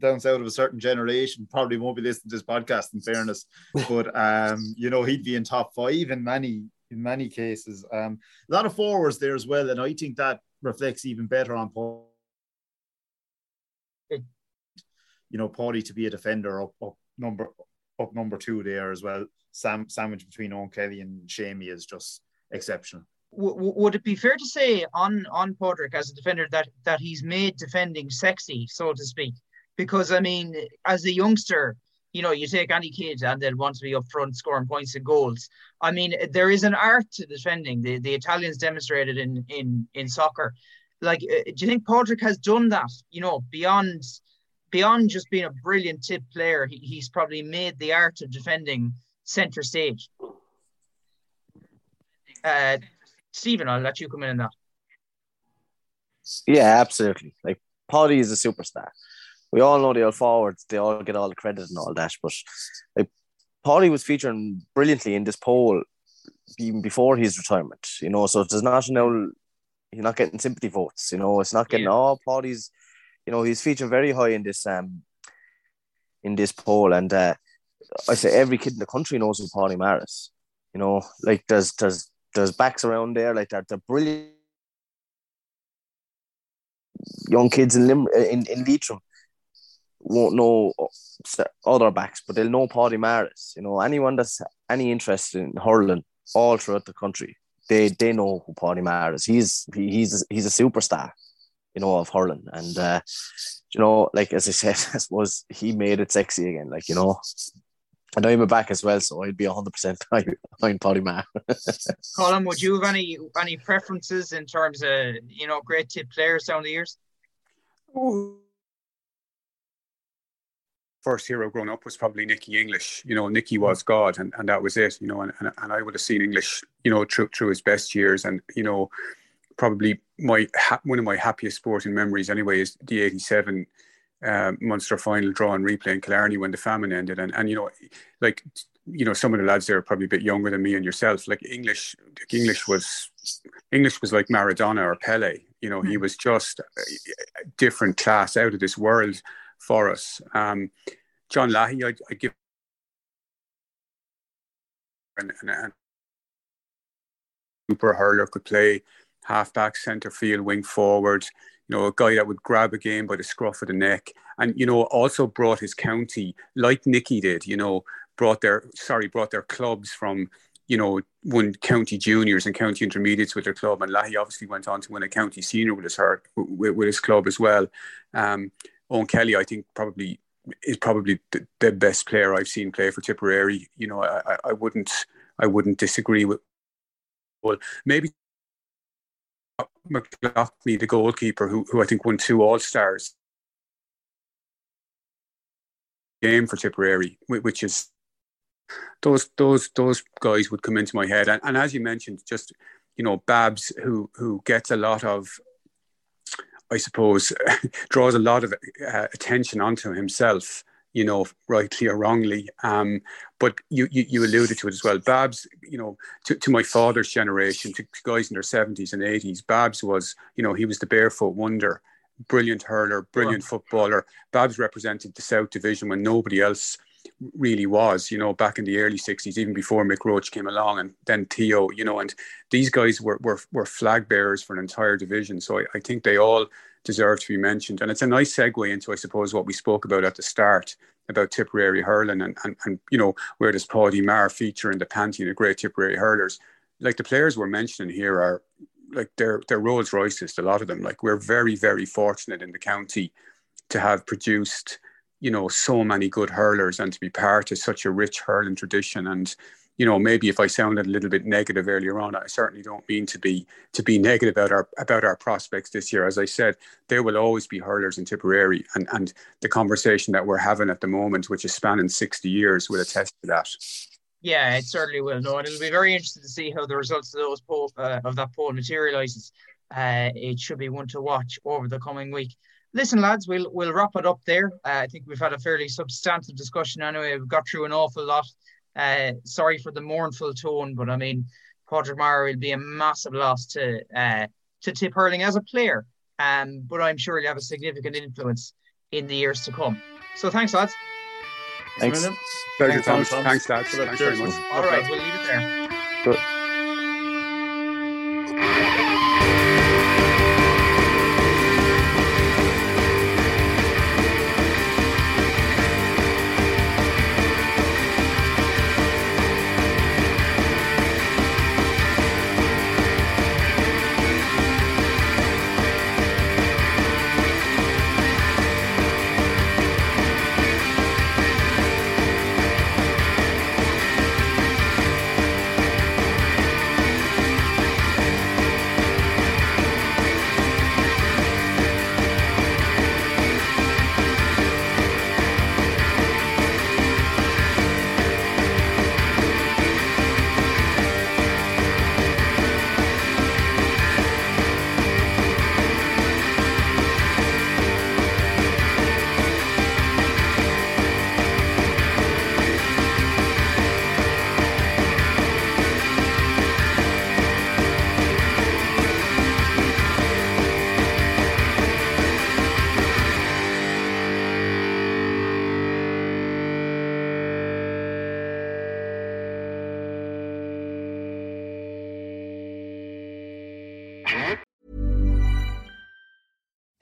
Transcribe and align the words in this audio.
down 0.00 0.20
south 0.20 0.40
of 0.40 0.46
a 0.46 0.50
certain 0.50 0.80
generation 0.80 1.46
probably 1.50 1.76
won't 1.76 1.96
be 1.96 2.02
listening 2.02 2.30
to 2.30 2.36
this 2.36 2.42
podcast 2.42 2.92
in 2.94 3.00
fairness. 3.00 3.46
but 3.88 4.14
um, 4.16 4.74
you 4.76 4.90
know, 4.90 5.02
he'd 5.02 5.24
be 5.24 5.36
in 5.36 5.44
top 5.44 5.74
five 5.74 6.10
in 6.10 6.22
many 6.22 6.64
in 6.90 7.02
many 7.02 7.28
cases. 7.28 7.84
Um, 7.92 8.18
a 8.50 8.54
lot 8.54 8.66
of 8.66 8.74
forwards 8.74 9.18
there 9.18 9.34
as 9.34 9.46
well, 9.46 9.70
and 9.70 9.80
I 9.80 9.92
think 9.92 10.16
that 10.16 10.40
reflects 10.62 11.04
even 11.04 11.26
better 11.26 11.54
on 11.54 11.70
Paul. 11.70 12.08
You 14.10 15.38
know, 15.38 15.48
Paudie 15.48 15.84
to 15.84 15.94
be 15.94 16.06
a 16.06 16.10
defender 16.10 16.60
up, 16.60 16.72
up 16.82 16.96
number 17.16 17.50
up 18.00 18.14
number 18.14 18.36
two 18.36 18.62
there 18.62 18.90
as 18.90 19.02
well. 19.02 19.26
Sam 19.52 19.88
sandwich 19.88 20.26
between 20.26 20.52
Owen 20.52 20.70
Kelly 20.70 21.00
and 21.00 21.28
Seamie 21.28 21.70
is 21.70 21.86
just 21.86 22.22
exceptional. 22.50 23.04
Would 23.32 23.94
it 23.94 24.02
be 24.02 24.16
fair 24.16 24.36
to 24.36 24.46
say 24.46 24.84
on 24.92 25.24
on 25.30 25.54
Padraig 25.54 25.94
as 25.94 26.10
a 26.10 26.14
defender 26.14 26.48
that 26.50 26.68
that 26.84 26.98
he's 26.98 27.22
made 27.22 27.56
defending 27.56 28.10
sexy, 28.10 28.66
so 28.68 28.92
to 28.92 29.04
speak? 29.04 29.34
Because 29.76 30.10
I 30.10 30.18
mean, 30.18 30.56
as 30.84 31.04
a 31.04 31.12
youngster, 31.12 31.76
you 32.12 32.22
know, 32.22 32.32
you 32.32 32.46
take 32.46 32.72
any 32.72 32.90
kid 32.90 33.22
and 33.22 33.40
they'll 33.40 33.56
want 33.56 33.76
to 33.76 33.82
be 33.82 33.94
up 33.94 34.04
front 34.10 34.36
scoring 34.36 34.66
points 34.66 34.94
and 34.94 35.04
goals. 35.04 35.48
I 35.80 35.92
mean, 35.92 36.14
there 36.32 36.50
is 36.50 36.64
an 36.64 36.74
art 36.74 37.10
to 37.12 37.26
defending. 37.26 37.82
The 37.82 37.98
the 37.98 38.14
Italians 38.14 38.56
demonstrated 38.56 39.16
in 39.18 39.44
in 39.48 39.86
in 39.94 40.08
soccer. 40.08 40.54
Like, 41.00 41.22
uh, 41.22 41.44
do 41.54 41.64
you 41.64 41.66
think 41.66 41.86
Padraig 41.86 42.20
has 42.22 42.38
done 42.38 42.68
that? 42.70 42.90
You 43.10 43.20
know, 43.20 43.44
beyond 43.50 44.02
beyond 44.70 45.10
just 45.10 45.30
being 45.30 45.44
a 45.44 45.50
brilliant 45.50 46.02
Tipp 46.02 46.22
player, 46.32 46.66
he, 46.66 46.76
he's 46.76 47.08
probably 47.08 47.42
made 47.42 47.78
the 47.78 47.92
art 47.92 48.20
of 48.22 48.30
defending 48.30 48.92
center 49.24 49.62
stage. 49.62 50.08
Uh, 52.42 52.78
Stephen, 53.32 53.68
I'll 53.68 53.80
let 53.80 54.00
you 54.00 54.08
come 54.08 54.22
in 54.22 54.30
on 54.30 54.36
that. 54.38 54.50
Yeah, 56.46 56.80
absolutely. 56.80 57.34
Like, 57.42 57.60
Paddy 57.88 58.18
is 58.18 58.30
a 58.32 58.48
superstar 58.48 58.88
we 59.52 59.60
all 59.60 59.78
know 59.78 59.92
the 59.92 60.02
old 60.02 60.14
forwards, 60.14 60.64
they 60.68 60.76
all 60.76 61.02
get 61.02 61.16
all 61.16 61.28
the 61.28 61.34
credit 61.34 61.68
and 61.68 61.78
all 61.78 61.92
that. 61.94 62.12
But 62.22 62.32
like, 62.96 63.10
Paudie 63.64 63.90
was 63.90 64.04
featuring 64.04 64.62
brilliantly 64.74 65.14
in 65.14 65.24
this 65.24 65.36
poll 65.36 65.82
even 66.58 66.82
before 66.82 67.16
his 67.16 67.38
retirement, 67.38 67.86
you 68.00 68.10
know. 68.10 68.26
So 68.26 68.44
there's 68.44 68.62
not 68.62 68.84
no, 68.88 69.30
he's 69.90 70.02
not 70.02 70.16
getting 70.16 70.38
sympathy 70.38 70.68
votes, 70.68 71.10
you 71.12 71.18
know. 71.18 71.40
It's 71.40 71.54
not 71.54 71.68
getting 71.68 71.88
all 71.88 72.20
yeah. 72.26 72.32
oh, 72.32 72.40
Paudie's, 72.40 72.70
you 73.26 73.32
know, 73.32 73.42
he's 73.42 73.60
featured 73.60 73.90
very 73.90 74.12
high 74.12 74.30
in 74.30 74.42
this 74.42 74.66
um 74.66 75.02
in 76.22 76.36
this 76.36 76.52
poll, 76.52 76.92
and 76.92 77.12
uh, 77.12 77.34
I 78.08 78.14
say 78.14 78.30
every 78.32 78.58
kid 78.58 78.74
in 78.74 78.78
the 78.78 78.86
country 78.86 79.18
knows 79.18 79.38
who 79.38 79.48
Paudie 79.48 79.76
Maris. 79.76 80.30
You 80.74 80.80
know, 80.80 81.02
like 81.22 81.44
there's 81.48 81.72
there's 81.72 82.10
there's 82.34 82.52
backs 82.52 82.84
around 82.84 83.16
there 83.16 83.34
like 83.34 83.48
that. 83.48 83.68
They're 83.68 83.78
brilliant 83.78 84.30
young 87.28 87.48
kids 87.48 87.74
in 87.76 87.86
Lim- 87.86 88.08
in 88.14 88.46
in 88.46 88.64
Leitrim 88.64 89.00
won't 90.00 90.34
know 90.34 90.72
other 91.64 91.90
backs, 91.90 92.22
but 92.26 92.36
they'll 92.36 92.50
know 92.50 92.66
Paddy 92.66 92.96
Maris. 92.96 93.54
You 93.56 93.62
know, 93.62 93.80
anyone 93.80 94.16
that's 94.16 94.40
any 94.68 94.90
interest 94.90 95.34
in 95.34 95.54
hurling 95.62 96.04
all 96.34 96.56
throughout 96.56 96.86
the 96.86 96.92
country, 96.92 97.36
they 97.68 97.88
they 97.88 98.12
know 98.12 98.42
who 98.46 98.54
Paddy 98.54 98.80
Maris. 98.80 99.24
He's 99.24 99.66
he, 99.74 99.90
he's 99.90 100.24
he's 100.30 100.46
a 100.46 100.62
superstar, 100.62 101.12
you 101.74 101.80
know, 101.80 101.98
of 101.98 102.08
hurling, 102.08 102.46
and 102.52 102.76
uh, 102.78 103.00
you 103.74 103.80
know, 103.80 104.08
like 104.14 104.32
as 104.32 104.48
I 104.48 104.52
said, 104.52 104.70
I 104.94 104.98
suppose 104.98 105.44
he 105.48 105.72
made 105.72 106.00
it 106.00 106.12
sexy 106.12 106.48
again. 106.48 106.70
Like 106.70 106.88
you 106.88 106.94
know, 106.94 107.20
and 108.16 108.26
I'm 108.26 108.40
a 108.40 108.46
back 108.46 108.70
as 108.70 108.82
well, 108.82 109.00
so 109.00 109.22
I'd 109.22 109.36
be 109.36 109.44
hundred 109.44 109.72
percent 109.72 110.04
behind 110.10 110.80
Paddy 110.80 111.00
Maher. 111.00 111.24
Colm, 112.18 112.46
would 112.46 112.62
you 112.62 112.74
have 112.80 112.88
any 112.88 113.18
any 113.40 113.58
preferences 113.58 114.32
in 114.32 114.46
terms 114.46 114.82
of 114.82 115.16
you 115.28 115.46
know 115.46 115.60
great 115.60 115.90
Tipp 115.90 116.10
players 116.10 116.44
down 116.44 116.62
the 116.62 116.70
years? 116.70 116.96
Oh 117.94 118.38
first 121.02 121.26
hero 121.26 121.50
growing 121.50 121.68
up 121.68 121.84
was 121.84 121.96
probably 121.96 122.26
Nicky 122.26 122.60
English. 122.60 123.02
You 123.06 123.14
know, 123.14 123.28
Nicky 123.28 123.56
mm. 123.56 123.62
was 123.62 123.82
God, 123.82 124.18
and, 124.18 124.32
and 124.38 124.48
that 124.48 124.62
was 124.62 124.76
it. 124.76 125.00
You 125.00 125.06
know, 125.06 125.22
and, 125.22 125.32
and, 125.40 125.50
and 125.58 125.72
I 125.72 125.82
would 125.82 125.94
have 125.94 126.00
seen 126.00 126.22
English, 126.22 126.62
you 126.84 126.90
know, 126.90 127.04
through 127.04 127.28
through 127.28 127.48
his 127.48 127.62
best 127.62 127.94
years, 127.94 128.24
and 128.24 128.40
you 128.54 128.62
know, 128.62 128.90
probably 129.56 130.00
my 130.18 130.46
one 130.84 130.98
of 130.98 131.04
my 131.04 131.16
happiest 131.16 131.58
sporting 131.58 131.94
memories 131.94 132.30
anyway 132.30 132.60
is 132.60 132.76
the 132.82 133.00
'87 133.00 133.66
uh, 134.24 134.52
Munster 134.60 134.98
final 134.98 135.32
draw 135.32 135.54
and 135.54 135.64
replay 135.64 135.94
in 135.94 136.00
Killarney 136.00 136.36
when 136.36 136.50
the 136.50 136.56
famine 136.56 136.92
ended. 136.92 137.18
And, 137.18 137.34
and 137.34 137.48
you 137.48 137.56
know, 137.56 137.70
like, 138.20 138.44
you 138.86 139.04
know, 139.04 139.12
some 139.12 139.32
of 139.32 139.40
the 139.40 139.46
lads 139.46 139.66
there 139.66 139.78
are 139.78 139.82
probably 139.82 140.06
a 140.06 140.08
bit 140.08 140.22
younger 140.22 140.50
than 140.50 140.62
me 140.62 140.74
and 140.74 140.84
yourself. 140.84 141.28
Like 141.28 141.44
English, 141.44 141.96
like 142.18 142.34
English 142.34 142.66
was 142.68 143.10
English 143.72 144.00
was 144.00 144.12
like 144.12 144.26
Maradona 144.26 144.82
or 144.82 144.96
Pele. 144.96 145.38
You 145.60 145.70
know, 145.70 145.82
mm. 145.82 145.88
he 145.88 145.94
hmm. 145.94 146.02
was 146.02 146.16
just 146.16 146.60
a 146.60 147.46
different 147.56 147.96
class 147.96 148.36
out 148.36 148.54
of 148.54 148.60
this 148.60 148.78
world 148.78 149.20
for 149.60 149.90
us. 149.90 150.20
Um, 150.34 150.70
John 151.28 151.52
Leahy, 151.52 151.84
I, 151.84 151.94
I 152.10 152.14
give 152.14 152.32
and, 155.18 155.32
and, 155.40 155.50
and 155.50 155.72
super 157.70 157.94
hurler 157.94 158.26
could 158.26 158.44
play 158.44 158.82
halfback, 159.24 159.76
centre 159.76 160.10
field, 160.10 160.40
wing 160.40 160.62
forward. 160.62 161.24
You 161.68 161.76
know, 161.76 161.86
a 161.86 161.92
guy 161.94 162.16
that 162.16 162.26
would 162.26 162.42
grab 162.42 162.74
a 162.74 162.78
game 162.78 163.06
by 163.06 163.16
the 163.16 163.22
scruff 163.22 163.62
of 163.62 163.68
the 163.68 163.74
neck, 163.74 164.10
and 164.38 164.58
you 164.58 164.66
know, 164.66 164.82
also 164.84 165.26
brought 165.26 165.60
his 165.60 165.74
county 165.74 166.34
like 166.56 166.84
Nicky 166.86 167.20
did. 167.20 167.46
You 167.46 167.56
know, 167.56 167.84
brought 168.16 168.40
their 168.40 168.64
sorry, 168.74 169.06
brought 169.06 169.30
their 169.30 169.42
clubs 169.42 169.92
from 169.92 170.30
you 170.70 170.76
know, 170.76 171.00
won 171.24 171.52
county 171.54 171.98
juniors 171.98 172.46
and 172.46 172.54
county 172.54 172.84
intermediates 172.84 173.34
with 173.34 173.42
their 173.42 173.52
club, 173.54 173.82
and 173.82 173.90
Leahy 173.90 174.16
obviously 174.16 174.46
went 174.46 174.68
on 174.68 174.80
to 174.80 174.92
win 174.92 175.02
a 175.02 175.08
county 175.08 175.42
senior 175.42 175.74
with 175.74 175.82
his 175.82 175.96
heart, 175.96 176.28
with, 176.36 176.76
with 176.76 176.86
his 176.86 177.00
club 177.00 177.26
as 177.26 177.40
well. 177.40 177.66
Um, 178.14 178.52
Eoin 178.90 179.08
Kelly, 179.08 179.36
I 179.36 179.44
think, 179.44 179.66
probably 179.74 180.20
is 180.62 180.76
probably 180.78 181.20
the, 181.32 181.46
the, 181.60 181.70
best 181.70 182.08
player 182.08 182.34
I've 182.34 182.48
seen 182.48 182.72
play 182.72 182.90
for 182.90 183.02
Tipperary. 183.02 183.68
You 183.76 183.86
know, 183.86 184.02
I, 184.02 184.36
I 184.44 184.52
wouldn't 184.52 184.90
I 185.38 185.46
wouldn't 185.46 185.78
disagree 185.78 186.24
with. 186.24 186.40
Well, 187.42 187.56
maybe 187.84 188.10
McLaughlin, 189.88 190.78
the 190.78 190.86
goalkeeper, 190.86 191.48
who 191.48 191.66
who 191.70 191.82
I 191.82 191.86
think 191.86 192.04
won 192.04 192.18
two 192.18 192.42
All 192.42 192.58
Stars 192.58 193.14
game 196.22 196.46
for 196.46 196.56
Tipperary, 196.56 197.18
which 197.28 197.62
is 197.62 197.90
those 199.02 199.30
those 199.36 199.70
those 199.74 200.02
guys 200.20 200.50
would 200.50 200.62
come 200.62 200.76
into 200.76 200.96
my 200.96 201.06
head. 201.06 201.28
And, 201.28 201.40
and 201.44 201.56
as 201.56 201.74
you 201.74 201.80
mentioned, 201.80 202.22
just 202.26 202.52
you 202.96 203.04
know, 203.04 203.18
Babs, 203.26 203.72
who 203.82 204.10
who 204.14 204.42
gets 204.44 204.70
a 204.70 204.76
lot 204.76 205.04
of 205.04 205.28
I 206.70 206.76
suppose, 206.76 207.32
draws 207.88 208.14
a 208.14 208.18
lot 208.18 208.44
of 208.44 208.54
uh, 208.86 209.06
attention 209.12 209.60
onto 209.60 209.92
himself, 209.92 210.64
you 210.92 211.04
know, 211.04 211.26
rightly 211.48 211.88
or 211.88 211.96
wrongly. 211.96 212.48
Um, 212.62 213.00
but 213.38 213.56
you, 213.70 213.88
you, 213.90 214.04
you, 214.08 214.24
alluded 214.24 214.58
to 214.58 214.68
it 214.68 214.74
as 214.74 214.84
well. 214.84 214.98
Babs, 214.98 215.46
you 215.62 215.78
know, 215.78 215.96
to, 216.24 216.34
to 216.36 216.50
my 216.50 216.62
father's 216.62 217.10
generation, 217.10 217.72
to 217.74 217.86
guys 218.04 218.30
in 218.30 218.34
their 218.34 218.42
70s 218.42 218.92
and 218.92 219.02
80s, 219.02 219.46
Babs 219.46 219.82
was, 219.82 220.14
you 220.36 220.42
know, 220.42 220.54
he 220.54 220.66
was 220.66 220.78
the 220.78 220.86
barefoot 220.86 221.34
wonder, 221.34 221.80
brilliant 222.28 222.62
hurler, 222.62 223.02
brilliant 223.12 223.42
footballer. 223.42 224.06
Babs 224.32 224.58
represented 224.58 225.14
the 225.14 225.22
South 225.22 225.50
Division 225.50 225.88
when 225.88 226.02
nobody 226.02 226.40
else 226.40 226.76
really 227.36 227.66
was, 227.66 228.10
you 228.10 228.18
know, 228.18 228.32
back 228.32 228.58
in 228.58 228.64
the 228.64 228.78
early 228.78 228.98
60s, 228.98 229.38
even 229.38 229.54
before 229.54 229.84
Mick 229.84 230.04
Roche 230.04 230.30
came 230.30 230.46
along 230.46 230.78
and 230.78 230.92
then 231.06 231.26
Theo, 231.26 231.68
you 231.70 231.84
know, 231.84 232.00
and 232.00 232.14
these 232.50 232.70
guys 232.70 233.00
were, 233.00 233.18
were, 233.22 233.40
were 233.52 233.66
flag 233.66 234.08
bearers 234.08 234.42
for 234.42 234.54
an 234.54 234.58
entire 234.58 234.96
division. 234.96 235.40
So 235.40 235.58
I, 235.58 235.64
I 235.74 235.80
think 235.80 236.02
they 236.02 236.18
all 236.18 236.46
deserve 236.84 237.20
to 237.20 237.28
be 237.28 237.36
mentioned. 237.36 237.80
And 237.80 237.90
it's 237.90 238.02
a 238.02 238.06
nice 238.06 238.34
segue 238.34 238.70
into, 238.70 238.92
I 238.92 238.96
suppose, 238.96 239.34
what 239.34 239.46
we 239.46 239.52
spoke 239.52 239.84
about 239.84 240.04
at 240.04 240.14
the 240.14 240.22
start 240.22 240.76
about 241.08 241.30
Tipperary 241.30 241.82
hurling 241.82 242.22
and, 242.22 242.36
and, 242.44 242.56
and 242.64 242.78
you 242.90 242.98
know, 242.98 243.14
where 243.38 243.52
does 243.52 243.66
Paddy 243.66 244.00
Maher 244.00 244.30
feature 244.30 244.70
in 244.70 244.78
the 244.78 244.86
pantheon 244.86 245.28
of 245.28 245.36
great 245.36 245.58
Tipperary 245.58 245.96
hurlers. 245.96 246.38
Like 246.80 246.96
the 246.96 247.04
players 247.04 247.36
we're 247.36 247.46
mentioning 247.46 247.94
here 247.94 248.20
are 248.20 248.42
like 248.92 249.10
they're, 249.16 249.42
they're 249.48 249.60
Rolls 249.60 249.92
Royces, 249.92 250.38
a 250.38 250.42
lot 250.42 250.62
of 250.62 250.68
them. 250.68 250.80
Like 250.80 251.02
we're 251.02 251.16
very, 251.16 251.56
very 251.56 251.84
fortunate 251.84 252.42
in 252.42 252.52
the 252.52 252.58
county 252.58 253.12
to 253.70 253.80
have 253.80 254.06
produced– 254.06 254.78
you 255.20 255.30
know 255.30 255.48
so 255.48 255.84
many 255.84 256.08
good 256.08 256.30
hurlers 256.30 256.80
and 256.80 256.92
to 256.92 257.00
be 257.00 257.10
part 257.10 257.52
of 257.52 257.58
such 257.58 257.84
a 257.84 257.90
rich 257.90 258.20
hurling 258.20 258.56
tradition. 258.56 259.06
And 259.06 259.34
you 259.76 259.86
know 259.86 259.98
maybe 259.98 260.28
if 260.28 260.40
I 260.40 260.46
sounded 260.46 260.86
a 260.86 260.90
little 260.90 261.10
bit 261.10 261.24
negative 261.24 261.68
earlier 261.68 262.00
on 262.00 262.16
I 262.16 262.26
certainly 262.26 262.62
don't 262.62 262.86
mean 262.88 263.06
to 263.06 263.18
be 263.18 263.46
to 263.72 263.82
be 263.82 263.98
negative 263.98 264.32
about 264.32 264.52
our 264.52 264.68
about 264.78 265.04
our 265.04 265.16
prospects 265.16 265.70
this 265.70 265.92
year. 265.92 266.06
As 266.06 266.18
I 266.18 266.24
said 266.24 266.56
there 266.88 267.02
will 267.02 267.16
always 267.16 267.46
be 267.46 267.58
hurlers 267.58 267.98
in 267.98 268.04
Tipperary 268.04 268.64
and 268.74 268.88
and 268.92 269.12
the 269.40 269.48
conversation 269.48 270.12
that 270.12 270.26
we're 270.26 270.38
having 270.38 270.70
at 270.70 270.80
the 270.80 270.86
moment 270.86 271.30
which 271.30 271.44
is 271.44 271.54
spanning 271.54 271.88
60 271.88 272.28
years 272.28 272.68
will 272.68 272.80
attest 272.80 273.14
to 273.22 273.28
that. 273.28 273.48
Yeah 274.22 274.56
it 274.56 274.64
certainly 274.64 275.02
will. 275.02 275.20
No 275.20 275.38
and 275.38 275.46
it'll 275.46 275.60
be 275.60 275.70
very 275.70 275.92
interesting 275.92 276.22
to 276.22 276.28
see 276.28 276.50
how 276.50 276.66
the 276.66 276.76
results 276.76 277.14
of 277.14 277.20
those 277.20 277.40
poll 277.42 277.72
uh, 277.76 278.00
of 278.04 278.16
that 278.16 278.34
poll 278.34 278.52
materializes. 278.52 279.32
Uh, 279.74 280.10
it 280.16 280.40
should 280.40 280.58
be 280.58 280.68
one 280.68 280.88
to 280.88 281.00
watch 281.00 281.38
over 281.44 281.68
the 281.68 281.78
coming 281.78 282.10
week 282.10 282.34
listen, 282.74 283.00
lads, 283.00 283.26
we'll 283.26 283.50
we'll 283.52 283.72
wrap 283.72 283.90
it 283.96 284.06
up 284.06 284.20
there. 284.26 284.52
Uh, 284.64 284.82
I 284.82 284.86
think 284.86 285.04
we've 285.06 285.18
had 285.18 285.32
a 285.32 285.38
fairly 285.38 285.68
substantive 285.68 286.36
discussion 286.36 286.82
anyway. 286.82 287.16
We've 287.16 287.28
got 287.28 287.46
through 287.48 287.64
an 287.64 287.72
awful 287.72 288.04
lot. 288.04 288.26
Uh, 288.76 289.12
sorry 289.24 289.58
for 289.58 289.72
the 289.72 289.80
mournful 289.80 290.32
tone, 290.34 290.74
but 290.74 290.88
I 290.88 290.96
mean, 290.96 291.26
Padraig 291.68 291.98
Maher 291.98 292.24
will 292.24 292.36
be 292.36 292.52
a 292.52 292.58
massive 292.58 293.14
loss 293.14 293.46
to 293.46 293.80
uh, 293.94 294.26
to 294.62 294.72
Tipp 294.72 294.94
Hurling 294.94 295.22
as 295.22 295.36
a 295.36 295.42
player. 295.42 295.84
Um, 296.18 296.62
but 296.66 296.82
I'm 296.82 296.98
sure 296.98 297.18
he'll 297.18 297.28
have 297.28 297.38
a 297.38 297.42
significant 297.42 297.96
influence 297.96 298.52
in 298.92 299.06
the 299.06 299.16
years 299.16 299.44
to 299.46 299.52
come. 299.52 299.80
So 300.16 300.30
thanks, 300.30 300.52
lads. 300.52 300.74
Thanks. 301.78 302.06
Pleasure, 302.58 302.82
Thomas. 302.82 303.08
Thanks, 303.08 303.48
lads. 303.48 303.68
Thanks 303.70 303.98
very 303.98 304.18
much. 304.18 304.34
All 304.52 304.62
right, 304.62 304.82
we'll 304.88 304.98
leave 304.98 305.14
it 305.14 305.26
there. 305.26 305.68
Good. 306.04 306.39